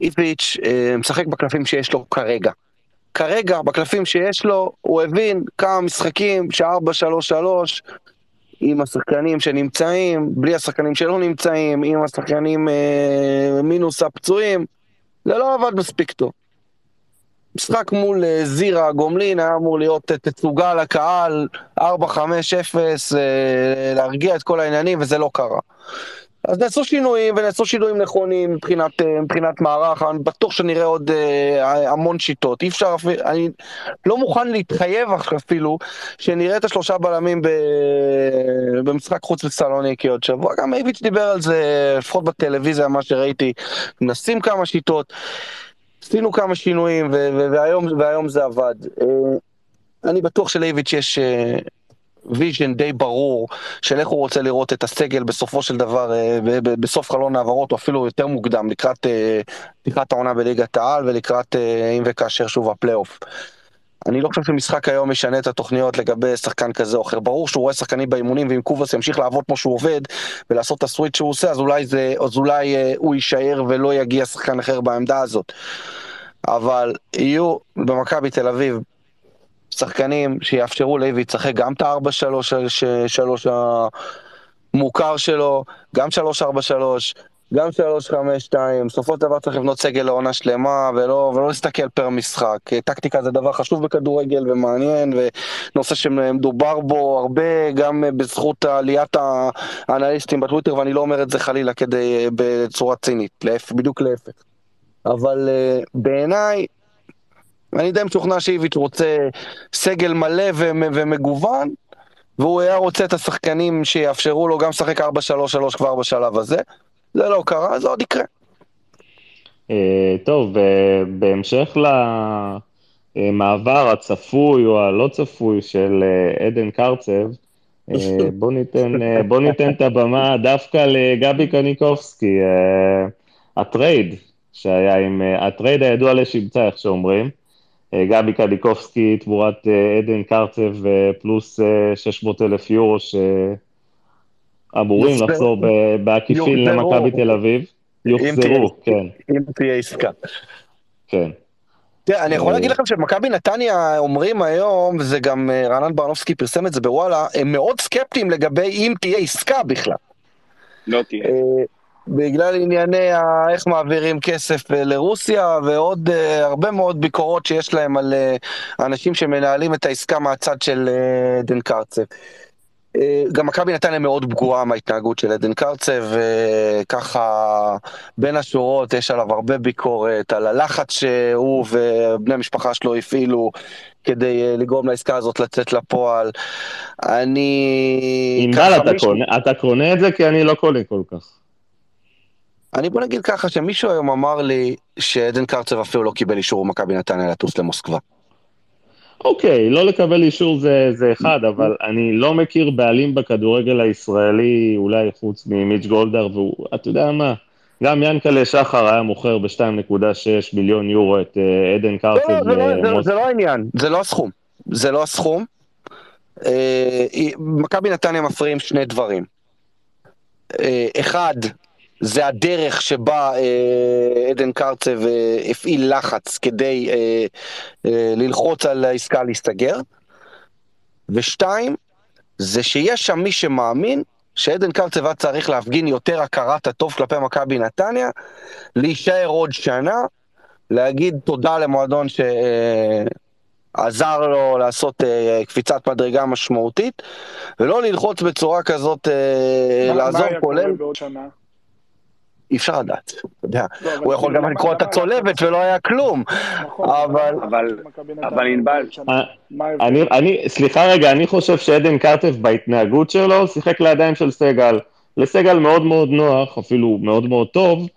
איביץ' 0.00 0.56
משחק 0.98 1.26
בקלפים 1.26 1.66
שיש 1.66 1.92
לו 1.92 2.10
כרגע. 2.10 2.50
כרגע, 3.16 3.62
בקלפים 3.62 4.06
שיש 4.06 4.44
לו, 4.44 4.72
הוא 4.80 5.02
הבין 5.02 5.44
כמה 5.58 5.80
משחקים 5.80 6.50
ש-4-3-3 6.50 7.34
עם 8.60 8.80
השחקנים 8.80 9.40
שנמצאים, 9.40 10.30
בלי 10.34 10.54
השחקנים 10.54 10.94
שלא 10.94 11.18
נמצאים, 11.18 11.82
עם 11.82 12.02
השחקנים 12.02 12.68
אה, 12.68 13.62
מינוס 13.62 14.02
הפצועים, 14.02 14.66
זה 15.24 15.38
לא 15.38 15.54
עבד 15.54 15.78
מספיק 15.78 16.12
טוב. 16.12 16.32
משחק 17.56 17.92
מול 17.92 18.24
אה, 18.24 18.40
זירה 18.44 18.92
גומלין 18.92 19.40
היה 19.40 19.56
אמור 19.56 19.78
להיות 19.78 20.10
אה, 20.10 20.18
תצוגה 20.18 20.74
לקהל, 20.74 21.48
4-5-0, 21.80 21.84
אה, 23.16 23.92
להרגיע 23.94 24.36
את 24.36 24.42
כל 24.42 24.60
העניינים, 24.60 25.00
וזה 25.00 25.18
לא 25.18 25.30
קרה. 25.32 25.60
אז 26.48 26.58
נעשו 26.58 26.84
שינויים, 26.84 27.34
ונעשו 27.36 27.66
שינויים 27.66 27.98
נכונים 27.98 28.54
מבחינת, 28.54 29.02
אה, 29.02 29.20
מבחינת 29.20 29.60
מערך, 29.60 30.02
אני 30.02 30.18
בטוח 30.18 30.52
שנראה 30.52 30.84
עוד 30.84 31.10
אה, 31.10 31.90
המון 31.92 32.18
שיטות. 32.18 32.62
אי 32.62 32.68
אפשר, 32.68 32.96
אני 33.24 33.48
לא 34.06 34.18
מוכן 34.18 34.48
להתחייב 34.48 35.08
אפילו 35.36 35.78
שנראה 36.18 36.56
את 36.56 36.64
השלושה 36.64 36.98
בלמים 36.98 37.42
ב, 37.42 37.48
במשחק 38.84 39.22
חוץ 39.22 39.44
לסלוניקי 39.44 40.08
עוד 40.08 40.24
שבוע. 40.24 40.54
גם 40.58 40.74
איביץ' 40.74 41.02
דיבר 41.02 41.22
על 41.22 41.40
זה, 41.40 41.94
לפחות 41.98 42.24
בטלוויזיה, 42.24 42.88
מה 42.88 43.02
שראיתי, 43.02 43.52
ניסינו 44.00 44.40
כמה 44.40 44.66
שיטות, 44.66 45.12
עשינו 46.02 46.32
כמה 46.32 46.54
שינויים, 46.54 47.10
והיום, 47.52 47.88
והיום 47.98 48.28
זה 48.28 48.44
עבד. 48.44 48.74
אה, 49.02 49.06
אני 50.04 50.22
בטוח 50.22 50.48
שלאיביץ' 50.48 50.92
יש 50.92 51.18
vision 52.30 52.74
די 52.74 52.92
ברור 52.92 53.48
של 53.82 53.98
איך 53.98 54.08
הוא 54.08 54.18
רוצה 54.18 54.42
לראות 54.42 54.72
את 54.72 54.84
הסגל 54.84 55.22
בסופו 55.22 55.62
של 55.62 55.76
דבר, 55.76 56.12
אה, 56.12 56.60
בסוף 56.62 57.10
חלון 57.10 57.36
העברות, 57.36 57.72
או 57.72 57.76
אפילו 57.76 58.04
יותר 58.04 58.26
מוקדם, 58.26 58.70
לקראת 58.70 59.06
אה, 59.06 59.40
פתיחת 59.82 60.12
העונה 60.12 60.34
בליגת 60.34 60.76
העל 60.76 61.08
ולקראת 61.08 61.56
אה, 61.56 61.90
אם 61.90 62.02
וכאשר 62.06 62.46
שוב 62.46 62.70
הפלייאוף. 62.70 63.18
אני 64.08 64.20
לא 64.20 64.28
חושב 64.28 64.42
שמשחק 64.42 64.88
היום 64.88 65.12
ישנה 65.12 65.38
את 65.38 65.46
התוכניות 65.46 65.98
לגבי 65.98 66.36
שחקן 66.36 66.72
כזה 66.72 66.96
או 66.96 67.02
אחר. 67.02 67.20
ברור 67.20 67.48
שהוא 67.48 67.62
רואה 67.62 67.74
שחקנים 67.74 68.10
באימונים 68.10 68.48
ואם 68.50 68.62
קובאס 68.62 68.92
ימשיך 68.92 69.18
לעבוד 69.18 69.44
כמו 69.46 69.56
שהוא 69.56 69.74
עובד 69.74 70.00
ולעשות 70.50 70.78
את 70.78 70.82
הסוויט 70.82 71.14
שהוא 71.14 71.30
עושה, 71.30 71.50
אז 71.50 71.58
אולי, 71.58 71.86
זה, 71.86 72.14
אז 72.24 72.36
אולי 72.36 72.76
אה, 72.76 72.92
הוא 72.96 73.14
יישאר 73.14 73.64
ולא 73.68 73.94
יגיע 73.94 74.26
שחקן 74.26 74.58
אחר 74.58 74.80
בעמדה 74.80 75.20
הזאת. 75.20 75.52
אבל 76.48 76.94
יהיו 77.16 77.56
במכבי 77.76 78.30
תל 78.30 78.48
אביב 78.48 78.80
שחקנים 79.76 80.38
שיאפשרו 80.42 80.98
לאיביץ' 80.98 81.34
לשחק 81.34 81.54
גם 81.54 81.72
את 81.72 81.82
ה-4-3-3 81.82 83.50
המוכר 84.74 85.16
שלו, 85.16 85.64
גם 85.96 86.08
3-4-3, 86.08 86.42
גם 87.54 87.68
3-5-2, 88.52 88.56
בסופו 88.86 89.14
של 89.14 89.20
דבר 89.20 89.38
צריך 89.38 89.56
לבנות 89.56 89.80
סגל 89.80 90.02
לעונה 90.02 90.32
שלמה 90.32 90.90
ולא, 90.94 91.32
ולא 91.34 91.48
להסתכל 91.48 91.88
פר 91.88 92.08
משחק. 92.08 92.58
טקטיקה 92.84 93.22
זה 93.22 93.30
דבר 93.30 93.52
חשוב 93.52 93.82
בכדורגל 93.82 94.50
ומעניין 94.50 95.12
ונושא 95.74 95.94
שמדובר 95.94 96.80
בו 96.80 97.18
הרבה 97.18 97.70
גם 97.70 98.04
בזכות 98.16 98.64
עליית 98.64 99.16
האנליסטים 99.88 100.40
בטוויטר 100.40 100.74
ואני 100.74 100.92
לא 100.92 101.00
אומר 101.00 101.22
את 101.22 101.30
זה 101.30 101.38
חלילה 101.38 101.74
כדי 101.74 102.28
בצורה 102.34 102.96
צינית, 102.96 103.44
בדיוק 103.74 104.00
להפך. 104.00 104.32
אבל 105.06 105.48
uh, 105.48 105.84
בעיניי 105.94 106.66
אני 107.78 107.92
די 107.92 108.04
משוכנע 108.04 108.40
שאיביץ' 108.40 108.76
רוצה 108.76 109.28
סגל 109.72 110.12
מלא 110.12 110.44
ומגוון, 110.54 111.68
והוא 112.38 112.60
היה 112.60 112.76
רוצה 112.76 113.04
את 113.04 113.12
השחקנים 113.12 113.84
שיאפשרו 113.84 114.48
לו 114.48 114.58
גם 114.58 114.68
לשחק 114.68 115.00
4-3-3 115.00 115.04
כבר 115.76 115.94
בשלב 115.94 116.38
הזה. 116.38 116.56
זה 117.14 117.28
לא 117.28 117.42
קרה, 117.46 117.80
זה 117.80 117.88
עוד 117.88 118.02
יקרה. 118.02 118.24
אה, 119.70 120.16
טוב, 120.24 120.56
בהמשך 121.08 121.76
המעבר 123.16 123.88
הצפוי 123.88 124.66
או 124.66 124.80
הלא 124.80 125.08
צפוי 125.12 125.62
של 125.62 126.04
אה, 126.04 126.46
עדן 126.46 126.70
קארצב, 126.70 127.30
אה, 127.90 127.96
בוא 128.38 128.52
ניתן, 128.52 129.02
אה, 129.02 129.22
בוא 129.22 129.40
ניתן 129.40 129.70
את 129.70 129.80
הבמה 129.80 130.36
דווקא 130.36 130.86
לגבי 130.86 131.46
קניקובסקי, 131.46 132.40
אה, 132.40 133.08
ה 133.56 133.66
trade 133.66 134.14
שהיה 134.52 134.98
עם, 134.98 135.22
אה, 135.22 135.46
ה 135.46 135.52
trade 135.52 135.82
הידוע 135.82 136.14
לשמצה, 136.14 136.66
איך 136.66 136.78
שאומרים. 136.78 137.30
אה, 137.96 138.04
גבי 138.06 138.32
קניקובסקי 138.32 139.16
תמורת 139.16 139.66
אה, 139.66 139.98
עדן 139.98 140.22
קארצב 140.22 140.86
אה, 140.86 141.10
פלוס 141.20 141.60
אה, 141.60 141.96
600 141.96 142.42
אלף 142.42 142.70
יורו 142.70 142.96
שאמורים 144.74 145.16
לחזור 145.22 145.56
בעקיפין. 146.04 146.64
למכבי 146.64 147.10
תל 147.10 147.30
אביב. 147.30 147.64
יוחזרו, 148.04 148.76
כן, 148.82 149.06
אם 149.30 149.42
תהיה 149.54 149.74
עסקה. 149.74 150.10
כן. 151.08 151.30
תראה, 152.04 152.26
אני 152.26 152.34
יכול 152.34 152.52
להגיד 152.52 152.70
לכם 152.70 152.86
שמכבי 152.86 153.28
נתניה 153.28 153.98
אומרים 153.98 154.42
היום, 154.42 154.96
וזה 154.96 155.20
גם 155.20 155.50
רענן 155.70 155.94
ברנובסקי 155.96 156.34
פרסם 156.34 156.66
את 156.66 156.72
זה 156.72 156.80
בוואלה, 156.80 157.26
הם 157.34 157.52
מאוד 157.52 157.80
סקפטיים 157.80 158.30
לגבי 158.30 158.68
אם 158.68 158.94
תהיה 159.00 159.18
עסקה 159.18 159.62
בכלל. 159.62 159.94
לא 160.86 161.02
תהיה. 161.02 161.24
בגלל 162.08 162.54
ענייני 162.54 163.10
ה- 163.12 163.22
איך 163.50 163.66
מעבירים 163.66 164.20
כסף 164.20 164.70
אה, 164.72 164.84
לרוסיה 164.84 165.58
ועוד 165.64 166.10
אה, 166.10 166.44
הרבה 166.46 166.70
מאוד 166.70 167.00
ביקורות 167.00 167.46
שיש 167.46 167.74
להם 167.74 167.96
על 167.96 168.14
אה, 168.14 168.36
האנשים 168.78 169.14
שמנהלים 169.14 169.74
את 169.74 169.86
העסקה 169.86 170.18
מהצד 170.18 170.62
של 170.62 170.88
אה, 170.88 171.38
עדן 171.38 171.60
קרצב. 171.60 172.02
גם 173.32 173.46
מכבי 173.46 173.72
נתניה 173.72 173.98
מאוד 173.98 174.30
פגועה 174.30 174.64
מההתנהגות 174.64 175.18
של 175.18 175.32
עדן 175.32 175.52
קרצב, 175.54 176.04
וככה 176.82 177.76
בין 178.18 178.36
השורות 178.36 178.92
יש 178.92 179.10
עליו 179.10 179.32
הרבה 179.34 179.58
ביקורת 179.58 180.32
על 180.32 180.46
הלחץ 180.46 180.90
שהוא 180.90 181.64
ובני 181.70 182.34
המשפחה 182.34 182.74
שלו 182.74 182.94
הפעילו 182.94 183.50
כדי 184.04 184.56
לגרום 184.56 184.88
לעסקה 184.88 185.16
הזאת 185.16 185.40
לצאת 185.40 185.72
לפועל. 185.72 186.30
אני... 187.02 188.40
ענבל, 188.44 188.76
אתה 188.82 188.92
מישהו- 188.92 189.08
קונה- 189.08 189.36
אתה 189.36 189.54
קונה 189.54 189.92
את 189.92 190.00
זה 190.00 190.12
כי 190.12 190.28
אני 190.28 190.44
לא 190.44 190.54
קונה 190.54 190.78
כל 190.88 191.00
כך. 191.10 191.28
אני 192.76 192.90
בוא 192.90 193.00
נגיד 193.00 193.20
ככה 193.22 193.48
שמישהו 193.48 193.90
היום 193.90 194.10
אמר 194.10 194.42
לי 194.42 194.76
שעדן 194.98 195.46
קרצב 195.46 195.78
אפילו 195.78 196.02
לא 196.04 196.10
קיבל 196.10 196.36
אישור 196.36 196.66
ממכבי 196.66 196.94
נתניה 196.94 197.30
לטוס 197.30 197.58
למוסקבה. 197.58 197.98
אוקיי, 199.24 199.70
לא 199.70 199.84
לקבל 199.86 200.22
אישור 200.22 200.58
זה, 200.58 200.88
זה 200.94 201.12
אחד, 201.12 201.40
אבל 201.48 201.76
אני 201.82 202.12
לא 202.12 202.34
מכיר 202.34 202.70
בעלים 202.70 203.14
בכדורגל 203.14 203.80
הישראלי, 203.80 204.74
אולי 204.76 205.10
חוץ 205.20 205.46
ממיץ' 205.46 205.86
גולדהר, 205.86 206.28
והוא, 206.32 206.66
אתה 206.74 206.88
יודע 206.88 207.12
מה, 207.12 207.34
גם 207.82 208.02
ינקלה 208.02 208.44
שחר 208.44 208.86
היה 208.86 209.02
מוכר 209.02 209.38
ב-2.6 209.38 209.96
מיליון 210.52 210.90
יורו 210.90 211.20
את 211.20 211.36
אה, 211.38 211.74
עדן 211.74 211.92
לא, 211.92 211.98
קרצב 211.98 212.30
לא, 212.30 212.42
זה 212.44 212.50
לא- 212.50 212.54
זה 212.54 212.82
לא- 212.82 212.90
למוס- 212.90 213.04
זה 213.04 213.14
לא 213.14 213.26
העניין, 213.26 213.66
זה 213.76 213.88
לא 213.88 214.00
הסכום. 214.00 214.30
זה 214.70 214.90
לא 214.90 215.02
הסכום. 215.02 215.44
אה, 216.46 217.06
מכבי 217.38 217.90
נתניה 217.90 218.22
מפריעים 218.22 218.58
שני 218.60 218.84
דברים. 218.84 219.24
אה, 220.60 220.86
אחד, 221.00 221.34
זה 222.00 222.26
הדרך 222.26 222.82
שבה 222.82 223.32
אה, 223.36 224.26
עדן 224.30 224.52
קרצב 224.52 225.02
אה, 225.06 225.38
הפעיל 225.50 225.96
לחץ 225.98 226.38
כדי 226.38 226.88
אה, 226.90 227.26
אה, 227.86 228.14
ללחוץ 228.16 228.66
על 228.66 228.84
העסקה 228.84 229.22
להסתגר. 229.22 229.76
ושתיים, 231.08 231.76
זה 232.38 232.62
שיש 232.62 233.06
שם 233.06 233.18
מי 233.20 233.32
שמאמין 233.32 234.02
שעדן 234.34 234.72
קרצב 234.72 235.04
היה 235.04 235.14
צריך 235.14 235.50
להפגין 235.50 235.86
יותר 235.88 236.20
הכרת 236.22 236.66
הטוב 236.66 236.92
כלפי 236.92 237.14
מכבי 237.22 237.58
נתניה, 237.58 238.10
להישאר 238.76 239.26
עוד 239.26 239.52
שנה, 239.52 239.94
להגיד 240.70 241.14
תודה 241.24 241.58
למועדון 241.58 242.06
שעזר 243.76 244.18
לו 244.26 244.58
לעשות 244.58 244.94
אה, 245.04 245.42
קפיצת 245.46 245.88
מדרגה 245.88 246.26
משמעותית, 246.26 247.02
ולא 247.60 247.82
ללחוץ 247.82 248.22
בצורה 248.22 248.62
כזאת, 248.62 249.08
אה, 249.08 249.12
מה- 249.88 249.94
מה 249.94 250.04
לעזור 250.04 250.20
היה 250.24 250.40
קורה 250.40 250.40
כולל, 250.40 250.72
בעוד 250.72 250.96
שנה? 250.96 251.28
אי 252.50 252.56
אפשר 252.56 252.80
לדעת, 252.80 253.12
אתה 253.16 253.46
יודע. 253.46 253.64
לא, 253.82 253.90
הוא 254.04 254.14
יכול 254.14 254.28
כאילו, 254.28 254.34
גם 254.34 254.42
למה- 254.44 254.50
לקרוא 254.50 254.72
את 254.72 254.82
הצולבת 254.82 255.42
ולא 255.42 255.56
היה 255.60 255.78
כלום. 255.78 256.22
נכון, 256.66 256.88
אבל- 256.90 257.34
אבל- 258.22 258.46
ענבל-? 258.46 258.86
אה? 259.08 259.22
אני, 259.80 260.02
אני, 260.12 260.42
סליחה 260.48 260.86
רגע, 260.86 261.10
אני 261.12 261.26
חושב 261.26 261.58
שעדן 261.58 261.98
קרצב 261.98 262.36
בהתנהגות 262.36 263.10
שלו 263.10 263.48
שיחק 263.48 263.80
לידיים 263.80 264.14
של 264.14 264.30
סגל. 264.30 264.78
לסגל 265.16 265.58
מאוד 265.58 265.82
מאוד 265.82 266.08
נוח, 266.10 266.58
אפילו 266.58 266.98
מאוד 267.02 267.28
מאוד 267.28 267.46
טוב, 267.48 267.88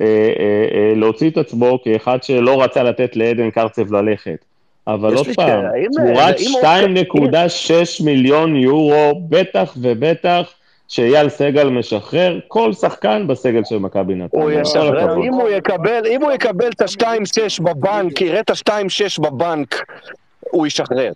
אה, 0.00 0.06
אה, 0.06 0.92
להוציא 0.96 1.30
את 1.30 1.36
עצמו 1.38 1.78
כאחד 1.84 2.22
שלא 2.22 2.62
רצה 2.62 2.82
לתת 2.82 3.16
לעדן 3.16 3.50
קרצב 3.50 3.92
ללכת. 3.92 4.44
אבל 4.86 5.14
עוד 5.16 5.26
פעם, 5.36 5.62
תמורת 5.96 6.40
אם 6.40 6.50
הוא- 6.52 6.60
2.6 6.60 8.00
מיליון 8.00 8.56
יורו, 8.56 9.20
בטח 9.28 9.74
ובטח 9.80 10.52
שאייל 10.88 11.28
סגל 11.28 11.68
משחרר 11.68 12.38
כל 12.48 12.72
שחקן 12.72 13.26
בסגל 13.26 13.60
של 13.64 13.78
מכבי 13.78 14.12
הוא 14.12 14.22
נתניה. 14.24 14.44
כל 14.44 14.52
ישחרר. 14.62 15.22
אם 15.24 15.32
הוא 15.34 15.48
יקבל, 15.48 16.06
אם 16.10 16.22
הוא 16.22 16.32
יקבל 16.32 16.68
את 16.68 16.80
ה-2.6 16.80 17.62
בבנק, 17.62 18.20
יראה 18.20 18.40
את 18.40 18.50
ה-2.6 18.50 19.22
בבנק, 19.22 19.84
הוא 20.50 20.66
ישחרר. 20.66 21.12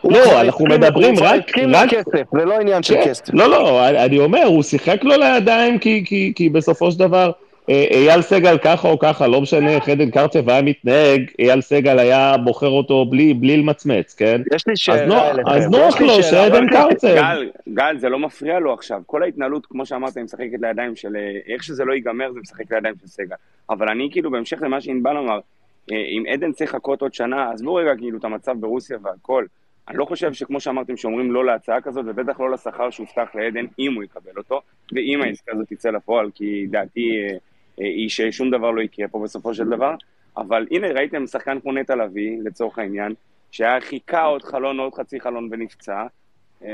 הוא 0.00 0.12
לא, 0.12 0.40
אנחנו 0.40 0.64
הסכים- 0.64 0.80
מדברים 0.80 1.14
הוא 1.14 1.24
רק- 1.26 1.40
הסכים 1.48 1.74
רק- 1.74 1.92
לכסף, 1.92 2.26
זה 2.38 2.44
לא 2.44 2.60
עניין 2.60 2.82
של 2.82 2.94
כן, 2.94 3.00
כסף. 3.08 3.24
לא, 3.32 3.46
לא, 3.50 3.88
אני 3.88 4.18
אומר, 4.18 4.44
הוא 4.44 4.62
שיחק 4.62 5.04
לו 5.04 5.16
לידיים 5.16 5.78
כי, 5.78 6.48
בסופו 6.52 6.92
של 6.92 6.98
דבר 6.98 7.30
אייל 7.68 8.22
סגל 8.22 8.58
ככה 8.58 8.88
או 8.88 8.98
ככה, 8.98 9.26
לא 9.26 9.40
משנה 9.40 9.70
איך 9.70 9.88
עדן 9.88 10.10
קרצב 10.10 10.50
היה 10.50 10.62
מתנהג, 10.62 11.30
אייל 11.38 11.60
סגל 11.60 11.98
היה 11.98 12.36
בוחר 12.36 12.68
אותו 12.68 13.04
בלי, 13.04 13.34
בלי 13.34 13.56
למצמץ, 13.56 14.14
כן? 14.14 14.42
יש 14.54 14.66
לי 14.66 14.76
שאלה 14.76 15.30
אליכם. 15.30 15.50
אז 15.50 15.70
נוח 15.70 16.00
לו 16.00 16.22
שעדן 16.22 16.68
קרצב. 16.70 17.08
גל, 17.08 17.50
גל, 17.68 17.98
זה 17.98 18.08
לא 18.08 18.18
מפריע 18.18 18.58
לו 18.58 18.72
עכשיו. 18.72 19.00
כל 19.06 19.22
ההתנהלות, 19.22 19.66
כמו 19.66 19.86
שאמרת, 19.86 20.16
היא 20.16 20.24
משחקת 20.24 20.60
לידיים 20.60 20.96
של... 20.96 21.16
אה, 21.16 21.52
איך 21.54 21.62
שזה 21.62 21.84
לא 21.84 21.92
ייגמר, 21.92 22.32
זה 22.32 22.40
משחק 22.40 22.72
לידיים 22.72 22.94
של 23.00 23.06
סגל. 23.06 23.36
אבל 23.70 23.88
אני, 23.88 24.08
כאילו, 24.12 24.30
בהמשך 24.30 24.62
למה 24.62 24.80
שענבל 24.80 25.16
אמר, 25.16 25.38
אה, 25.92 25.96
אם 25.96 26.22
עדן 26.32 26.52
צריך 26.52 26.74
לחכות 26.74 27.02
עוד 27.02 27.14
שנה, 27.14 27.50
עזבו 27.50 27.74
רגע, 27.74 27.90
כאילו, 27.98 28.18
את 28.18 28.24
המצב 28.24 28.52
ברוסיה 28.60 28.98
והכל. 29.02 29.46
אני 29.88 29.96
לא 29.98 30.04
חושב 30.04 30.32
שכמו 30.32 30.60
שאמרתם, 30.60 30.96
שאומרים 30.96 31.32
לא 31.32 31.44
להצעה 31.44 31.80
כזאת, 31.80 32.04
ובטח 32.08 32.40
לא 32.40 32.50
לשכר 32.50 32.90
שהובטח 32.90 33.28
לעדן, 33.34 33.66
אם 33.78 33.94
הוא 33.94 34.04
יקבל 34.04 34.32
אותו, 34.36 34.60
ואם 34.92 35.22
העסקה 35.22 35.52
הזאת 35.52 35.68
תצא 35.68 35.90
לפועל, 35.90 36.30
כי 36.34 36.66
דעתי 36.70 37.10
אה, 37.22 37.36
היא 37.78 38.08
ששום 38.08 38.50
דבר 38.50 38.70
לא 38.70 38.80
יקרה 38.80 39.08
פה 39.08 39.20
בסופו 39.24 39.54
של 39.54 39.64
דבר. 39.64 39.94
אבל 40.36 40.66
הנה, 40.70 40.86
ראיתם 40.92 41.26
שחקן 41.26 41.60
כמו 41.60 41.72
נטע 41.72 41.96
לביא, 41.96 42.38
לצורך 42.44 42.78
העניין, 42.78 43.14
שהיה 43.50 43.80
חיכה 43.80 44.22
עוד 44.22 44.42
חלון, 44.42 44.78
עוד 44.80 44.94
חצי 44.94 45.20
חלון 45.20 45.48
ונפצע. 45.50 46.02
אה, 46.64 46.70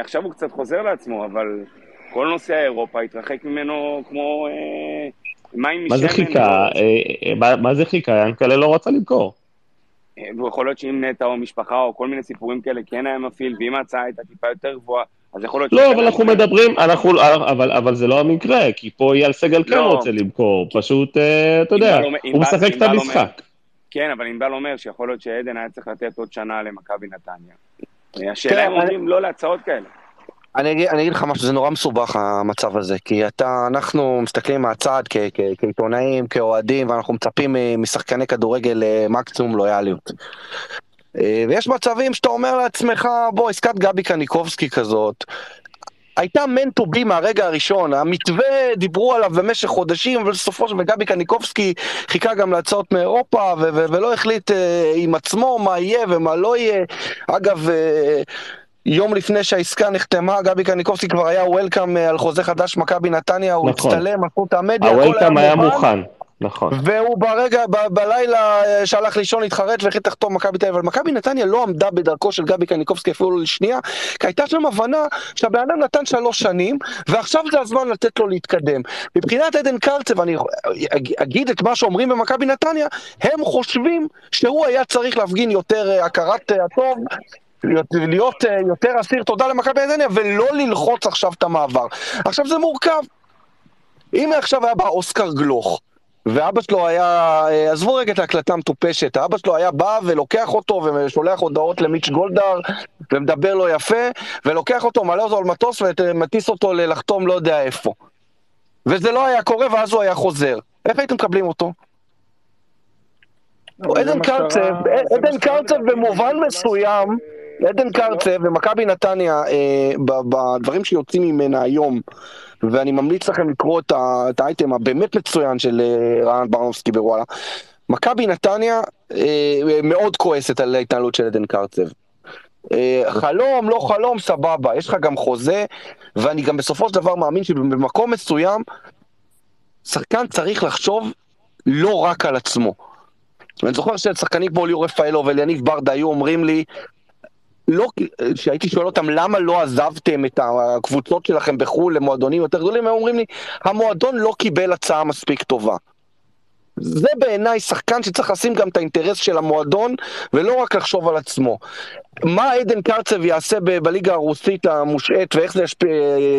עכשיו 0.00 0.22
הוא 0.24 0.32
קצת 0.32 0.50
חוזר 0.50 0.82
לעצמו, 0.82 1.24
אבל 1.24 1.64
כל 2.12 2.28
נושא 2.28 2.54
האירופה 2.54 3.00
התרחק 3.02 3.44
ממנו 3.44 4.02
כמו 4.08 4.46
אה, 4.46 4.52
מים 5.54 5.84
משמן. 5.84 5.88
מה 5.88 6.02
זה 6.02 6.08
חיכה? 6.08 6.68
אה, 6.68 6.70
אה, 7.26 7.34
מה- 7.34 7.56
מה 7.56 7.74
זה 7.74 7.84
חיכה? 7.84 8.24
ינקלה 8.28 8.56
לא 8.56 8.74
רצה 8.74 8.90
למכור. 8.90 9.34
אה, 10.18 10.24
ויכול 10.44 10.66
להיות 10.66 10.78
שאם 10.78 11.04
נטע 11.04 11.24
או 11.24 11.36
משפחה 11.36 11.82
או 11.82 11.96
כל 11.96 12.08
מיני 12.08 12.22
סיפורים 12.22 12.60
כאלה 12.60 12.80
כן 12.86 13.06
היה 13.06 13.18
מפעיל, 13.18 13.56
ואם 13.60 13.74
ההצעה 13.74 14.02
הייתה 14.02 14.22
טיפה 14.28 14.46
יותר 14.48 14.74
גבוהה, 14.74 15.04
אז 15.34 15.44
יכול 15.44 15.60
להיות... 15.60 15.72
לא, 15.72 15.92
אבל 15.92 16.04
אנחנו. 16.04 16.24
מדברים, 16.24 16.78
אנחנו, 16.78 17.10
אבל, 17.50 17.72
אבל 17.72 17.94
זה 17.94 18.06
לא 18.06 18.20
המקרה, 18.20 18.72
כי 18.76 18.90
פה 18.96 19.14
אייל 19.14 19.32
סגל 19.32 19.64
כן 19.64 19.70
לא. 19.70 19.86
רוצה 19.92 20.10
למכור, 20.10 20.68
פשוט, 20.72 21.16
אה, 21.16 21.62
אתה 21.62 21.74
יודע, 21.74 22.00
הוא 22.32 22.40
משחק 22.40 22.76
את 22.76 22.82
המשחק. 22.82 23.42
כן, 23.90 24.10
אבל 24.16 24.26
ענבל 24.26 24.52
אומר 24.52 24.76
שיכול 24.76 25.08
להיות 25.08 25.22
שעדן 25.22 25.56
היה 25.56 25.68
צריך 25.70 25.88
לתת 25.88 26.18
עוד 26.18 26.32
שנה 26.32 26.62
למכבי 26.62 27.06
נתניה. 27.06 27.54
אה, 28.26 28.32
השאלה 28.32 28.66
אם 28.66 28.72
אני- 28.72 28.80
אומרים 28.80 29.08
לא 29.08 29.22
להצעות 29.22 29.60
כאלה. 29.64 29.86
אני 30.56 30.72
אגיד, 30.72 30.88
אני 30.88 31.02
אגיד 31.02 31.12
לך 31.12 31.24
משהו, 31.24 31.46
זה 31.46 31.52
נורא 31.52 31.70
מסובך 31.70 32.16
המצב 32.16 32.76
הזה, 32.76 32.96
כי 33.04 33.26
אתה, 33.26 33.66
אנחנו 33.70 34.20
מסתכלים 34.22 34.62
מהצד 34.62 35.02
כ- 35.10 35.16
כ- 35.34 35.40
כעיתונאים, 35.58 36.26
כאוהדים, 36.26 36.90
ואנחנו 36.90 37.14
מצפים 37.14 37.52
מ- 37.52 37.82
משחקני 37.82 38.26
כדורגל 38.26 38.72
למקסימום 38.84 39.56
לויאליות. 39.56 40.10
אה, 41.18 41.44
ויש 41.48 41.68
מצבים 41.68 42.14
שאתה 42.14 42.28
אומר 42.28 42.56
לעצמך, 42.56 43.08
בוא, 43.32 43.50
עסקת 43.50 43.74
גבי 43.74 44.02
קניקובסקי 44.02 44.70
כזאת, 44.70 45.24
הייתה 46.16 46.44
to 46.80 46.82
be 46.96 47.04
מהרגע 47.04 47.46
הראשון, 47.46 47.94
המתווה 47.94 48.74
דיברו 48.76 49.14
עליו 49.14 49.30
במשך 49.30 49.68
חודשים, 49.68 50.22
ובסופו 50.22 50.68
של 50.68 50.74
דבר 50.74 50.82
גבי 50.82 51.04
קניקובסקי 51.04 51.74
חיכה 52.08 52.34
גם 52.34 52.52
להצעות 52.52 52.92
מאירופה, 52.92 53.54
ו- 53.58 53.68
ו- 53.74 53.86
ולא 53.90 54.14
החליט 54.14 54.50
אה, 54.50 54.92
עם 54.96 55.14
עצמו 55.14 55.58
מה 55.58 55.78
יהיה 55.78 56.00
ומה 56.08 56.36
לא 56.36 56.56
יהיה. 56.56 56.84
אגב, 57.28 57.68
אה, 57.70 58.22
יום 58.86 59.14
לפני 59.14 59.44
שהעסקה 59.44 59.90
נחתמה, 59.90 60.42
גבי 60.42 60.64
קניקובסקי 60.64 61.08
כבר 61.08 61.26
היה 61.26 61.44
וולקאם 61.44 61.96
על 61.96 62.18
חוזה 62.18 62.44
חדש 62.44 62.76
מכבי 62.76 63.10
נתניה, 63.10 63.54
הוא 63.54 63.70
נכון. 63.70 63.90
הצטלם, 63.90 64.24
עשו 64.24 64.44
את 64.48 64.52
המדיה, 64.52 64.90
הכל 64.90 65.02
הוולקאם 65.02 65.36
היה 65.36 65.54
מוכן. 65.54 66.00
נכון. 66.40 66.72
והוא 66.84 67.18
ברגע, 67.18 67.66
ב- 67.66 67.86
בלילה 67.90 68.62
אה, 68.64 68.86
שהלך 68.86 69.16
לישון 69.16 69.42
התחרט 69.42 69.82
והחליט 69.82 70.06
לחתום 70.06 70.34
מכבי 70.34 70.58
תל 70.58 70.66
אביב, 70.66 70.76
אבל 70.76 70.86
מכבי 70.86 71.12
נתניה 71.12 71.46
לא 71.46 71.62
עמדה 71.62 71.90
בדרכו 71.90 72.32
של 72.32 72.44
גבי 72.44 72.66
קניקובסקי 72.66 73.10
אפילו 73.10 73.38
לשנייה, 73.38 73.78
כי 74.20 74.26
הייתה 74.26 74.46
שם 74.46 74.66
הבנה 74.66 75.06
שהבן 75.34 75.60
אדם 75.60 75.78
נתן 75.78 76.06
שלוש 76.06 76.38
שנים, 76.38 76.78
ועכשיו 77.08 77.42
זה 77.52 77.60
הזמן 77.60 77.88
לתת 77.88 78.18
לו 78.18 78.28
להתקדם. 78.28 78.80
מבחינת 79.16 79.54
עדן 79.56 79.78
קרצב, 79.78 80.20
אני 80.20 80.36
אג- 80.96 81.12
אגיד 81.22 81.50
את 81.50 81.62
מה 81.62 81.76
שאומרים 81.76 82.08
במכבי 82.08 82.46
נתניה, 82.46 82.86
הם 83.22 83.44
חושבים 83.44 84.08
שהוא 84.32 84.66
היה 84.66 84.84
צריך 84.84 85.16
להפגין 85.18 85.50
יותר 85.50 85.90
אה, 85.90 86.04
הכרת 86.04 86.52
אה, 86.52 86.64
הטוב. 86.64 86.98
להיות, 87.64 87.86
להיות 87.92 88.44
אה, 88.44 88.56
יותר 88.68 89.00
אסיר 89.00 89.22
תודה 89.22 89.46
למכבי 89.48 89.80
נתניה 89.86 90.06
ולא 90.10 90.46
ללחוץ 90.52 91.06
עכשיו 91.06 91.32
את 91.32 91.42
המעבר. 91.42 91.86
עכשיו 92.24 92.46
זה 92.48 92.58
מורכב, 92.58 93.00
אם 94.14 94.30
עכשיו 94.38 94.64
היה 94.64 94.74
בא 94.74 94.86
אוסקר 94.88 95.32
גלוך, 95.32 95.80
ואבא 96.34 96.60
שלו 96.62 96.86
היה, 96.86 97.02
אה, 97.48 97.72
עזבו 97.72 97.94
רגע 97.94 98.12
את 98.12 98.18
ההקלטה 98.18 98.52
המטופשת, 98.52 99.16
האבא 99.16 99.38
שלו 99.38 99.56
היה 99.56 99.70
בא 99.70 99.98
ולוקח 100.04 100.54
אותו 100.54 100.74
ושולח 100.74 101.40
הודעות 101.40 101.80
למיץ' 101.80 102.08
גולדהר 102.08 102.60
ומדבר 103.12 103.54
לו 103.54 103.68
יפה, 103.68 104.08
ולוקח 104.44 104.84
אותו, 104.84 105.04
מעלה 105.04 105.22
אותו 105.22 105.38
על 105.38 105.44
מטוס 105.44 105.82
ומטיס 106.00 106.48
אותו 106.48 106.72
לחתום 106.72 107.26
לא 107.26 107.32
יודע 107.32 107.62
איפה. 107.62 107.94
וזה 108.86 109.12
לא 109.12 109.26
היה 109.26 109.42
קורה 109.42 109.66
ואז 109.72 109.92
הוא 109.92 110.02
היה 110.02 110.14
חוזר. 110.14 110.58
איך 110.86 110.98
הייתם 110.98 111.14
מקבלים 111.14 111.46
אותו? 111.46 111.72
עדן 113.96 114.20
קרצב, 114.20 114.60
מה 114.60 115.16
עדן 115.16 115.38
קרצב 115.38 115.76
במובן 115.84 116.36
מסוים, 116.46 117.18
ש- 117.60 117.64
עדן 117.68 117.86
לא- 117.86 117.92
קרצב 117.92 118.44
ומכבי 118.44 118.84
נתניה, 118.86 119.42
אה, 119.48 119.92
בדברים 120.28 120.84
שיוצאים 120.84 121.22
ממנה 121.22 121.62
היום, 121.62 122.00
ואני 122.62 122.92
ממליץ 122.92 123.28
לכם 123.28 123.50
לקרוא 123.50 123.80
את, 123.80 123.92
ה, 123.92 124.26
את 124.30 124.40
האייטם 124.40 124.72
הבאמת 124.72 125.16
מצוין 125.16 125.58
של 125.58 125.80
אה, 125.80 126.24
רענן 126.24 126.50
ברנובסקי 126.50 126.92
בוואלה. 126.92 127.24
מכבי 127.88 128.26
נתניה 128.26 128.80
אה, 129.14 129.80
מאוד 129.82 130.16
כועסת 130.16 130.60
על 130.60 130.74
ההתנהלות 130.74 131.14
של 131.14 131.26
עדן 131.26 131.46
קרצב. 131.46 131.82
אה, 132.72 133.02
חלום, 133.08 133.68
לא 133.68 133.78
חלום, 133.88 134.18
סבבה, 134.18 134.76
יש 134.76 134.88
לך 134.88 134.96
גם 135.00 135.16
חוזה, 135.16 135.64
ואני 136.16 136.42
גם 136.42 136.56
בסופו 136.56 136.88
של 136.88 136.94
דבר 136.94 137.14
מאמין 137.14 137.44
שבמקום 137.44 138.10
מסוים, 138.10 138.62
שחקן 139.84 140.26
צריך 140.26 140.64
לחשוב 140.64 141.12
לא 141.66 141.94
רק 141.94 142.26
על 142.26 142.36
עצמו. 142.36 142.74
ואני 143.62 143.74
זוכר 143.74 143.96
ששחקנים 143.96 144.52
כמו 144.52 144.66
ליאור 144.66 144.84
רפאלו 144.84 145.24
ואליניב 145.26 145.64
ברדה 145.64 145.92
היו 145.92 146.08
אומרים 146.08 146.44
לי, 146.44 146.64
לא, 147.70 147.88
שהייתי 148.34 148.68
שואל 148.68 148.86
אותם 148.86 149.10
למה 149.10 149.38
לא 149.38 149.62
עזבתם 149.62 150.24
את 150.24 150.40
הקבוצות 150.42 151.26
שלכם 151.26 151.58
בחו"ל 151.58 151.96
למועדונים 151.96 152.42
יותר 152.42 152.58
גדולים, 152.58 152.86
הם 152.86 152.92
אומרים 152.92 153.16
לי, 153.16 153.24
המועדון 153.64 154.16
לא 154.16 154.32
קיבל 154.38 154.72
הצעה 154.72 155.04
מספיק 155.04 155.42
טובה. 155.42 155.76
זה 156.76 157.08
בעיניי 157.18 157.60
שחקן 157.60 158.02
שצריך 158.02 158.30
לשים 158.30 158.54
גם 158.54 158.68
את 158.68 158.76
האינטרס 158.76 159.16
של 159.16 159.38
המועדון 159.38 159.94
ולא 160.32 160.62
רק 160.62 160.74
לחשוב 160.74 161.08
על 161.08 161.16
עצמו. 161.16 161.58
מה 162.24 162.52
עדן 162.52 162.82
קרצב 162.82 163.24
יעשה 163.24 163.60
ב- 163.60 163.78
בליגה 163.78 164.12
הרוסית 164.12 164.66
המושעת 164.66 165.34
ואיך 165.36 165.52
זה 165.52 165.62
ישפיע, 165.62 165.90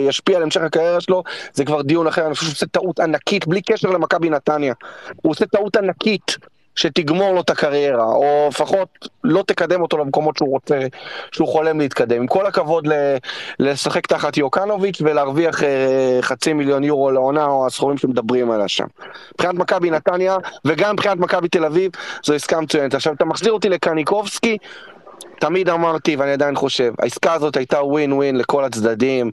ישפיע 0.08 0.38
על 0.38 0.44
המשך 0.44 0.62
הקריירה 0.62 1.02
שלו 1.02 1.24
זה 1.54 1.66
כבר 1.66 1.82
דיון 1.82 2.08
אחר, 2.08 2.26
אני 2.26 2.36
חושב 2.36 2.46
שהוא 2.46 2.54
עושה 2.54 2.66
טעות 2.66 3.00
ענקית 3.00 3.48
בלי 3.48 3.62
קשר 3.62 3.90
למכבי 3.90 4.30
נתניה. 4.30 4.74
הוא 5.16 5.32
עושה 5.32 5.46
טעות 5.46 5.76
ענקית 5.76 6.38
שתגמור 6.82 7.34
לו 7.34 7.42
את 7.42 7.50
הקריירה, 7.50 8.06
או 8.06 8.48
לפחות 8.52 9.10
לא 9.24 9.44
תקדם 9.48 9.82
אותו 9.82 9.98
למקומות 9.98 10.38
שהוא 10.38 10.50
רוצה, 10.50 10.80
שהוא 11.32 11.48
חולם 11.48 11.80
להתקדם. 11.80 12.18
עם 12.18 12.28
כל 12.28 12.46
הכבוד 12.46 12.88
ל- 12.88 13.18
לשחק 13.60 14.08
תחת 14.08 14.38
יוקנוביץ' 14.38 15.02
ולהרוויח 15.02 15.64
אה, 15.64 16.20
חצי 16.22 16.54
מיליון 16.54 16.84
יורו 16.84 17.12
לעונה 17.12 17.46
או 17.46 17.68
הסכומים 17.68 17.98
שמדברים 17.98 18.52
עליה 18.52 18.68
שם. 18.68 18.86
מבחינת 19.34 19.54
מכבי 19.56 19.92
נתניה 19.92 20.38
וגם 20.66 20.94
מבחינת 20.94 21.18
מכבי 21.18 21.48
תל 21.50 21.66
אביב 21.66 21.92
זו 22.26 22.34
עסקה 22.34 22.62
מצוינת. 22.62 22.94
עכשיו 22.94 23.14
אתה 23.14 23.26
מחזיר 23.26 23.54
אותי 23.54 23.70
לקניקובסקי, 23.70 24.58
תמיד 25.42 25.70
אמרתי 25.70 26.16
ואני 26.16 26.32
עדיין 26.32 26.56
חושב, 26.56 26.94
העסקה 27.00 27.34
הזאת 27.34 27.58
הייתה 27.58 27.84
ווין 27.84 28.14
ווין 28.14 28.36
לכל 28.36 28.64
הצדדים 28.64 29.32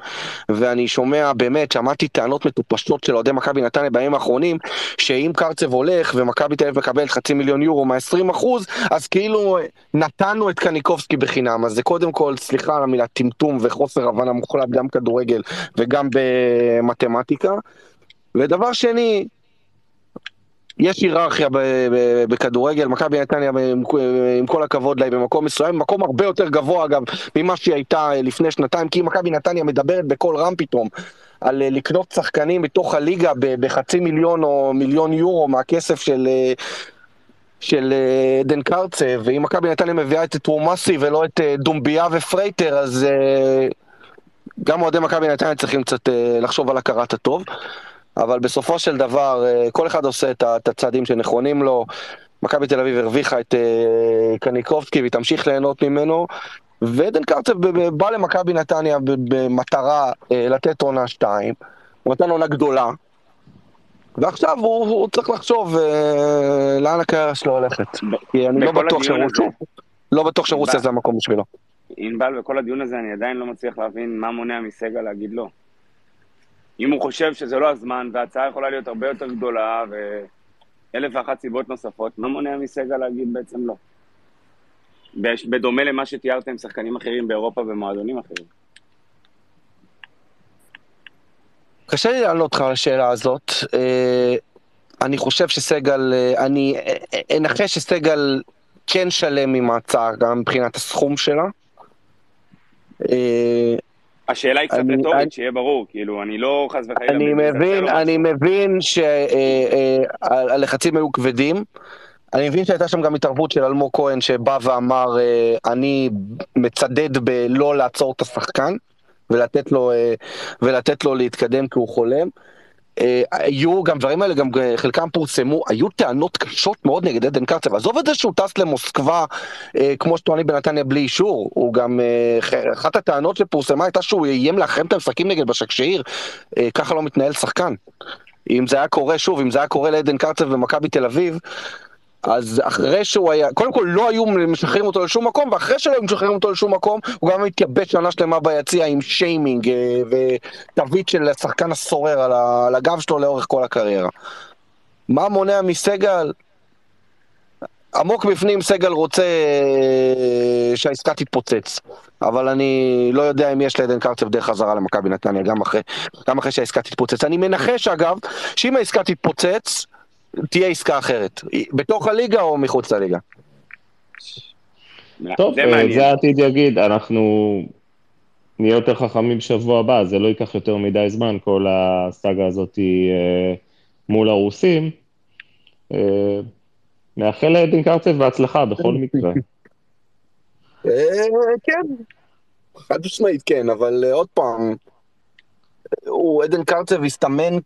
ואני 0.48 0.88
שומע 0.88 1.32
באמת, 1.32 1.72
שמעתי 1.72 2.08
טענות 2.08 2.46
מטופשות 2.46 3.04
של 3.04 3.14
אוהדי 3.14 3.32
מכבי 3.32 3.62
נתניה 3.62 3.90
בימים 3.90 4.14
האחרונים 4.14 4.58
שאם 4.98 5.32
קרצב 5.36 5.72
הולך 5.72 6.12
ומכבי 6.16 6.56
תל 6.56 6.64
אביב 6.64 6.78
מקבלת 6.78 7.10
חצי 7.10 7.34
מיליון 7.34 7.62
יורו 7.62 7.84
מה-20 7.84 8.30
אחוז 8.30 8.66
אז 8.90 9.06
כאילו 9.06 9.58
נתנו 9.94 10.50
את 10.50 10.58
קניקובסקי 10.58 11.16
בחינם. 11.16 11.64
אז 11.64 11.72
זה 11.72 11.82
קודם 11.82 12.12
כל, 12.12 12.36
סליחה 12.36 12.76
על 12.76 12.82
המילה 12.82 13.06
טמטום 13.06 13.58
וחוסר 13.60 14.08
הבנה 14.08 14.32
מוחלט 14.32 14.68
גם 14.68 14.88
כדורגל 14.88 15.42
וגם 15.78 16.08
במתמטיקה. 16.12 17.52
ודבר 18.34 18.72
שני, 18.72 19.26
יש 20.78 21.02
היררכיה 21.02 21.48
בכדורגל, 22.28 22.86
מכבי 22.86 23.20
נתניה 23.20 23.50
עם, 24.38 24.46
כל 24.46 24.62
הכבוד 24.62 25.00
לה 25.00 25.10
במקום 25.10 25.44
מסוים, 25.44 25.78
מקום 25.78 26.02
הרבה 26.02 26.24
יותר 26.24 26.48
גבוה 26.48 26.84
אגב 26.84 27.02
ממה 27.36 27.56
שהיא 27.56 27.74
הייתה 27.74 28.10
לפני 28.22 28.50
שנתיים, 28.50 28.88
כי 28.88 29.02
מכבי 29.02 29.30
נתניה 29.30 29.64
מדברת 29.64 30.04
בקול 30.04 30.36
רם 30.36 30.54
פתאום 30.56 30.88
על 31.40 31.62
אה, 31.62 31.70
לקנות 31.70 32.12
שחקנים 32.12 32.62
בתוך 32.62 32.94
הליגה 32.94 33.32
בחצי 33.38 34.00
מיליון 34.00 34.42
או 34.44 34.72
מיליון 34.74 35.12
יורו 35.12 35.48
מהכסף 35.48 36.00
של... 36.00 36.28
אה, 36.30 36.52
של 37.60 37.92
אה, 37.92 38.40
עדן 38.40 38.62
קארצב, 38.62 39.20
ואם 39.24 39.42
מכבי 39.42 39.70
נתניה 39.70 39.94
מביאה 39.94 40.24
את 40.24 40.36
טרומאסי 40.36 40.96
ולא 41.00 41.24
את 41.24 41.40
אה, 41.40 41.54
דומביה 41.58 42.06
ופרייטר, 42.12 42.78
אז 42.78 43.04
אה, 43.04 43.68
גם 44.64 44.82
אוהדי 44.82 44.98
מכבי 44.98 45.28
נתניה 45.28 45.54
צריכים 45.54 45.82
קצת 45.82 46.08
אה, 46.08 46.38
לחשוב 46.40 46.70
על 46.70 46.76
הכרת 46.76 47.12
הטוב. 47.14 47.44
אבל 48.18 48.38
בסופו 48.38 48.78
של 48.78 48.96
דבר, 48.96 49.44
אה, 49.46 49.70
כל 49.72 49.86
אחד 49.86 50.04
עושה 50.04 50.30
את 50.30 50.68
הצעדים 50.68 51.04
שנכונים 51.06 51.62
לו. 51.62 51.86
מכבי 52.42 52.66
תל 52.66 52.80
אביב 52.80 52.98
הרוויחה 52.98 53.40
את 53.40 53.54
אה, 53.54 54.38
קניקובסקי 54.40 55.00
והיא 55.00 55.12
תמשיך 55.12 55.46
ליהנות 55.46 55.82
ממנו. 55.82 56.26
ועדן 56.82 57.22
קרצב 57.22 57.54
בא 57.90 58.10
למכבי 58.10 58.52
נתניה 58.52 58.98
במטרה 59.04 60.12
אה, 60.32 60.48
לתת 60.48 60.82
עונה 60.82 61.08
שתיים. 61.08 61.54
הוא 62.02 62.14
נתן 62.14 62.30
עונה 62.30 62.46
גדולה. 62.46 62.90
ועכשיו 64.16 64.58
הוא, 64.58 64.86
הוא 64.86 65.08
צריך 65.08 65.30
לחשוב 65.30 65.76
אה, 65.76 66.78
לאן 66.80 67.00
הקריירה 67.00 67.34
שלו 67.34 67.52
הולכת. 67.52 67.86
כי 68.32 68.48
אני 68.48 68.60
לא 68.60 68.72
בטוח 68.72 69.02
שרוסיה, 69.02 69.46
לא 70.12 70.22
בטוח 70.22 70.46
שרוסיה. 70.46 70.80
זה 70.80 70.88
המקום 70.88 71.16
בשבילו. 71.16 71.44
ענבל, 71.96 72.38
בכל 72.38 72.58
הדיון 72.58 72.80
הזה 72.80 72.98
אני 72.98 73.12
עדיין 73.12 73.36
לא 73.36 73.46
מצליח 73.46 73.78
להבין 73.78 74.18
מה 74.20 74.30
מונע 74.30 74.60
מסגל 74.60 75.00
להגיד 75.00 75.30
לא. 75.32 75.48
אם 76.80 76.90
הוא 76.92 77.02
חושב 77.02 77.34
שזה 77.34 77.58
לא 77.58 77.68
הזמן, 77.68 78.10
וההצעה 78.12 78.48
יכולה 78.48 78.70
להיות 78.70 78.88
הרבה 78.88 79.08
יותר 79.08 79.26
גדולה, 79.26 79.84
ואלף 79.90 81.12
ואחת 81.14 81.40
סיבות 81.40 81.68
נוספות, 81.68 82.18
מה 82.18 82.28
מונע 82.28 82.56
מסגל 82.56 82.96
להגיד 82.96 83.32
בעצם 83.32 83.66
לא? 83.66 83.74
בדומה 85.50 85.84
למה 85.84 86.06
שתיארתם 86.06 86.50
עם 86.50 86.58
שחקנים 86.58 86.96
אחרים 86.96 87.28
באירופה 87.28 87.60
ומועדונים 87.60 88.18
אחרים. 88.18 88.44
קשה 91.86 92.12
לי 92.12 92.20
לענות 92.20 92.54
לך 92.54 92.60
על 92.60 92.72
השאלה 92.72 93.08
הזאת. 93.08 93.52
אה, 93.74 94.34
אני 95.02 95.18
חושב 95.18 95.48
שסגל, 95.48 96.12
אה, 96.14 96.46
אני 96.46 96.74
אה, 96.76 97.36
אנחש 97.36 97.74
שסגל 97.74 98.42
כן 98.86 99.10
שלם 99.10 99.54
עם 99.54 99.70
ההצעה, 99.70 100.16
גם 100.16 100.38
מבחינת 100.40 100.76
הסכום 100.76 101.16
שלה. 101.16 101.44
אה, 104.28 104.32
השאלה 104.32 104.60
היא 104.60 104.68
קצת 104.68 104.78
אני- 104.78 104.96
רטורית, 104.96 105.32
שיהיה 105.32 105.52
ברור, 105.52 105.86
כאילו, 105.90 106.22
אני 106.22 106.38
לא 106.38 106.68
חס 106.72 106.86
וחלילה... 106.88 107.12
אני 107.14 107.34
מבין, 107.34 107.88
אני. 107.88 108.16
מבין 108.18 108.78
שהלחצים 110.20 110.96
היו 110.96 111.12
כבדים. 111.12 111.64
אני 112.34 112.48
מבין 112.48 112.64
שהייתה 112.64 112.88
שם 112.88 113.02
גם 113.02 113.14
התערבות 113.14 113.50
של 113.50 113.64
אלמוג 113.64 113.90
כהן 113.92 114.20
שבא 114.20 114.58
ואמר, 114.62 115.18
אה, 115.18 115.56
אני 115.72 116.10
מצדד 116.56 117.18
בלא 117.18 117.76
לעצור 117.76 118.12
את 118.16 118.20
השחקן 118.20 118.72
ולתת 119.30 119.72
לו, 119.72 119.90
אה, 119.92 120.14
ולתת 120.62 121.04
לו 121.04 121.14
להתקדם 121.14 121.68
כי 121.68 121.78
הוא 121.78 121.88
חולם. 121.88 122.28
אה, 123.00 123.22
היו 123.32 123.82
גם 123.82 123.98
דברים 123.98 124.22
האלה, 124.22 124.34
גם 124.34 124.50
אה, 124.60 124.76
חלקם 124.76 125.08
פורסמו, 125.12 125.62
היו 125.68 125.88
טענות 125.88 126.36
קשות 126.36 126.86
מאוד 126.86 127.04
נגד 127.04 127.26
עדן 127.26 127.44
קרצב. 127.44 127.74
עזוב 127.74 127.98
את 127.98 128.06
זה 128.06 128.14
שהוא 128.14 128.32
טס 128.36 128.58
למוסקבה, 128.58 129.24
אה, 129.76 129.94
כמו 129.98 130.18
שטוענים 130.18 130.46
בנתניה 130.46 130.84
בלי 130.84 131.00
אישור, 131.00 131.50
הוא 131.54 131.74
גם, 131.74 132.00
אחת 132.72 132.96
הטענות 132.96 133.36
שפורסמה 133.36 133.84
הייתה 133.84 134.02
שהוא 134.02 134.26
איים 134.26 134.58
להחרם 134.58 134.86
את 134.86 134.92
המשחקים 134.92 135.28
נגד 135.28 135.46
בשקשיר, 135.46 136.02
ככה 136.74 136.94
לא 136.94 137.02
מתנהל 137.02 137.32
שחקן. 137.32 137.74
אם 138.50 138.66
זה 138.66 138.76
היה 138.76 138.88
קורה, 138.88 139.18
שוב, 139.18 139.40
אם 139.40 139.50
זה 139.50 139.58
היה 139.58 139.68
קורה 139.68 139.90
לעדן 139.90 140.16
קרצב 140.16 140.44
במכבי 140.44 140.88
תל 140.88 141.04
אביב, 141.04 141.38
אז 142.28 142.62
אחרי 142.64 143.04
שהוא 143.04 143.32
היה, 143.32 143.48
קודם 143.54 143.72
כל 143.72 143.84
לא 143.86 144.08
היו 144.08 144.26
משחררים 144.26 144.86
אותו 144.86 145.04
לשום 145.04 145.26
מקום, 145.26 145.52
ואחרי 145.52 145.78
שלא 145.78 145.92
היו 145.92 146.02
משחררים 146.02 146.34
אותו 146.34 146.50
לשום 146.50 146.74
מקום, 146.74 147.00
הוא 147.20 147.30
גם 147.30 147.44
התייבש 147.44 147.90
שנה 147.90 148.12
שלמה 148.12 148.40
ביציע 148.40 148.86
עם 148.86 149.00
שיימינג 149.00 149.68
אה, 149.68 150.00
ותווית 150.74 151.08
של 151.08 151.28
השחקן 151.28 151.72
הסורר 151.72 152.20
על 152.20 152.74
הגב 152.74 153.00
שלו 153.00 153.18
לאורך 153.18 153.46
כל 153.48 153.64
הקריירה. 153.64 154.08
מה 155.08 155.28
מונע 155.28 155.62
מסגל? 155.62 156.32
עמוק 157.94 158.24
בפנים 158.24 158.62
סגל 158.62 158.92
רוצה 158.92 159.22
אה, 159.22 160.76
שהעסקה 160.76 161.14
תתפוצץ, 161.14 161.80
אבל 162.22 162.48
אני 162.48 163.10
לא 163.14 163.22
יודע 163.22 163.52
אם 163.52 163.60
יש 163.60 163.80
לעדן 163.80 163.98
קרצב 163.98 164.28
דרך 164.28 164.44
חזרה 164.44 164.74
למכבי 164.74 165.08
נתניה, 165.08 165.42
גם 165.42 165.60
אחרי, 165.60 165.80
גם 166.28 166.38
אחרי 166.38 166.52
שהעסקה 166.52 166.82
תתפוצץ. 166.82 167.24
אני 167.24 167.36
מנחש 167.36 167.88
אגב, 167.88 168.18
שאם 168.56 168.76
העסקה 168.76 169.04
תתפוצץ, 169.04 169.86
תהיה 170.50 170.68
עסקה 170.68 170.98
אחרת, 170.98 171.40
בתוך 171.72 172.06
הליגה 172.06 172.40
או 172.40 172.58
מחוץ 172.58 172.92
לליגה. 172.92 173.18
טוב, 175.36 175.54
זה 175.54 175.64
אה. 175.64 175.94
זה 175.94 176.06
העתיד 176.06 176.38
יגיד, 176.38 176.78
אנחנו 176.78 177.62
נהיה 178.58 178.74
יותר 178.74 178.94
חכמים 178.94 179.38
בשבוע 179.38 179.80
הבא, 179.80 180.04
זה 180.04 180.18
לא 180.18 180.28
ייקח 180.28 180.54
יותר 180.54 180.76
מדי 180.76 181.10
זמן, 181.10 181.36
כל 181.44 181.66
הסאגה 181.68 182.46
הזאת 182.46 182.78
אה, 182.78 183.54
מול 184.08 184.28
הרוסים. 184.28 184.90
אה, 185.94 186.40
נאחל 187.16 187.48
לעדן 187.48 187.82
קרצב 187.82 188.10
בהצלחה 188.10 188.64
בכל 188.64 188.92
מקרה. 188.92 189.32
אה, 190.86 191.26
כן, 191.62 191.80
חד 192.76 192.98
משמעית 193.04 193.42
כן, 193.46 193.68
אבל 193.68 194.04
אה, 194.04 194.12
עוד 194.12 194.28
פעם, 194.34 194.74
הוא, 196.06 196.44
עדן 196.44 196.64
קרצב 196.64 197.04
הסתמן 197.04 197.60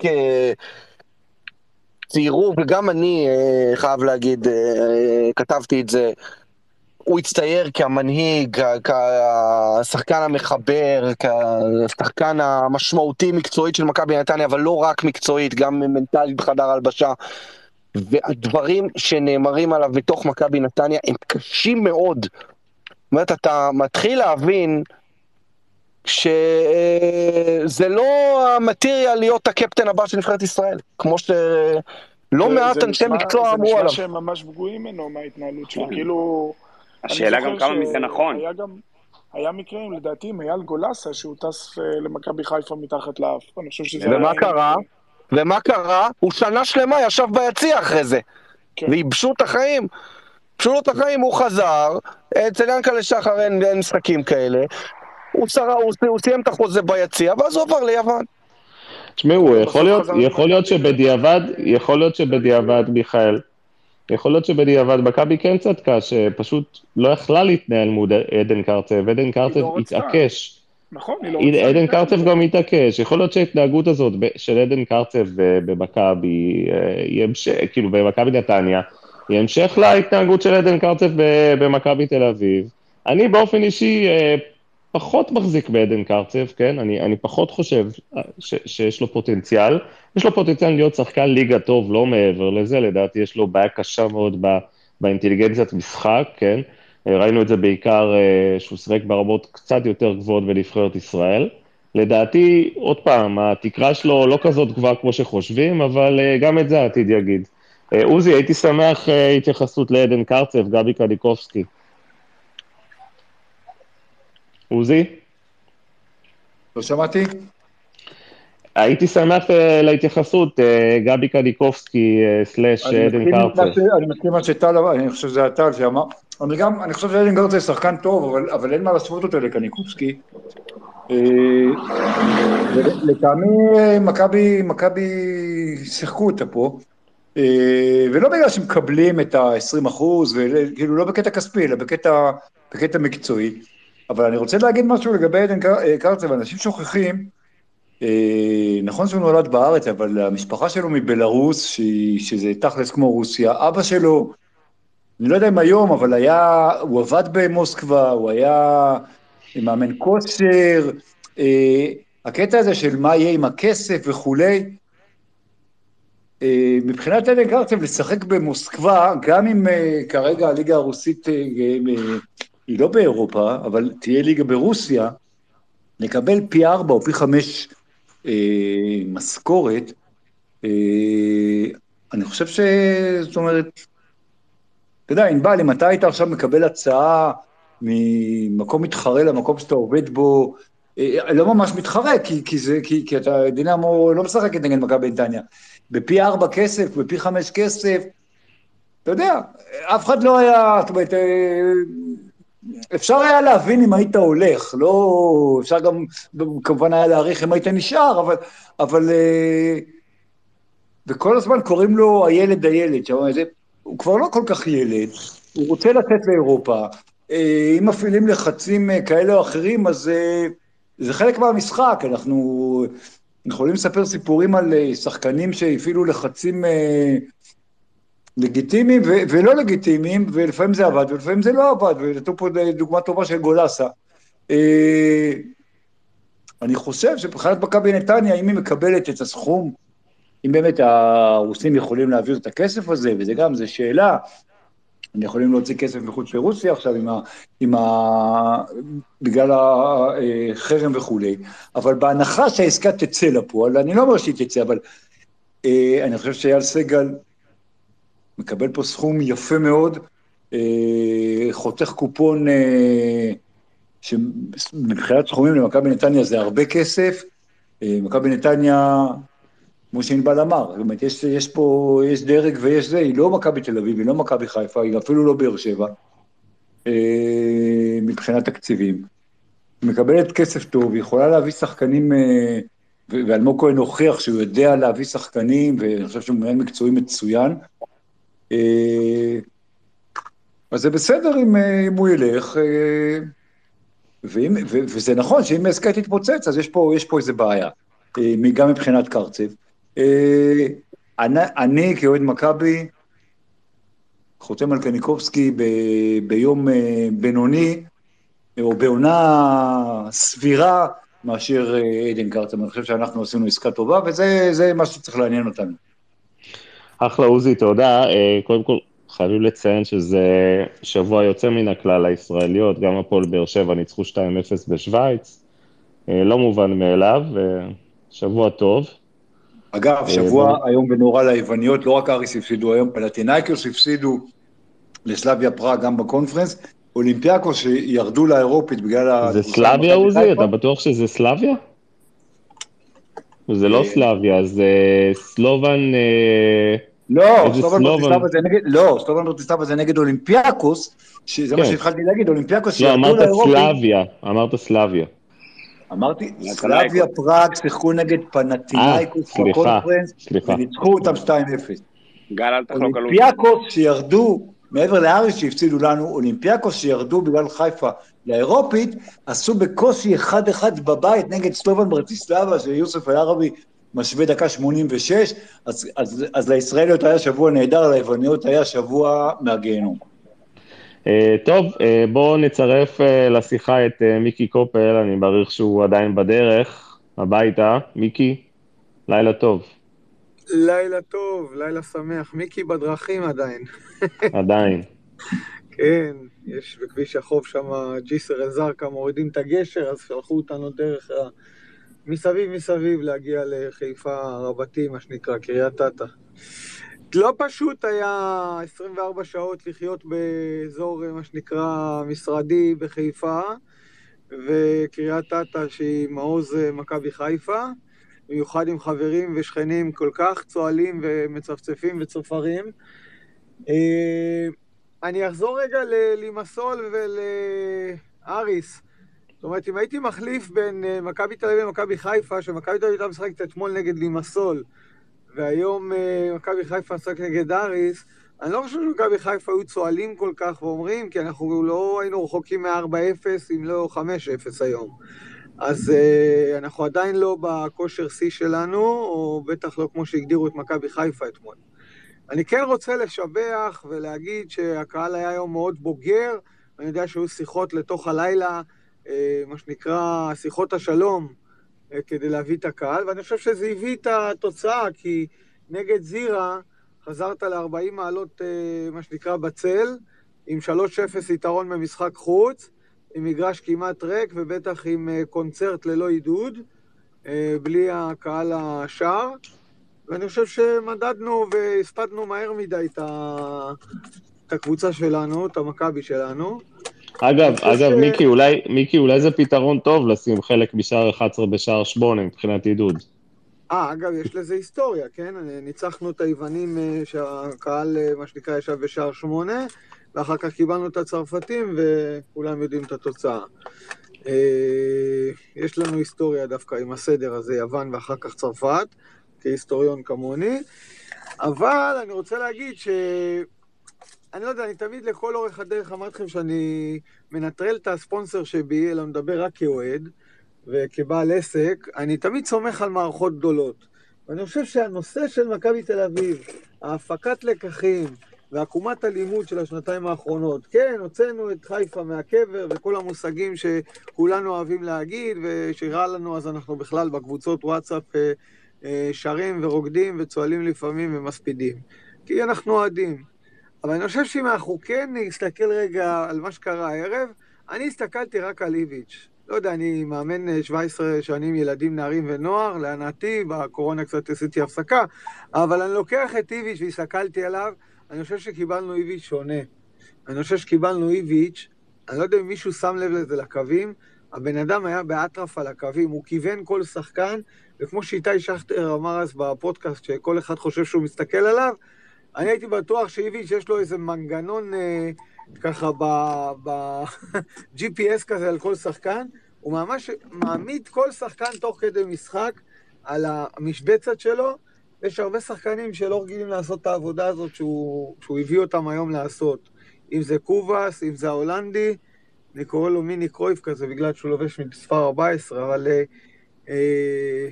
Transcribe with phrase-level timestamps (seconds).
[2.13, 6.13] כציירו, וגם אני אה, חייב להגיד, אה, כתבתי את זה,
[6.99, 8.63] הוא הצטייר כמנהיג,
[9.83, 11.13] כשחקן המחבר,
[11.89, 17.13] כשחקן המשמעותי מקצועית של מכבי נתניה, אבל לא רק מקצועית, גם מנטלית בחדר הלבשה.
[17.95, 22.19] והדברים שנאמרים עליו בתוך מכבי נתניה הם קשים מאוד.
[22.23, 24.83] זאת אומרת, אתה מתחיל להבין
[26.05, 28.05] שזה לא
[28.57, 31.35] המטריה להיות הקפטן הבא של נבחרת ישראל, כמו שלא
[32.49, 33.85] זה- מעט זה אנשי מקצוע אמרו זה עליו.
[33.85, 36.53] נשמע שהם ממש פגועים ממנו מההתנהלות שלו, כאילו...
[37.05, 38.37] השאלה גם כמה מזה נכון.
[38.37, 38.69] היה גם...
[39.33, 43.43] היה מקרים, לדעתי, עם אייל גולסה, שהוא טס אה, למכבי חיפה מתחת לאף.
[43.59, 44.07] אני חושב שזה...
[44.17, 44.75] ומה קרה?
[45.33, 46.09] ומה קרה?
[46.21, 48.21] הוא שנה שלמה ישב ביציע אחרי זה.
[48.77, 48.87] כן.
[48.91, 49.87] וייבשו את החיים.
[50.53, 51.99] ייבשו לו את החיים, הוא חזר,
[52.39, 54.61] אצל ינקלה שחר אין, אין משחקים כאלה.
[55.33, 58.25] הוא, שרה, הוא, הוא סיים את החוזה ביציע, ואז הוא עבר ליוון.
[59.15, 60.67] תשמעו, יכול להיות, יכול להיות.
[60.67, 63.41] שבדיעבד, יכול להיות שבדיעבד, מיכאל,
[64.11, 68.09] יכול להיות שבדיעבד מכבי כן צדקה, שפשוט לא יכלה להתנהל מול
[68.41, 69.77] עדן קרצב, עדן קרצב לא.
[69.81, 70.59] התעקש.
[70.93, 71.69] נכון, היא לא רוצה...
[71.69, 72.25] עדן קרצב.
[72.25, 78.81] גם התעקש, יכול להיות שההתנהגות הזאת של עדן קרצב במכבי, אה, כאילו במכבי נתניה,
[79.29, 81.11] היא המשך להתנהגות של עדן קרצב
[81.59, 82.69] במכבי תל אביב.
[83.07, 84.37] אני באופן אישי אה,
[84.93, 86.79] פחות מחזיק בעדן קרצב, כן?
[86.79, 87.87] אני, אני פחות חושב
[88.39, 89.79] ש, שיש לו פוטנציאל.
[90.17, 94.09] יש לו פוטנציאל להיות שחקן ליגה טוב, לא מעבר לזה, לדעתי יש לו בעיה קשה
[94.09, 94.59] מאוד ב,
[95.01, 96.61] באינטליגנציית משחק, כן?
[97.07, 101.49] ראינו את זה בעיקר אה, שהוא שיחק ברמות קצת יותר גבוהות בנבחרת ישראל.
[101.95, 106.81] לדעתי, עוד פעם, התקרה שלו לא כזאת גבוהה כמו שחושבים, אבל אה, גם את זה
[106.81, 107.49] העתיד יגיד.
[107.95, 111.65] אה, עוזי, הייתי שמח התייחסות לעדן קרצב, גבי קניקובסקי.
[114.73, 115.05] עוזי?
[116.77, 117.25] לא שמעתי?
[118.77, 123.63] הייתי שמח אה, להתייחסות, אה, גבי קניקובסקי סלאש עדן קרצב.
[123.75, 126.03] ש- אני מסכים מה שטל אמר, אני חושב שזה הטל שאמר,
[126.43, 130.19] אני גם, אני חושב שאלן גרצה שחקן טוב, אבל, אבל אין מה להשוות אותו לקניקובסקי.
[131.11, 131.17] אה,
[133.03, 133.47] לטעמי
[134.01, 135.09] מכבי, מכבי
[135.85, 136.79] שיחקו אותה פה,
[138.13, 140.39] ולא בגלל שמקבלים את ה-20 אחוז,
[140.77, 142.31] כאילו לא בקטע כספי, אלא בקטע,
[142.75, 143.51] בקטע מקצועי.
[144.11, 147.27] אבל אני רוצה להגיד משהו לגבי עדן אה, קרצב, אנשים שוכחים,
[148.03, 151.65] אה, נכון שהוא נולד בארץ, אבל המשפחה שלו מבלארוס,
[152.19, 154.33] שזה תכלס כמו רוסיה, אבא שלו,
[155.21, 158.99] אני לא יודע אם היום, אבל היה, הוא עבד במוסקבה, הוא היה
[159.63, 160.91] מאמן כושר,
[161.39, 161.93] אה,
[162.25, 164.77] הקטע הזה של מה יהיה עם הכסף וכולי,
[166.85, 169.67] מבחינת עדן קרצב לשחק במוסקבה, גם אם
[170.09, 171.27] כרגע הליגה הרוסית
[172.67, 175.11] היא לא באירופה, אבל תהיה ליגה ברוסיה,
[176.01, 177.69] לקבל פי ארבע או פי חמש
[178.27, 179.93] אה, משכורת,
[180.65, 180.71] אה,
[182.13, 182.61] אני חושב ש...
[183.21, 183.81] זאת אומרת,
[185.07, 187.33] אתה יודע, ענבל, אם אתה היית עכשיו מקבל הצעה
[187.83, 190.57] ממקום מתחרה למקום שאתה עובד בו,
[190.99, 195.11] אה, לא ממש מתחרה, כי, כי, זה, כי, כי אתה, דינמו לא משחקת נגד מכבי
[195.11, 195.43] נתניה.
[195.91, 198.03] בפי ארבע כסף, בפי חמש כסף,
[199.03, 199.41] אתה יודע,
[199.85, 201.73] אף אחד לא היה, זאת אומרת, אה,
[202.95, 206.05] אפשר היה להבין אם היית הולך, לא, אפשר גם,
[206.65, 208.37] כמובן היה להעריך אם היית נשאר, אבל,
[208.81, 209.79] אבל, אה,
[211.07, 213.45] וכל הזמן קוראים לו הילד הילד, שם, זה,
[213.83, 215.09] הוא כבר לא כל כך ילד,
[215.53, 216.87] הוא רוצה לצאת לאירופה,
[217.31, 220.11] אה, אם מפעילים לחצים אה, כאלה או אחרים, אז
[220.99, 222.87] זה חלק מהמשחק, אנחנו
[223.47, 226.65] יכולים לספר סיפורים על שחקנים שהפעילו לחצים
[228.37, 233.25] לגיטימיים ו- ולא לגיטימיים, ולפעמים זה עבד ולפעמים זה לא עבד, ונתנו פה דוגמה טובה
[233.25, 233.87] של גולסה.
[234.51, 235.33] אה,
[236.63, 239.73] אני חושב שבחינת מכבי נתניה, אם היא מקבלת את הסכום,
[240.47, 244.17] אם באמת הרוסים יכולים להעביר את הכסף הזה, וזה גם, זו שאלה,
[245.15, 247.21] הם יכולים להוציא כסף מחוץ לרוסיה עכשיו עם ה,
[247.61, 248.65] עם ה,
[249.23, 251.37] בגלל החרם וכולי,
[251.75, 254.79] אבל בהנחה שהעסקה תצא לפועל, אני לא אומר שהיא תצא, אבל
[255.65, 257.09] אה, אני חושב שאייל סגל
[258.39, 259.99] מקבל פה סכום יפה מאוד,
[260.53, 263.33] אה, חותך קופון אה,
[264.01, 267.23] שמבחינת סכומים למכבי נתניה זה הרבה כסף,
[267.83, 269.07] אה, מכבי נתניה
[269.91, 273.61] כמו שענבל אמר, זאת אומרת, יש, יש פה, יש דרג ויש זה, היא לא מכבי
[273.61, 275.87] תל אביב, היא לא מכבי חיפה, היא אפילו לא באר שבע,
[278.03, 279.03] מבחינת תקציבים.
[279.83, 282.13] מקבלת כסף טוב, היא יכולה להביא שחקנים,
[283.09, 287.55] ואלמוג כהן הוכיח שהוא יודע להביא שחקנים, ואני חושב שהוא מנהל מקצועי מצוין.
[288.53, 289.39] אה,
[290.71, 293.19] אז זה בסדר אם, אה, אם הוא ילך, אה,
[294.25, 297.69] ואם, ו, וזה נכון שאם הסכת יתפוצץ, אז יש פה, יש פה איזה בעיה,
[298.55, 299.45] גם מבחינת קרצב.
[301.19, 302.89] אני, אני כאוהד מכבי,
[304.41, 305.63] חותם על קניקובסקי ב,
[306.27, 306.69] ביום
[307.13, 307.83] בינוני,
[308.61, 310.89] או בעונה סבירה,
[311.25, 311.77] מאשר
[312.11, 312.61] עדן קרצב.
[312.61, 315.92] אני חושב שאנחנו עשינו עסקה טובה, וזה זה מה שצריך לעניין אותנו.
[317.07, 318.05] אחלה עוזי, תודה.
[318.05, 318.77] אה, קודם כל,
[319.09, 320.25] חייבים לציין שזה
[320.83, 324.15] שבוע יוצא מן הכלל לישראליות, גם הפועל באר שבע ניצחו 2-0
[324.69, 325.43] בשוויץ,
[326.09, 327.43] אה, לא מובן מאליו, אה,
[328.11, 328.87] שבוע טוב.
[329.73, 334.19] אגב, שבוע היום נורא ליווניות, לא רק אריס הפסידו היום, פנאתינייקוס הפסידו
[335.07, 336.63] לסלאביה פראג גם בקונפרנס,
[336.97, 339.33] אולימפיאקוס שירדו לאירופית בגלל...
[339.33, 340.33] זה סלאביה עוזי?
[340.33, 341.55] אתה בטוח שזה סלאביה?
[343.53, 344.65] זה לא סלאביה, זה
[345.15, 345.81] סלובן...
[347.11, 350.97] לא, סלובן ברטיסלבה זה נגד, לא, סלובן ברטיסלבה זה נגד אולימפיאקוס,
[351.27, 353.03] שזה מה שהתחלתי להגיד, אולימפיאקוס שירדו.
[353.03, 355.07] לא, אמרת סלאביה, אמרת סלאביה.
[355.93, 360.13] אמרתי, סלאביה פראג שיחקו נגד פנאתינאיקוס בקונפרנס,
[360.49, 361.29] וניצחו אותם 2-0.
[362.33, 364.41] גל, אל תחלוק על אולימפיאקוס שירדו,
[364.71, 367.89] מעבר לאריס שהפסידו לנו, אולימפיאקוס שירדו בגלל חיפה
[368.27, 368.97] לאירופית,
[369.27, 370.33] עשו בקושי 1-1
[370.85, 373.51] בבית נגד סלובן ברטיסלבה, שיוסף אל-ערבי
[373.95, 375.33] משווה דקה 86,
[375.67, 379.99] אז, אז, אז לישראליות היה שבוע נהדר, ליווניות היה שבוע מהגיהנום.
[381.05, 381.09] Uh,
[381.45, 381.79] טוב, uh,
[382.13, 387.79] בואו נצרף uh, לשיחה את uh, מיקי קופל, אני מעריך שהוא עדיין בדרך הביתה.
[387.97, 388.43] מיקי,
[389.09, 389.63] לילה טוב.
[390.51, 392.35] לילה טוב, לילה שמח.
[392.35, 393.63] מיקי בדרכים עדיין.
[394.41, 394.83] עדיין.
[395.71, 396.17] כן,
[396.47, 397.65] יש בכביש החוף שם
[397.99, 401.29] ג'יסר א-זרקא, מורידים את הגשר, אז שלחו אותנו דרך ה...
[402.07, 406.05] מסביב מסביב להגיע לחיפה רבתי, מה שנקרא, קריית אתא.
[407.15, 413.41] לא פשוט היה 24 שעות לחיות באזור, מה שנקרא, משרדי בחיפה,
[414.29, 417.65] וקריית אתא שהיא מעוז מכבי חיפה,
[418.29, 422.65] במיוחד עם חברים ושכנים כל כך צוהלים ומצפצפים וצופרים.
[425.03, 428.83] אני אחזור רגע ללימסול ולאריס.
[429.43, 433.09] זאת אומרת, אם הייתי מחליף בין מכבי תל אביב למכבי חיפה, שמכבי תל אביב הייתה
[433.09, 434.65] משחקת אתמול נגד לימסול,
[435.35, 435.93] והיום
[436.35, 438.05] מכבי חיפה משחק נגד אריס,
[438.43, 442.63] אני לא חושב שמכבי חיפה היו צוהלים כל כך ואומרים, כי אנחנו לא היינו רחוקים
[442.63, 443.99] מ-4-0, אם לא 5-0
[444.61, 444.97] היום.
[445.59, 450.89] אז uh, אנחנו עדיין לא בכושר שיא שלנו, או בטח לא כמו שהגדירו את מכבי
[450.89, 451.55] חיפה אתמול.
[452.31, 456.39] אני כן רוצה לשבח ולהגיד שהקהל היה היום מאוד בוגר,
[456.79, 458.63] אני יודע שהיו שיחות לתוך הלילה,
[459.47, 461.33] מה שנקרא שיחות השלום,
[461.91, 465.27] uh, כדי להביא את הקהל, ואני חושב שזה הביא את התוצאה, כי
[465.71, 466.61] נגד זירה
[467.05, 469.97] חזרת ל-40 מעלות, uh, מה שנקרא, בצל,
[470.47, 470.59] עם
[471.29, 472.71] 3-0 יתרון במשחק חוץ,
[473.15, 476.59] עם מגרש כמעט ריק, ובטח עם קונצרט ללא עידוד,
[477.63, 479.31] בלי הקהל השער.
[480.09, 483.73] ואני חושב שמדדנו והספדנו מהר מדי את, ה...
[484.47, 486.61] את הקבוצה שלנו, את המכבי שלנו.
[487.21, 487.95] אגב, אגב, ש...
[488.01, 493.03] מיקי, אולי, מיקי, אולי זה פתרון טוב לשים חלק משער 11 בשער 8 מבחינת עידוד.
[493.73, 495.35] אה, אגב, יש לזה היסטוריה, כן?
[495.63, 499.67] ניצחנו את היוונים שהקהל, מה שנקרא, ישב בשער 8,
[500.15, 503.41] ואחר כך קיבלנו את הצרפתים, וכולם יודעים את התוצאה.
[505.57, 508.87] יש לנו היסטוריה דווקא עם הסדר הזה, יוון ואחר כך צרפת,
[509.41, 510.63] כהיסטוריון כמוני,
[511.41, 512.89] אבל אני רוצה להגיד ש...
[514.35, 517.01] אני לא יודע, אני תמיד לכל אורך הדרך אמרתי לכם שאני
[517.31, 520.09] מנטרל את הספונסר שבי, אלא מדבר רק כאוהד
[520.67, 523.77] וכבעל עסק, אני תמיד סומך על מערכות גדולות.
[524.29, 526.39] ואני חושב שהנושא של מכבי תל אביב,
[526.83, 528.07] ההפקת לקחים,
[528.53, 530.67] ועקומת הלימוד של השנתיים האחרונות.
[530.67, 537.09] כן, הוצאנו את חיפה מהקבר וכל המושגים שכולנו אוהבים להגיד, ושרע לנו אז אנחנו בכלל
[537.09, 538.03] בקבוצות וואטסאפ
[539.13, 541.77] שרים ורוקדים וצועלים לפעמים ומספידים.
[542.27, 543.32] כי אנחנו אוהדים.
[543.85, 547.29] אבל אני חושב שאם אנחנו כן נסתכל רגע על מה שקרה הערב,
[547.71, 549.29] אני הסתכלתי רק על איביץ'.
[549.49, 555.05] לא יודע, אני מאמן 17 שנים ילדים, נערים ונוער, להנאתי, בקורונה קצת עשיתי הפסקה,
[555.55, 557.73] אבל אני לוקח את איביץ' והסתכלתי עליו,
[558.11, 559.61] אני חושב שקיבלנו איביץ' שונה.
[560.29, 561.69] אני חושב שקיבלנו איביץ',
[562.09, 563.95] אני לא יודע אם מישהו שם לב לזה לקווים,
[564.33, 567.41] הבן אדם היה באטרף על הקווים, הוא כיוון כל שחקן,
[567.81, 571.75] וכמו שאיתי שכטר אמר אז בפודקאסט, שכל אחד חושב שהוא מסתכל עליו,
[572.37, 575.11] אני הייתי בטוח שאיביץ' יש לו איזה מנגנון אה,
[575.61, 575.93] ככה
[576.63, 579.27] ב-GPS כזה על כל שחקן,
[579.61, 582.61] הוא ממש מעמיד כל שחקן תוך כדי משחק
[583.05, 584.59] על המשבצת שלו.
[585.03, 589.69] יש הרבה שחקנים שלא רגילים לעשות את העבודה הזאת שהוא, שהוא הביא אותם היום לעשות.
[590.13, 591.97] אם זה קובאס, אם זה ההולנדי,
[592.55, 596.03] אני קורא לו מיני קרויף כזה בגלל שהוא לובש מספר 14, אבל אה,
[596.69, 597.49] אה,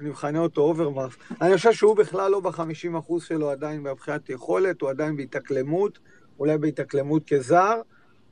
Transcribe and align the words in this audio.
אני 0.00 0.10
מכנה 0.10 0.38
אותו 0.38 0.60
אוברמאף. 0.60 1.16
אני 1.42 1.56
חושב 1.56 1.72
שהוא 1.72 1.96
בכלל 1.96 2.30
לא 2.30 2.40
ב-50% 2.40 3.12
שלו 3.26 3.50
עדיין 3.50 3.82
מבחינת 3.82 4.30
יכולת, 4.30 4.80
הוא 4.80 4.90
עדיין 4.90 5.16
בהתאקלמות, 5.16 5.98
אולי 6.38 6.58
בהתאקלמות 6.58 7.22
כזר. 7.28 7.80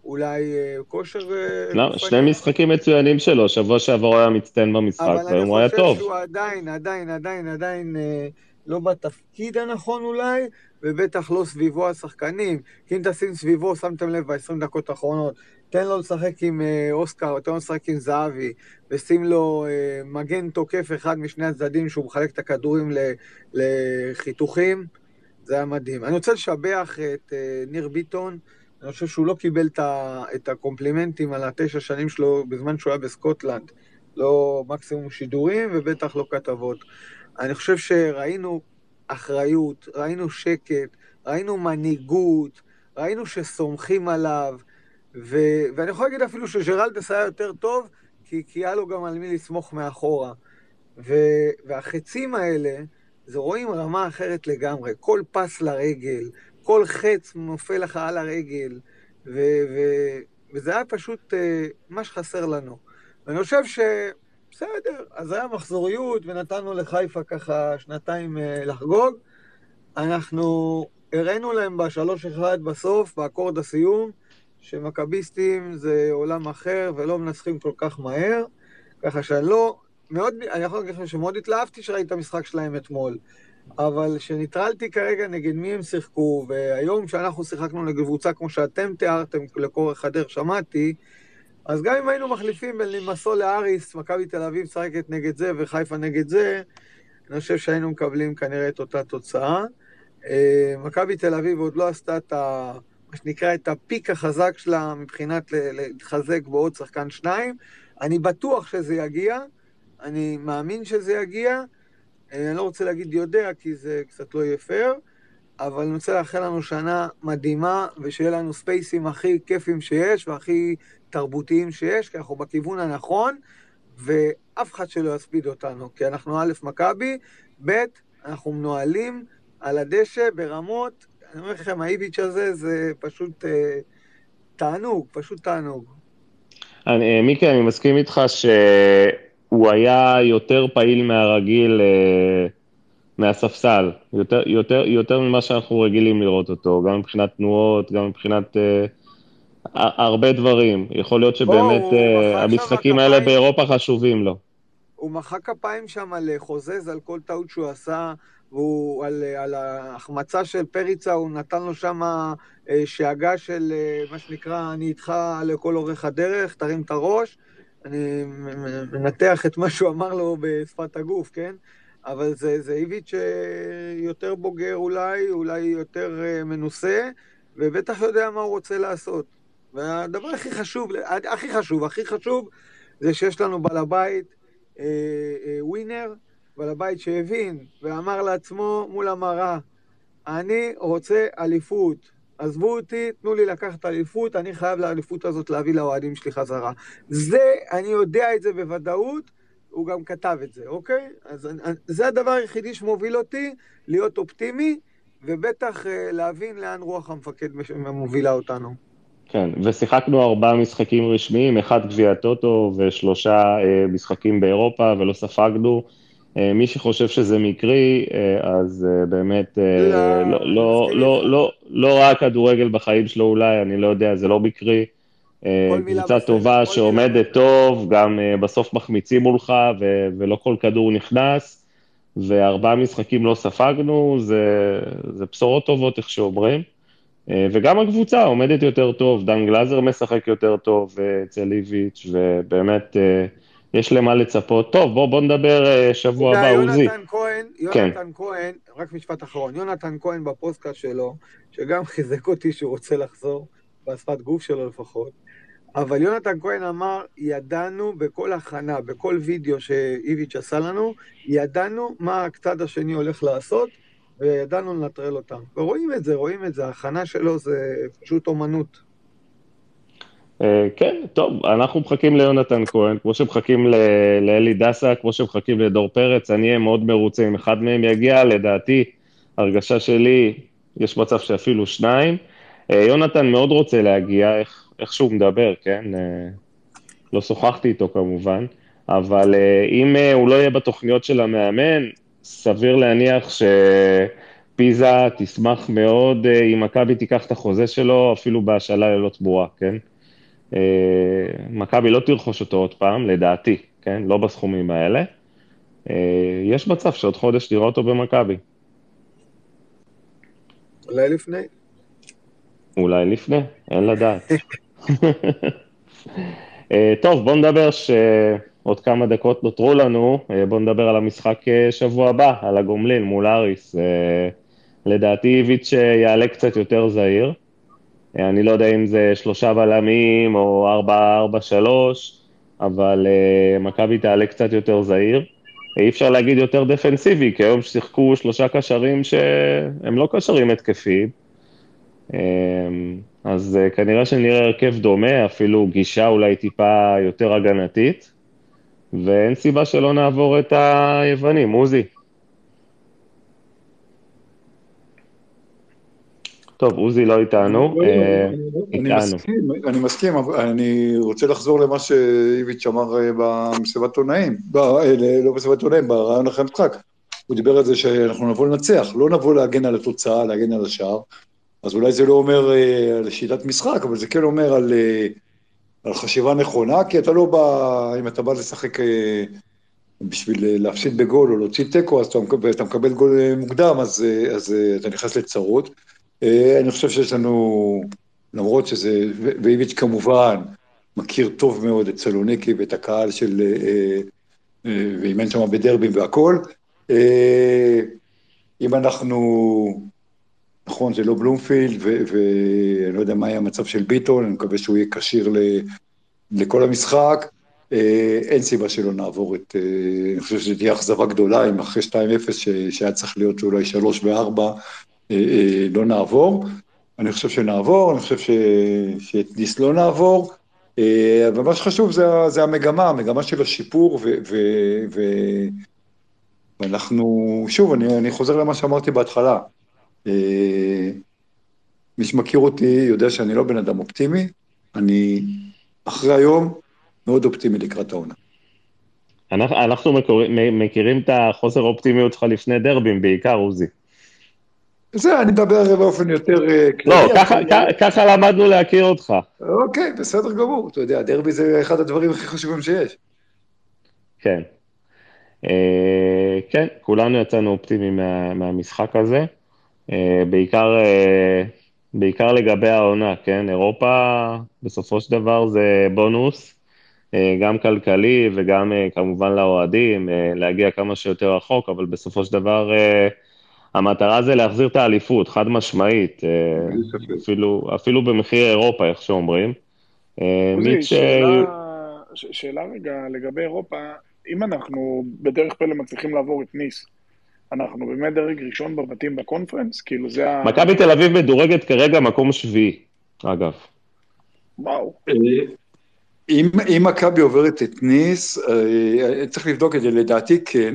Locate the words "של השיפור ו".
423.22-424.14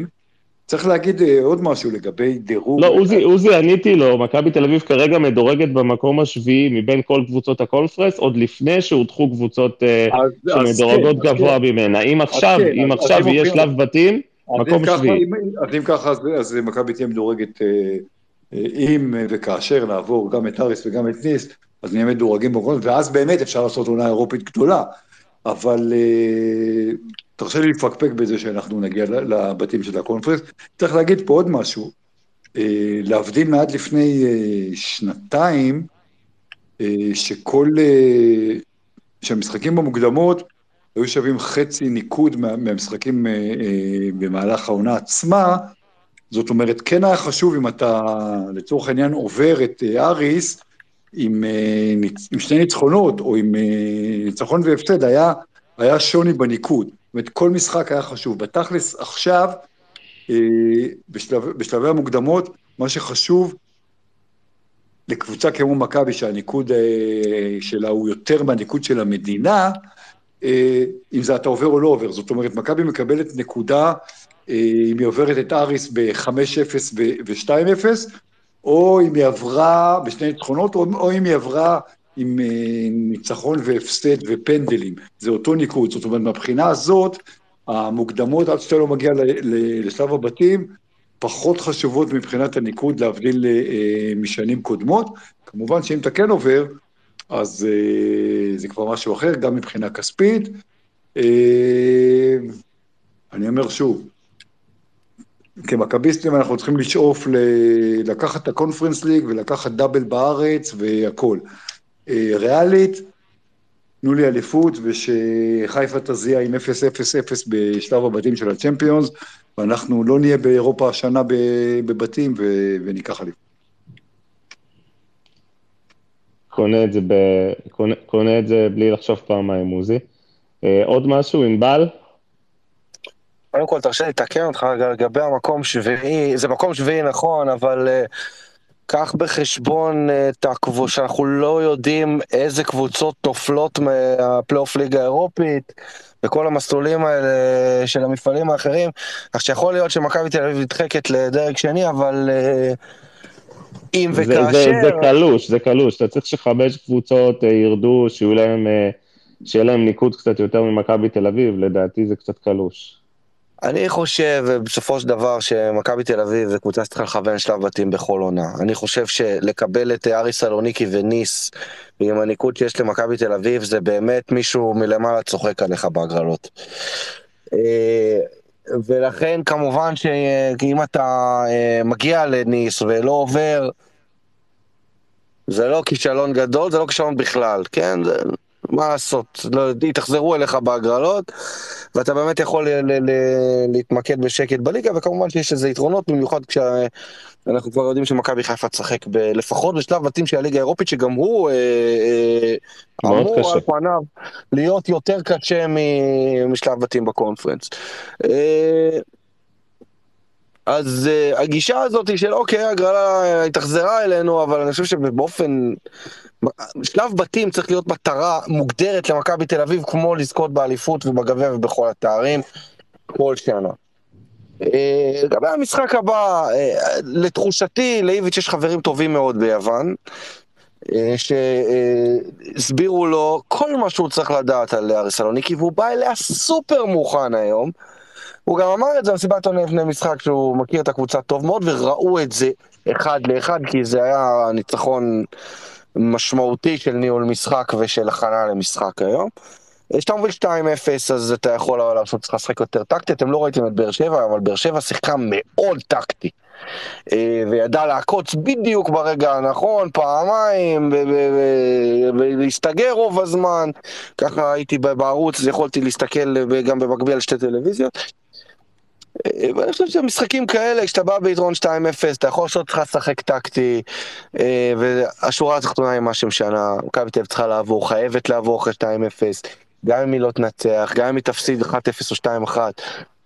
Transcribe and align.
צריך 0.65 0.87
להגיד 0.87 1.21
אה, 1.21 1.39
עוד 1.43 1.63
משהו 1.63 1.91
לגבי 1.91 2.37
דירוג. 2.37 2.81
לא, 2.81 2.87
עוזי, 2.87 3.23
עוזי, 3.23 3.55
עניתי 3.55 3.95
לו, 3.95 4.17
מכבי 4.17 4.51
תל 4.51 4.63
אביב 4.63 4.81
כרגע 4.81 5.19
מדורגת 5.19 5.69
במקום 5.69 6.19
השביעי 6.19 6.69
מבין 6.81 7.01
כל 7.01 7.23
קבוצות 7.27 7.61
הקונפרנס, 7.61 8.19
עוד 8.19 8.37
לפני 8.37 8.81
שהודחו 8.81 9.29
קבוצות 9.29 9.83
אה, 9.83 10.07
אז, 10.13 10.31
שמדורגות 10.49 11.15
אז, 11.15 11.21
גבוה 11.23 11.55
אז, 11.55 11.61
ממנה. 11.61 12.01
אם 12.01 12.21
עכשיו, 12.21 12.59
כן, 12.59 12.79
אם 12.79 12.91
עכשיו 12.91 13.27
יהיה 13.27 13.45
שלב 13.45 13.77
בתים, 13.77 14.21
מקום 14.49 14.85
שביעי. 14.85 15.25
אז 15.61 15.75
אם 15.75 15.83
ככה, 15.83 16.11
אז, 16.11 16.19
אז 16.39 16.55
מכבי 16.63 16.93
תהיה 16.93 17.07
מדורגת, 17.07 17.61
אה, 17.61 17.97
אם 18.75 19.13
וכאשר 19.29 19.85
נעבור 19.85 20.31
גם 20.31 20.47
את 20.47 20.59
אריס 20.59 20.85
וגם 20.85 21.09
את 21.09 21.15
ניס, 21.23 21.49
אז 21.81 21.93
נהיה 21.93 22.05
מדורגים 22.05 22.53
בקונפרנס, 22.53 22.85
ואז 22.85 23.09
באמת 23.09 23.41
אפשר 23.41 23.63
לעשות 23.63 23.87
עונה 23.87 24.05
אירופית 24.05 24.43
גדולה. 24.43 24.83
אבל 25.45 25.93
תרשה 27.35 27.59
לי 27.59 27.67
לפקפק 27.67 28.11
בזה 28.11 28.39
שאנחנו 28.39 28.79
נגיע 28.79 29.05
לבתים 29.05 29.83
של 29.83 29.99
הקונפרנס. 29.99 30.41
צריך 30.77 30.95
להגיד 30.95 31.21
פה 31.25 31.33
עוד 31.33 31.49
משהו, 31.49 31.91
אה, 32.57 32.99
להבדיל 33.03 33.49
מעד 33.49 33.71
לפני 33.71 34.23
אה, 34.25 34.75
שנתיים, 34.75 35.83
אה, 36.81 36.87
שכל, 37.13 37.67
שהמשחקים 39.21 39.75
במוקדמות 39.75 40.43
היו 40.95 41.07
שווים 41.07 41.39
חצי 41.39 41.89
ניקוד 41.89 42.35
מהמשחקים 42.35 43.25
במהלך 44.19 44.69
העונה 44.69 44.95
עצמה, 44.95 45.57
זאת 46.33 46.49
אומרת, 46.49 46.81
כן 46.85 47.03
היה 47.03 47.17
חשוב 47.17 47.55
אם 47.55 47.67
אתה 47.67 48.01
לצורך 48.53 48.87
העניין 48.87 49.13
עובר 49.13 49.63
את 49.63 49.83
אריס, 49.97 50.61
עם, 51.13 51.43
אה, 51.43 51.93
עם 52.31 52.39
שני 52.39 52.57
ניצחונות, 52.57 53.19
או 53.19 53.35
עם 53.35 53.55
אה, 53.55 53.61
ניצחון 54.25 54.61
והפסד, 54.65 55.03
היה, 55.03 55.33
היה 55.77 55.99
שוני 55.99 56.33
בניקוד. 56.33 56.87
זאת 56.87 57.13
אומרת, 57.13 57.29
כל 57.29 57.49
משחק 57.49 57.91
היה 57.91 58.01
חשוב. 58.01 58.39
בתכלס, 58.39 58.95
עכשיו, 58.95 59.49
אה, 60.29 60.35
בשלב, 61.09 61.45
בשלבי 61.45 61.89
המוקדמות, 61.89 62.49
מה 62.79 62.89
שחשוב 62.89 63.55
לקבוצה 65.07 65.51
כמו 65.51 65.75
מכבי, 65.75 66.13
שהניקוד 66.13 66.71
אה, 66.71 67.57
שלה 67.61 67.89
הוא 67.89 68.09
יותר 68.09 68.43
מהניקוד 68.43 68.83
של 68.83 68.99
המדינה, 68.99 69.65
אה, 69.65 69.71
אם 71.13 71.23
זה 71.23 71.35
אתה 71.35 71.49
עובר 71.49 71.67
או 71.67 71.79
לא 71.79 71.87
עובר. 71.87 72.11
זאת 72.11 72.29
אומרת, 72.29 72.55
מכבי 72.55 72.83
מקבלת 72.83 73.27
נקודה, 73.35 73.93
אה, 74.49 74.55
אם 74.91 74.99
היא 74.99 75.07
עוברת 75.07 75.37
את 75.37 75.53
אריס 75.53 75.89
ב-5-0 75.93 76.93
ו-2-0, 77.25 77.85
או 78.63 79.01
אם 79.01 79.15
היא 79.15 79.25
עברה 79.25 79.99
בשני 80.05 80.27
ניצחונות, 80.27 80.75
או, 80.75 80.85
או 80.93 81.11
אם 81.11 81.23
היא 81.23 81.35
עברה 81.35 81.79
עם 82.17 82.39
אה, 82.39 82.87
ניצחון 82.91 83.59
והפסד 83.63 84.17
ופנדלים. 84.27 84.95
זה 85.19 85.29
אותו 85.29 85.55
ניקוד. 85.55 85.91
זאת 85.91 86.05
אומרת, 86.05 86.21
מהבחינה 86.21 86.67
הזאת, 86.67 87.17
המוקדמות, 87.67 88.49
עד 88.49 88.59
שאתה 88.59 88.77
לא 88.77 88.87
מגיע 88.87 89.11
לשלב 89.83 90.13
הבתים, 90.13 90.67
פחות 91.19 91.61
חשובות 91.61 92.13
מבחינת 92.13 92.57
הניקוד, 92.57 92.99
להבדיל 92.99 93.45
אה, 93.45 94.13
משנים 94.15 94.61
קודמות. 94.61 95.09
כמובן 95.45 95.83
שאם 95.83 95.99
אתה 95.99 96.11
כן 96.11 96.29
עובר, 96.29 96.65
אז 97.33 97.67
אה, 97.69 98.57
זה 98.57 98.67
כבר 98.67 98.91
משהו 98.91 99.13
אחר, 99.13 99.33
גם 99.35 99.55
מבחינה 99.55 99.89
כספית. 99.89 100.49
אה, 101.17 102.37
אני 103.33 103.47
אומר 103.47 103.69
שוב, 103.69 104.07
כמכביסטים 105.67 106.35
אנחנו 106.35 106.57
צריכים 106.57 106.77
לשאוף 106.77 107.27
ל- 107.27 108.09
לקחת 108.11 108.43
את 108.43 108.47
הקונפרנס 108.47 109.03
ליג 109.03 109.25
ולקחת 109.25 109.71
דאבל 109.71 110.03
בארץ 110.03 110.73
והכל. 110.77 111.39
אה, 112.09 112.31
ריאלית, 112.35 113.01
תנו 114.01 114.13
לי 114.13 114.27
אליפות 114.27 114.77
ושחיפה 114.83 115.99
תזיע 115.99 116.39
עם 116.39 116.55
0-0-0 116.55 116.57
בשלב 117.47 118.05
הבתים 118.05 118.35
של 118.35 118.49
הצ'מפיונס, 118.49 119.09
ואנחנו 119.57 120.03
לא 120.03 120.19
נהיה 120.19 120.37
באירופה 120.37 120.89
השנה 120.89 121.21
בבתים 121.85 122.33
ו- 122.37 122.75
וניקח 122.85 123.21
אליפות. 123.21 123.52
קונה 126.55 126.83
את 126.83 126.93
זה, 126.93 126.99
ב... 127.07 127.13
קונה, 127.71 127.95
קונה 128.05 128.39
את 128.39 128.47
זה 128.47 128.67
בלי 128.75 128.91
לחשוב 128.91 129.21
פעמיים, 129.27 129.69
עוזי. 129.69 129.99
אה, 130.63 130.81
עוד 130.85 131.07
משהו, 131.07 131.43
ענבל? 131.43 131.89
קודם 133.51 133.67
כל, 133.67 133.81
תרשה 133.81 134.03
לי 134.03 134.09
לתקן 134.09 134.45
אותך 134.45 134.65
לגבי 134.91 135.21
המקום 135.21 135.63
שביעי, 135.63 136.37
זה 136.37 136.47
מקום 136.47 136.73
שביעי 136.73 137.01
נכון, 137.01 137.49
אבל 137.49 137.87
uh, 137.87 138.11
קח 138.85 139.15
בחשבון 139.17 140.09
uh, 140.09 140.11
את 140.29 140.45
הקבוצה, 140.45 140.93
שאנחנו 140.93 141.25
לא 141.25 141.63
יודעים 141.63 142.19
איזה 142.31 142.63
קבוצות 142.63 143.15
נופלות 143.25 143.79
מהפלייאוף 143.79 144.75
ליגה 144.75 144.99
האירופית, 144.99 145.73
וכל 146.23 146.47
המסלולים 146.47 147.05
האלה 147.05 147.27
של 147.87 148.03
המפעלים 148.03 148.49
האחרים, 148.49 148.89
כך 149.33 149.41
שיכול 149.41 149.73
להיות 149.73 149.91
שמכבי 149.91 150.29
תל 150.29 150.43
אביב 150.43 150.57
נדחקת 150.57 151.09
לדרג 151.09 151.57
שני, 151.57 151.89
אבל 151.89 152.29
uh, 152.29 153.02
אם 153.93 154.11
זה, 154.13 154.21
וכאשר... 154.21 154.51
זה, 154.51 154.71
זה 154.83 154.91
קלוש, 155.01 155.49
זה 155.49 155.59
קלוש. 155.59 155.95
אתה 155.95 156.07
צריך 156.07 156.25
שחמש 156.25 156.77
קבוצות 156.77 157.43
אה, 157.43 157.49
ירדו, 157.49 158.05
שיהיו 158.09 158.33
להם, 158.33 158.67
אה, 158.67 158.89
שיהיה 159.45 159.65
להם 159.65 159.85
ניקוד 159.85 160.15
קצת 160.15 160.39
יותר 160.39 160.61
ממכבי 160.61 161.09
תל 161.09 161.27
אביב, 161.27 161.59
לדעתי 161.59 162.05
זה 162.05 162.15
קצת 162.15 162.39
קלוש. 162.39 163.03
אני 163.63 163.89
חושב 163.89 164.45
בסופו 164.63 164.99
של 164.99 165.07
דבר 165.07 165.39
שמכבי 165.39 166.03
תל 166.03 166.19
אביב 166.19 166.49
זה 166.49 166.59
קבוצה 166.59 166.85
שצריכה 166.85 167.03
לכוון 167.03 167.39
שלב 167.39 167.65
בתים 167.65 167.89
בכל 167.91 168.21
עונה. 168.21 168.45
אני 168.59 168.75
חושב 168.75 169.05
שלקבל 169.05 169.93
את 169.93 170.07
אריס 170.07 170.39
סלוניקי 170.39 170.85
וניס 170.91 171.51
עם 171.99 172.19
הניקוד 172.19 172.57
שיש 172.57 172.79
למכבי 172.79 173.17
תל 173.17 173.33
אביב 173.33 173.63
זה 173.63 173.81
באמת 173.81 174.31
מישהו 174.31 174.73
מלמעלה 174.73 175.23
צוחק 175.23 175.61
עליך 175.61 175.85
בהגרלות. 175.85 176.49
אה, 178.71 178.75
ולכן 178.85 179.41
כמובן 179.45 179.95
שאם 179.95 180.83
אתה 180.83 181.43
אה, 181.47 181.81
מגיע 181.85 182.25
לניס 182.25 182.81
ולא 182.81 183.11
עובר, 183.11 183.69
זה 185.47 185.67
לא 185.67 185.83
כישלון 185.85 186.33
גדול, 186.33 186.71
זה 186.71 186.79
לא 186.79 186.85
כישלון 186.85 187.17
בכלל, 187.17 187.63
כן? 187.71 188.03
זה, 188.03 188.17
מה 188.73 188.89
לעשות, 188.89 189.45
לא, 189.51 189.61
יתאכזרו 189.83 190.35
אליך 190.35 190.55
בהגרלות, 190.55 191.31
ואתה 191.95 192.13
באמת 192.13 192.39
יכול 192.39 192.69
ל- 192.69 192.81
ל- 192.91 193.11
ל- 193.11 193.71
להתמקד 193.71 194.21
בשקט 194.21 194.59
בליגה, 194.59 194.91
וכמובן 194.95 195.29
שיש 195.29 195.53
לזה 195.53 195.69
יתרונות, 195.69 196.09
במיוחד 196.09 196.45
כשאנחנו 196.45 197.71
כבר 197.71 197.83
יודעים 197.83 198.05
שמכבי 198.05 198.43
חיפה 198.43 198.69
תשחק 198.69 199.07
ב- 199.07 199.17
לפחות 199.17 199.75
בשלב 199.75 200.03
בתים 200.03 200.25
של 200.25 200.37
הליגה 200.37 200.57
האירופית, 200.57 200.87
שגם 200.87 201.11
הוא 201.11 201.49
אה, 201.49 201.55
אה, 201.55 203.09
אמור 203.09 203.35
קשה. 203.39 203.53
על 203.53 203.61
פניו 203.61 204.01
להיות 204.51 204.89
יותר 204.89 205.21
קשה 205.21 205.65
משלב 206.47 206.79
בתים 206.79 207.05
בקונפרנס. 207.05 207.69
אה, 208.23 208.99
אז 210.65 211.09
uh, 211.09 211.39
הגישה 211.39 211.79
הזאת 211.79 212.17
של 212.17 212.33
אוקיי, 212.33 212.63
הגרלה 212.63 213.43
התאכזרה 213.43 214.03
אלינו, 214.03 214.43
אבל 214.43 214.61
אני 214.61 214.71
חושב 214.71 214.85
שבאופן... 214.85 215.73
שלב 216.83 217.11
בתים 217.15 217.49
צריך 217.51 217.69
להיות 217.69 217.87
מטרה 217.87 218.39
מוגדרת 218.47 219.09
למכבי 219.09 219.45
תל 219.45 219.61
אביב, 219.61 219.83
כמו 219.87 220.15
לזכות 220.15 220.53
באליפות 220.53 221.05
ובגביע 221.05 221.53
ובכל 221.53 221.89
התארים, 221.89 222.41
כל 223.05 223.35
שנה. 223.35 223.69
אה, 224.61 225.21
לגבי 225.23 225.47
המשחק 225.47 225.95
הבא, 225.95 226.47
אה, 226.49 226.75
לתחושתי, 227.03 228.01
לאיביץ' 228.03 228.37
יש 228.37 228.49
חברים 228.49 228.81
טובים 228.81 229.13
מאוד 229.13 229.39
ביוון, 229.39 229.95
שהסבירו 232.55 233.05
לו 233.07 233.41
כל 233.47 233.77
מה 233.77 233.89
שהוא 233.89 234.09
צריך 234.09 234.31
לדעת 234.31 234.73
על 234.73 234.91
אריס 234.91 235.15
סלוניקי, 235.15 235.55
והוא 235.55 235.71
בא 235.71 235.87
אליה 235.87 236.15
סופר 236.15 236.85
מוכן 236.85 237.33
היום. 237.33 237.71
הוא 238.43 238.57
גם 238.57 238.67
אמר 238.67 238.87
את 238.99 239.05
זה 239.05 239.11
במסיבת 239.11 239.45
עונה 239.45 239.63
לפני 239.63 239.83
משחק 239.83 240.21
שהוא 240.21 240.57
מכיר 240.57 240.81
את 240.81 240.87
הקבוצה 240.87 241.21
טוב 241.21 241.45
מאוד 241.45 241.63
וראו 241.67 242.19
את 242.19 242.31
זה 242.31 242.49
אחד 242.91 243.19
לאחד 243.27 243.59
כי 243.67 243.85
זה 243.85 244.03
היה 244.03 244.51
ניצחון 244.53 245.23
משמעותי 245.95 246.77
של 246.77 246.91
ניהול 246.91 247.23
משחק 247.23 247.73
ושל 247.79 248.09
הכנה 248.09 248.45
למשחק 248.45 249.01
היום. 249.01 249.29
כשאתה 249.97 250.15
מוביל 250.15 250.31
2-0 250.31 251.13
אז 251.13 251.31
אתה 251.31 251.51
יכול 251.51 251.93
לעשות 251.95 252.21
צריך 252.21 252.33
לשחק 252.33 252.59
יותר 252.59 252.83
טקטי, 252.83 253.13
אתם 253.13 253.31
לא 253.31 253.43
ראיתם 253.43 253.67
את 253.67 253.73
באר 253.73 253.91
שבע 253.91 254.25
אבל 254.25 254.39
באר 254.39 254.55
שבע 254.55 254.81
שיחקה 254.81 255.13
מאוד 255.17 255.79
טקטי. 255.87 256.29
אה, 257.11 257.43
וידע 257.51 257.85
לעקוץ 257.85 258.35
בדיוק 258.35 258.89
ברגע 258.89 259.33
הנכון, 259.33 259.89
פעמיים, 259.93 260.93
ולהסתגר 262.19 262.91
רוב 262.91 263.19
הזמן. 263.19 263.69
ככה 264.17 264.53
הייתי 264.53 264.77
בערוץ, 264.77 265.39
אז 265.39 265.47
יכולתי 265.47 265.81
להסתכל 265.81 266.61
גם 266.61 266.79
במקביל 266.79 267.13
על 267.13 267.19
שתי 267.19 267.37
טלוויזיות. 267.37 268.22
אה, 269.25 269.49
ואני 269.55 269.71
חושב 269.71 269.87
שמשחקים 269.87 270.47
כאלה, 270.47 270.85
כשאתה 270.85 271.03
בא 271.03 271.19
ביתרון 271.19 271.53
2-0, 271.53 271.67
אתה 272.13 272.27
יכול 272.27 272.45
לעשות 272.45 272.69
לך 272.69 272.77
לשחק 272.77 273.21
טקטי, 273.21 273.81
אה, 274.39 274.73
והשורה 274.77 275.57
התחתונה 275.57 275.91
היא 275.91 275.99
מה 275.99 276.13
שמשנה, 276.13 276.75
מכבי 276.85 277.11
תל 277.11 277.19
אביב 277.19 277.27
צריכה 277.27 277.47
לעבור, 277.47 277.89
חייבת 277.89 278.29
לעבור 278.29 278.61
אחרי 278.61 278.73
2-0, 278.73 278.85
גם 279.85 279.99
אם 279.99 280.11
היא 280.11 280.21
לא 280.21 280.31
תנצח, 280.31 280.91
גם 280.95 281.07
אם 281.07 281.15
היא 281.15 281.23
תפסיד 281.23 281.61
1-0 281.61 281.73
או 282.11 282.15
2-1, 282.15 282.57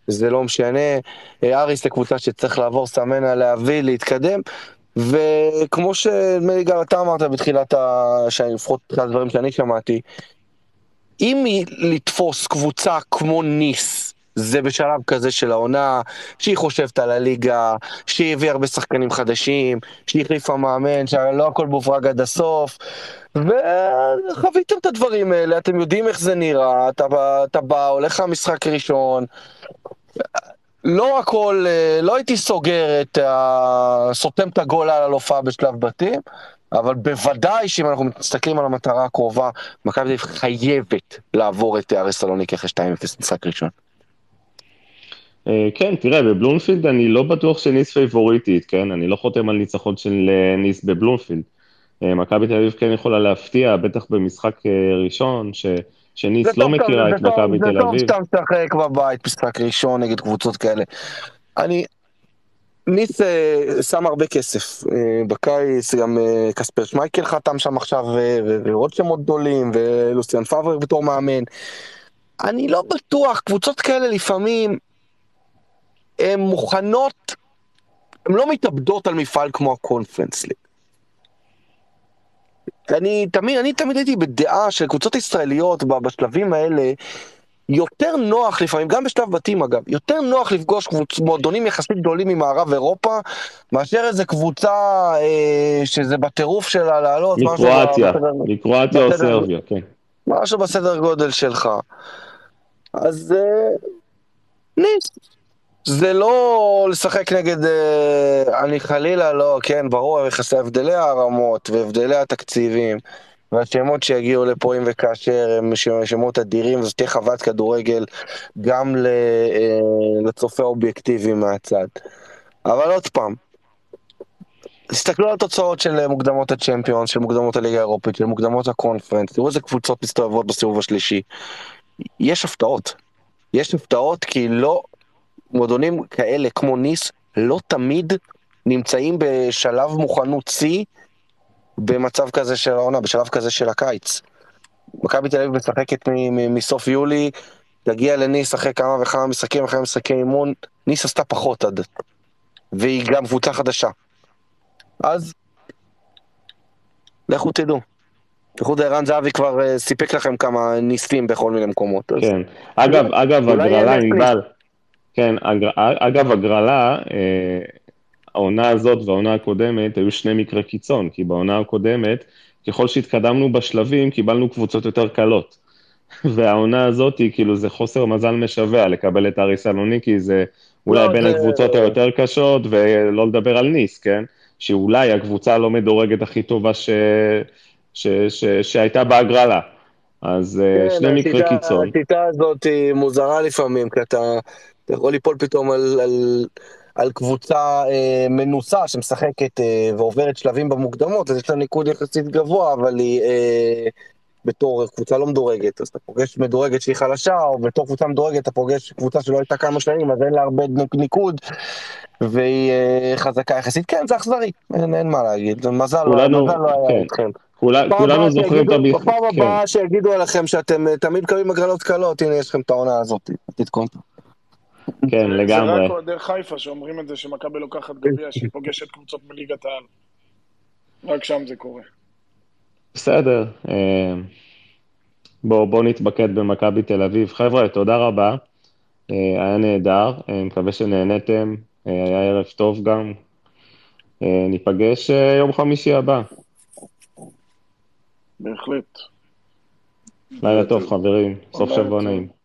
זה 0.08 0.30
לא 0.30 0.44
משנה. 0.44 1.00
אה, 1.44 1.62
אריס 1.62 1.84
זה 1.84 1.90
קבוצה 1.90 2.20
שצריך 2.20 2.60
לעבור 2.60 2.88
סמנה, 2.88 3.36
להביא, 3.36 3.82
להתקדם. 3.82 4.40
וכמו 4.98 5.96
שנדמה 5.96 6.56
לי 6.56 6.64
גם 6.64 6.82
אתה 6.82 7.02
אמרת 7.02 7.22
בתחילת 7.22 7.74
ה... 7.74 8.04
לפחות 8.54 8.80
בתחילת 8.86 9.08
הדברים 9.08 9.30
שאני 9.30 9.52
שמעתי, 9.52 10.02
אם 11.22 11.46
היא 11.46 11.66
לתפוס 11.70 12.48
קבוצה 12.48 12.98
כמו 13.12 13.42
ניס, 13.44 14.07
זה 14.38 14.62
בשלב 14.62 15.02
כזה 15.08 15.32
של 15.32 15.52
העונה, 15.52 16.02
שהיא 16.40 16.58
חושבת 16.58 17.00
על 17.00 17.12
הליגה, 17.12 17.76
שהיא 18.06 18.34
הביאה 18.34 18.52
הרבה 18.52 18.68
שחקנים 18.68 19.12
חדשים, 19.12 19.80
שהיא 20.08 20.22
החליפה 20.22 20.58
מאמן, 20.58 21.08
שלא 21.08 21.48
הכל 21.48 21.68
מוברג 21.68 22.08
עד 22.08 22.22
הסוף, 22.22 22.78
וחוויתם 23.36 24.76
את 24.82 24.86
הדברים 24.86 25.32
האלה, 25.32 25.58
אתם 25.58 25.80
יודעים 25.80 26.08
איך 26.08 26.20
זה 26.20 26.36
נראה, 26.36 26.90
אתה, 26.90 27.06
אתה 27.44 27.62
בא, 27.62 27.88
הולך 27.88 28.20
למשחק 28.20 28.68
ראשון, 28.68 29.26
לא 30.84 31.20
הכל, 31.20 31.66
אה, 31.68 32.00
לא 32.02 32.16
הייתי 32.16 32.38
סוגר 32.38 33.02
את 33.02 33.18
ה... 33.18 34.10
סותם 34.14 34.50
את 34.50 34.58
הגול 34.58 34.90
על 34.90 35.04
הלופעה 35.04 35.42
בשלב 35.42 35.80
בתים, 35.80 36.22
אבל 36.72 36.96
בוודאי 36.96 37.70
שאם 37.70 37.90
אנחנו 37.90 38.06
מסתכלים 38.20 38.60
על 38.60 38.66
המטרה 38.66 39.06
הקרובה, 39.06 39.50
מכבי 39.86 40.18
חייבת 40.18 41.20
לעבור 41.34 41.80
את 41.80 41.94
סלוניקי 42.12 42.56
אחרי 42.56 42.70
2-0 42.80 42.82
משחק 43.20 43.46
ראשון. 43.46 43.70
אה, 45.48 45.70
כן, 45.76 45.96
תראה, 45.96 46.22
בבלומפילד 46.22 46.86
אני 46.86 47.08
לא 47.08 47.24
בטוח 47.24 47.58
שניס 47.58 47.94
פייבוריטית, 47.94 48.66
כן? 48.66 48.92
אני 48.92 49.08
לא 49.08 49.16
חותם 49.16 49.50
על 49.50 49.56
ניצחון 49.56 49.98
של 49.98 50.30
אה, 50.30 50.56
ניס 50.58 50.84
בבלומפילד. 50.84 51.44
אה, 52.04 52.16
מכבי 52.16 52.48
תל 52.48 52.54
אביב 52.54 52.72
כן 52.72 52.92
יכולה 52.92 53.20
להפתיע, 53.20 53.76
בטח 53.76 54.06
במשחק 54.10 54.56
ראשון, 55.04 55.54
ש... 55.54 55.66
שניס 56.16 56.48
זה 56.48 56.54
לא 56.58 56.64
טוב, 56.64 56.72
מכירה 56.72 57.10
זה 57.10 57.16
את 57.16 57.22
טוב, 57.22 57.34
מכבי 57.34 57.60
זה 57.60 57.66
תל 57.66 57.80
טוב 57.80 57.88
אביב. 57.88 58.00
שאתה 58.00 58.18
משחק 58.20 58.74
בבית 58.76 59.28
משחק 59.28 59.62
ראשון 59.62 60.04
נגד 60.04 60.20
קבוצות 60.20 60.58
כאלה. 60.58 60.84
אני, 61.58 61.86
ניס 62.88 63.22
שם 63.82 64.06
הרבה 64.06 64.28
כסף 64.28 64.84
בקיץ, 65.28 65.96
גם 65.96 66.18
קספר 66.56 66.84
שמייקל 66.84 67.26
חתם 67.26 67.60
שם 67.60 67.78
עכשיו, 67.78 68.06
ועוד 68.66 68.94
שמות 68.94 69.24
גדולים, 69.24 69.72
ולוסיאן 69.74 70.44
פאבר 70.44 70.78
בתור 70.78 71.04
מאמן. 71.04 71.44
אני 72.44 72.68
לא 72.68 72.84
בטוח, 72.96 73.40
קבוצות 73.40 73.82
כאלה 73.82 74.08
לפעמים, 74.08 74.78
הן 76.20 76.40
מוכנות, 76.40 77.36
הן 78.26 78.34
לא 78.36 78.50
מתאבדות 78.50 79.08
על 79.08 79.14
מפעל 79.14 79.50
כמו 79.54 79.74
הקונפרנס 79.74 80.44
ליג. 80.44 80.58
אני 82.90 83.28
תמיד, 83.32 83.58
אני 83.58 83.74
תמיד 83.74 83.98
הייתי 83.98 84.16
בדעה 84.16 84.72
שקבוצות 84.72 85.16
ישראליות 85.16 85.84
בשלבים 85.84 86.54
האלה, 86.54 86.92
יותר 87.70 88.16
נוח 88.16 88.62
לפעמים, 88.62 88.88
גם 88.88 89.04
בשלב 89.04 89.32
בתים 89.32 89.64
אגב, 89.64 89.82
יותר 89.88 90.22
נוח 90.22 90.52
לפגוש 90.52 90.88
קבוצ... 90.88 91.20
מועדונים 91.20 91.68
יחסית 91.68 91.98
גדולים 91.98 92.28
ממערב 92.28 92.74
אירופה, 92.74 93.20
מאשר 93.72 94.02
איזה 94.08 94.26
קבוצה 94.26 94.72
אה, 95.16 95.82
שזה 95.86 96.18
בטירוף 96.18 96.68
שלה 96.68 97.02
לעלות, 97.02 97.40
מקרואטיה, 97.42 98.14
מקרואטיה 98.48 99.06
או. 99.06 99.18
סרביה, 99.18 99.60
כן. 99.66 99.80
משהו 100.28 100.58
בסדר 100.58 100.98
גודל 100.98 101.32
שלך. 101.32 101.70
אז 102.94 103.36
אה, 103.38 103.88
ניס. 104.78 105.12
זה 105.88 106.14
לא 106.14 106.88
לשחק 106.92 107.34
נגד, 107.34 107.66
אה, 107.66 108.64
אני 108.64 108.80
חלילה 108.80 109.34
לא, 109.34 109.60
כן, 109.64 109.90
ברור, 109.90 110.28
יחסי 110.28 110.58
הבדלי 110.58 110.94
הרמות 110.94 111.70
והבדלי 111.70 112.16
התקציבים 112.16 112.98
והשמות 113.52 114.04
שיגיעו 114.04 114.46
לפה 114.46 114.76
אם 114.76 114.84
וכאשר 114.86 115.56
הם 115.58 115.76
שמות 116.06 116.40
אדירים, 116.40 116.80
וזו 116.80 116.92
תהיה 116.92 117.10
חוות 117.10 117.42
כדורגל 117.42 118.06
גם 118.62 118.96
אה, 118.96 119.80
לצופה 120.26 120.64
אובייקטיבי 120.64 121.34
מהצד. 121.34 121.88
אבל 122.66 122.92
עוד 122.92 123.08
פעם, 123.08 123.36
תסתכלו 124.88 125.28
על 125.28 125.34
התוצאות 125.34 125.80
של 125.80 126.08
מוקדמות 126.08 126.52
הצ'מפיון, 126.52 127.08
של 127.08 127.20
מוקדמות 127.20 127.56
הליגה 127.56 127.78
האירופית, 127.78 128.16
של 128.16 128.26
מוקדמות 128.26 128.68
הקונפרנס, 128.68 129.34
תראו 129.34 129.48
איזה 129.48 129.60
קבוצות 129.60 130.04
מסתובבות 130.04 130.48
בסיבוב 130.48 130.80
השלישי. 130.80 131.22
יש 132.20 132.46
הפתעות. 132.46 132.96
יש 133.54 133.74
הפתעות 133.74 134.26
כי 134.26 134.48
לא, 134.48 134.82
מועדונים 135.52 136.04
כאלה 136.04 136.50
כמו 136.50 136.78
ניס 136.78 137.12
לא 137.38 137.60
תמיד 137.68 138.14
נמצאים 138.66 139.16
בשלב 139.20 139.90
מוכנות 139.90 140.48
שיא 140.48 140.86
במצב 141.78 142.30
כזה 142.30 142.58
של 142.58 142.74
העונה, 142.74 143.02
בשלב 143.02 143.28
כזה 143.28 143.52
של 143.52 143.70
הקיץ. 143.70 144.22
מכבי 145.04 145.30
תל 145.30 145.38
אביב 145.38 145.52
משחקת 145.52 146.08
מסוף 146.50 146.88
יולי, 146.88 147.32
תגיע 147.84 148.18
לניס 148.18 148.56
אחרי 148.56 148.74
כמה 148.74 149.02
וכמה 149.02 149.28
משחקים, 149.28 149.64
אחרי 149.64 149.82
משחקי 149.82 150.14
אימון, 150.14 150.54
ניס 150.88 151.06
עשתה 151.06 151.24
פחות 151.24 151.64
עד. 151.64 151.80
והיא 152.74 153.06
גם 153.06 153.26
קבוצה 153.26 153.54
חדשה. 153.54 153.88
אז 155.04 155.34
לכו 157.30 157.52
תדעו. 157.52 157.82
בייחוד 158.56 158.82
ערן 158.82 159.06
זהבי 159.06 159.32
כבר 159.32 159.62
אה, 159.62 159.80
סיפק 159.80 160.14
לכם 160.14 160.38
כמה 160.38 160.80
ניסים 160.82 161.28
בכל 161.28 161.52
מיני 161.52 161.66
מקומות. 161.66 162.12
אז 162.12 162.22
כן. 162.22 162.42
אגב, 162.76 163.14
אגב, 163.14 163.50
הגרלה. 163.50 163.96
ענבל, 163.96 164.42
כן, 165.18 165.36
אג- 165.42 165.72
אגב, 166.00 166.32
הגרלה, 166.32 166.98
אה, 167.14 167.60
העונה 168.36 168.70
הזאת 168.70 169.08
והעונה 169.08 169.34
הקודמת 169.34 169.98
היו 169.98 170.12
שני 170.12 170.34
מקרי 170.34 170.64
קיצון, 170.64 171.10
כי 171.10 171.24
בעונה 171.24 171.60
הקודמת, 171.60 172.24
ככל 172.68 172.88
שהתקדמנו 172.88 173.52
בשלבים, 173.52 174.10
קיבלנו 174.12 174.50
קבוצות 174.50 174.86
יותר 174.86 175.08
קלות. 175.08 175.58
והעונה 176.36 176.86
הזאת, 176.86 177.18
היא 177.18 177.32
כאילו, 177.34 177.56
זה 177.56 177.70
חוסר 177.70 178.06
מזל 178.06 178.32
משווע 178.32 178.88
לקבל 178.88 179.28
את 179.28 179.40
אריס 179.40 179.64
סלוניקי, 179.64 180.20
זה 180.20 180.44
אולי 180.88 181.08
לא, 181.08 181.14
בין 181.14 181.24
זה- 181.24 181.38
הקבוצות 181.38 181.76
היותר 181.76 182.12
קשות, 182.12 182.62
ולא 182.70 183.28
לדבר 183.28 183.58
על 183.58 183.68
ניס, 183.68 183.98
כן? 184.00 184.24
שאולי 184.60 185.12
הקבוצה 185.12 185.56
הלא 185.56 185.70
מדורגת 185.70 186.22
הכי 186.22 186.44
טובה 186.44 186.74
ש... 186.74 186.90
ש... 187.94 188.08
ש... 188.30 188.46
שהייתה 188.46 189.04
בהגרלה. 189.04 189.60
אז 190.22 190.62
אה, 190.66 190.90
כן, 190.90 190.96
שני 191.00 191.20
מקרי 191.22 191.42
קיצון. 191.50 191.90
השיטה 191.96 192.24
הזאת 192.26 192.64
היא 192.64 192.94
מוזרה 192.94 193.42
לפעמים, 193.42 193.90
כי 193.90 194.02
אתה, 194.02 194.18
אתה 194.88 194.96
יכול 194.96 195.12
ליפול 195.12 195.36
פתאום 195.40 195.72
על, 195.72 196.00
על, 196.00 196.46
על 196.96 197.12
קבוצה 197.12 197.84
אה, 197.88 198.28
מנוסה 198.30 198.88
שמשחקת 198.88 199.60
אה, 199.60 199.90
ועוברת 199.98 200.38
שלבים 200.38 200.70
במוקדמות, 200.70 201.32
אז 201.32 201.38
יש 201.38 201.50
לה 201.50 201.56
ניקוד 201.56 201.88
יחסית 201.88 202.26
גבוה, 202.28 202.74
אבל 202.74 203.00
היא 203.00 203.22
אה, 203.22 203.88
בתור 204.46 204.86
קבוצה 204.96 205.18
לא 205.18 205.26
מדורגת, 205.26 205.82
אז 205.82 205.88
אתה 205.88 206.00
פוגש 206.06 206.38
מדורגת 206.38 206.82
שהיא 206.82 206.96
חלשה, 206.96 207.38
או 207.44 207.58
בתור 207.60 207.86
קבוצה 207.86 208.08
מדורגת 208.08 208.42
אתה 208.44 208.52
פוגש 208.52 208.92
קבוצה 208.92 209.22
שלא 209.22 209.38
הייתה 209.38 209.58
כמה 209.58 209.80
שנים, 209.80 210.12
אז 210.12 210.22
אין 210.22 210.34
לה 210.34 210.42
הרבה 210.42 210.64
ניק- 210.68 210.96
ניקוד, 210.96 211.42
והיא 212.22 212.72
אה, 212.72 213.14
חזקה 213.18 213.56
יחסית. 213.58 213.86
כן, 213.88 214.06
זה 214.08 214.16
אכזרי, 214.16 214.52
אין, 214.74 214.96
אין 214.96 215.10
מה 215.10 215.24
להגיד, 215.24 215.68
מזל 215.68 216.04
לא- 216.04 216.12
כולנו- 216.12 216.46
מזל 216.46 216.58
לא 216.58 216.68
היה 216.70 216.88
כן. 216.88 216.96
איתכם. 217.04 217.30
כולה- 217.60 217.84
כולנו 217.98 218.32
זוכרים 218.32 218.68
את 218.68 218.74
הביח... 218.74 219.02
בפעם 219.02 219.16
כן. 219.32 219.42
הבאה 219.42 219.68
שיגידו 219.68 220.14
עליכם 220.14 220.48
שאתם 220.48 220.88
אה, 220.88 220.98
תמיד 220.98 221.24
מקבלים 221.24 221.52
הגרלות 221.52 221.84
קלות, 221.84 222.22
הנה 222.22 222.36
יש 222.36 222.50
לכם 222.50 222.62
את 222.62 222.70
העונה 222.70 223.00
הזאת, 223.00 223.30
תתקונטו. 223.56 224.00
כן, 225.10 225.32
לגמרי. 225.32 225.76
זה 225.76 225.84
רק 225.86 225.92
אוהדי 225.92 226.20
חיפה 226.20 226.60
שאומרים 226.60 227.00
את 227.00 227.08
זה 227.08 227.16
שמכבי 227.16 227.60
לוקחת 227.60 227.96
גביע, 227.96 228.32
שהיא 228.36 228.50
פוגשת 228.54 228.92
קבוצות 228.92 229.22
מליגת 229.30 229.66
העל. 229.66 229.84
רק 231.04 231.24
שם 231.24 231.48
זה 231.48 231.56
קורה. 231.56 231.82
בסדר. 232.94 233.46
אה, 233.70 234.14
בואו 235.44 235.68
בוא 235.68 235.84
נתמקד 235.84 236.36
במכבי 236.36 236.82
תל 236.82 237.02
אביב. 237.02 237.28
חבר'ה, 237.28 237.70
תודה 237.70 237.98
רבה. 237.98 238.36
אה, 239.12 239.16
היה 239.16 239.58
נהדר, 239.58 240.14
אה, 240.30 240.44
מקווה 240.44 240.72
שנהניתם. 240.72 241.56
אה, 241.88 242.04
היה 242.04 242.30
ערב 242.30 242.46
טוב 242.46 242.84
גם. 242.84 243.14
ניפגש 244.22 245.10
יום 245.40 245.54
חמישי 245.54 245.94
הבא. 245.94 246.22
בהחלט. 248.40 248.98
לילה 250.32 250.66
טוב, 250.66 250.88
חברים. 250.88 251.38
סוף 251.54 251.70
שבוע. 251.72 252.02
נעים. 252.02 252.37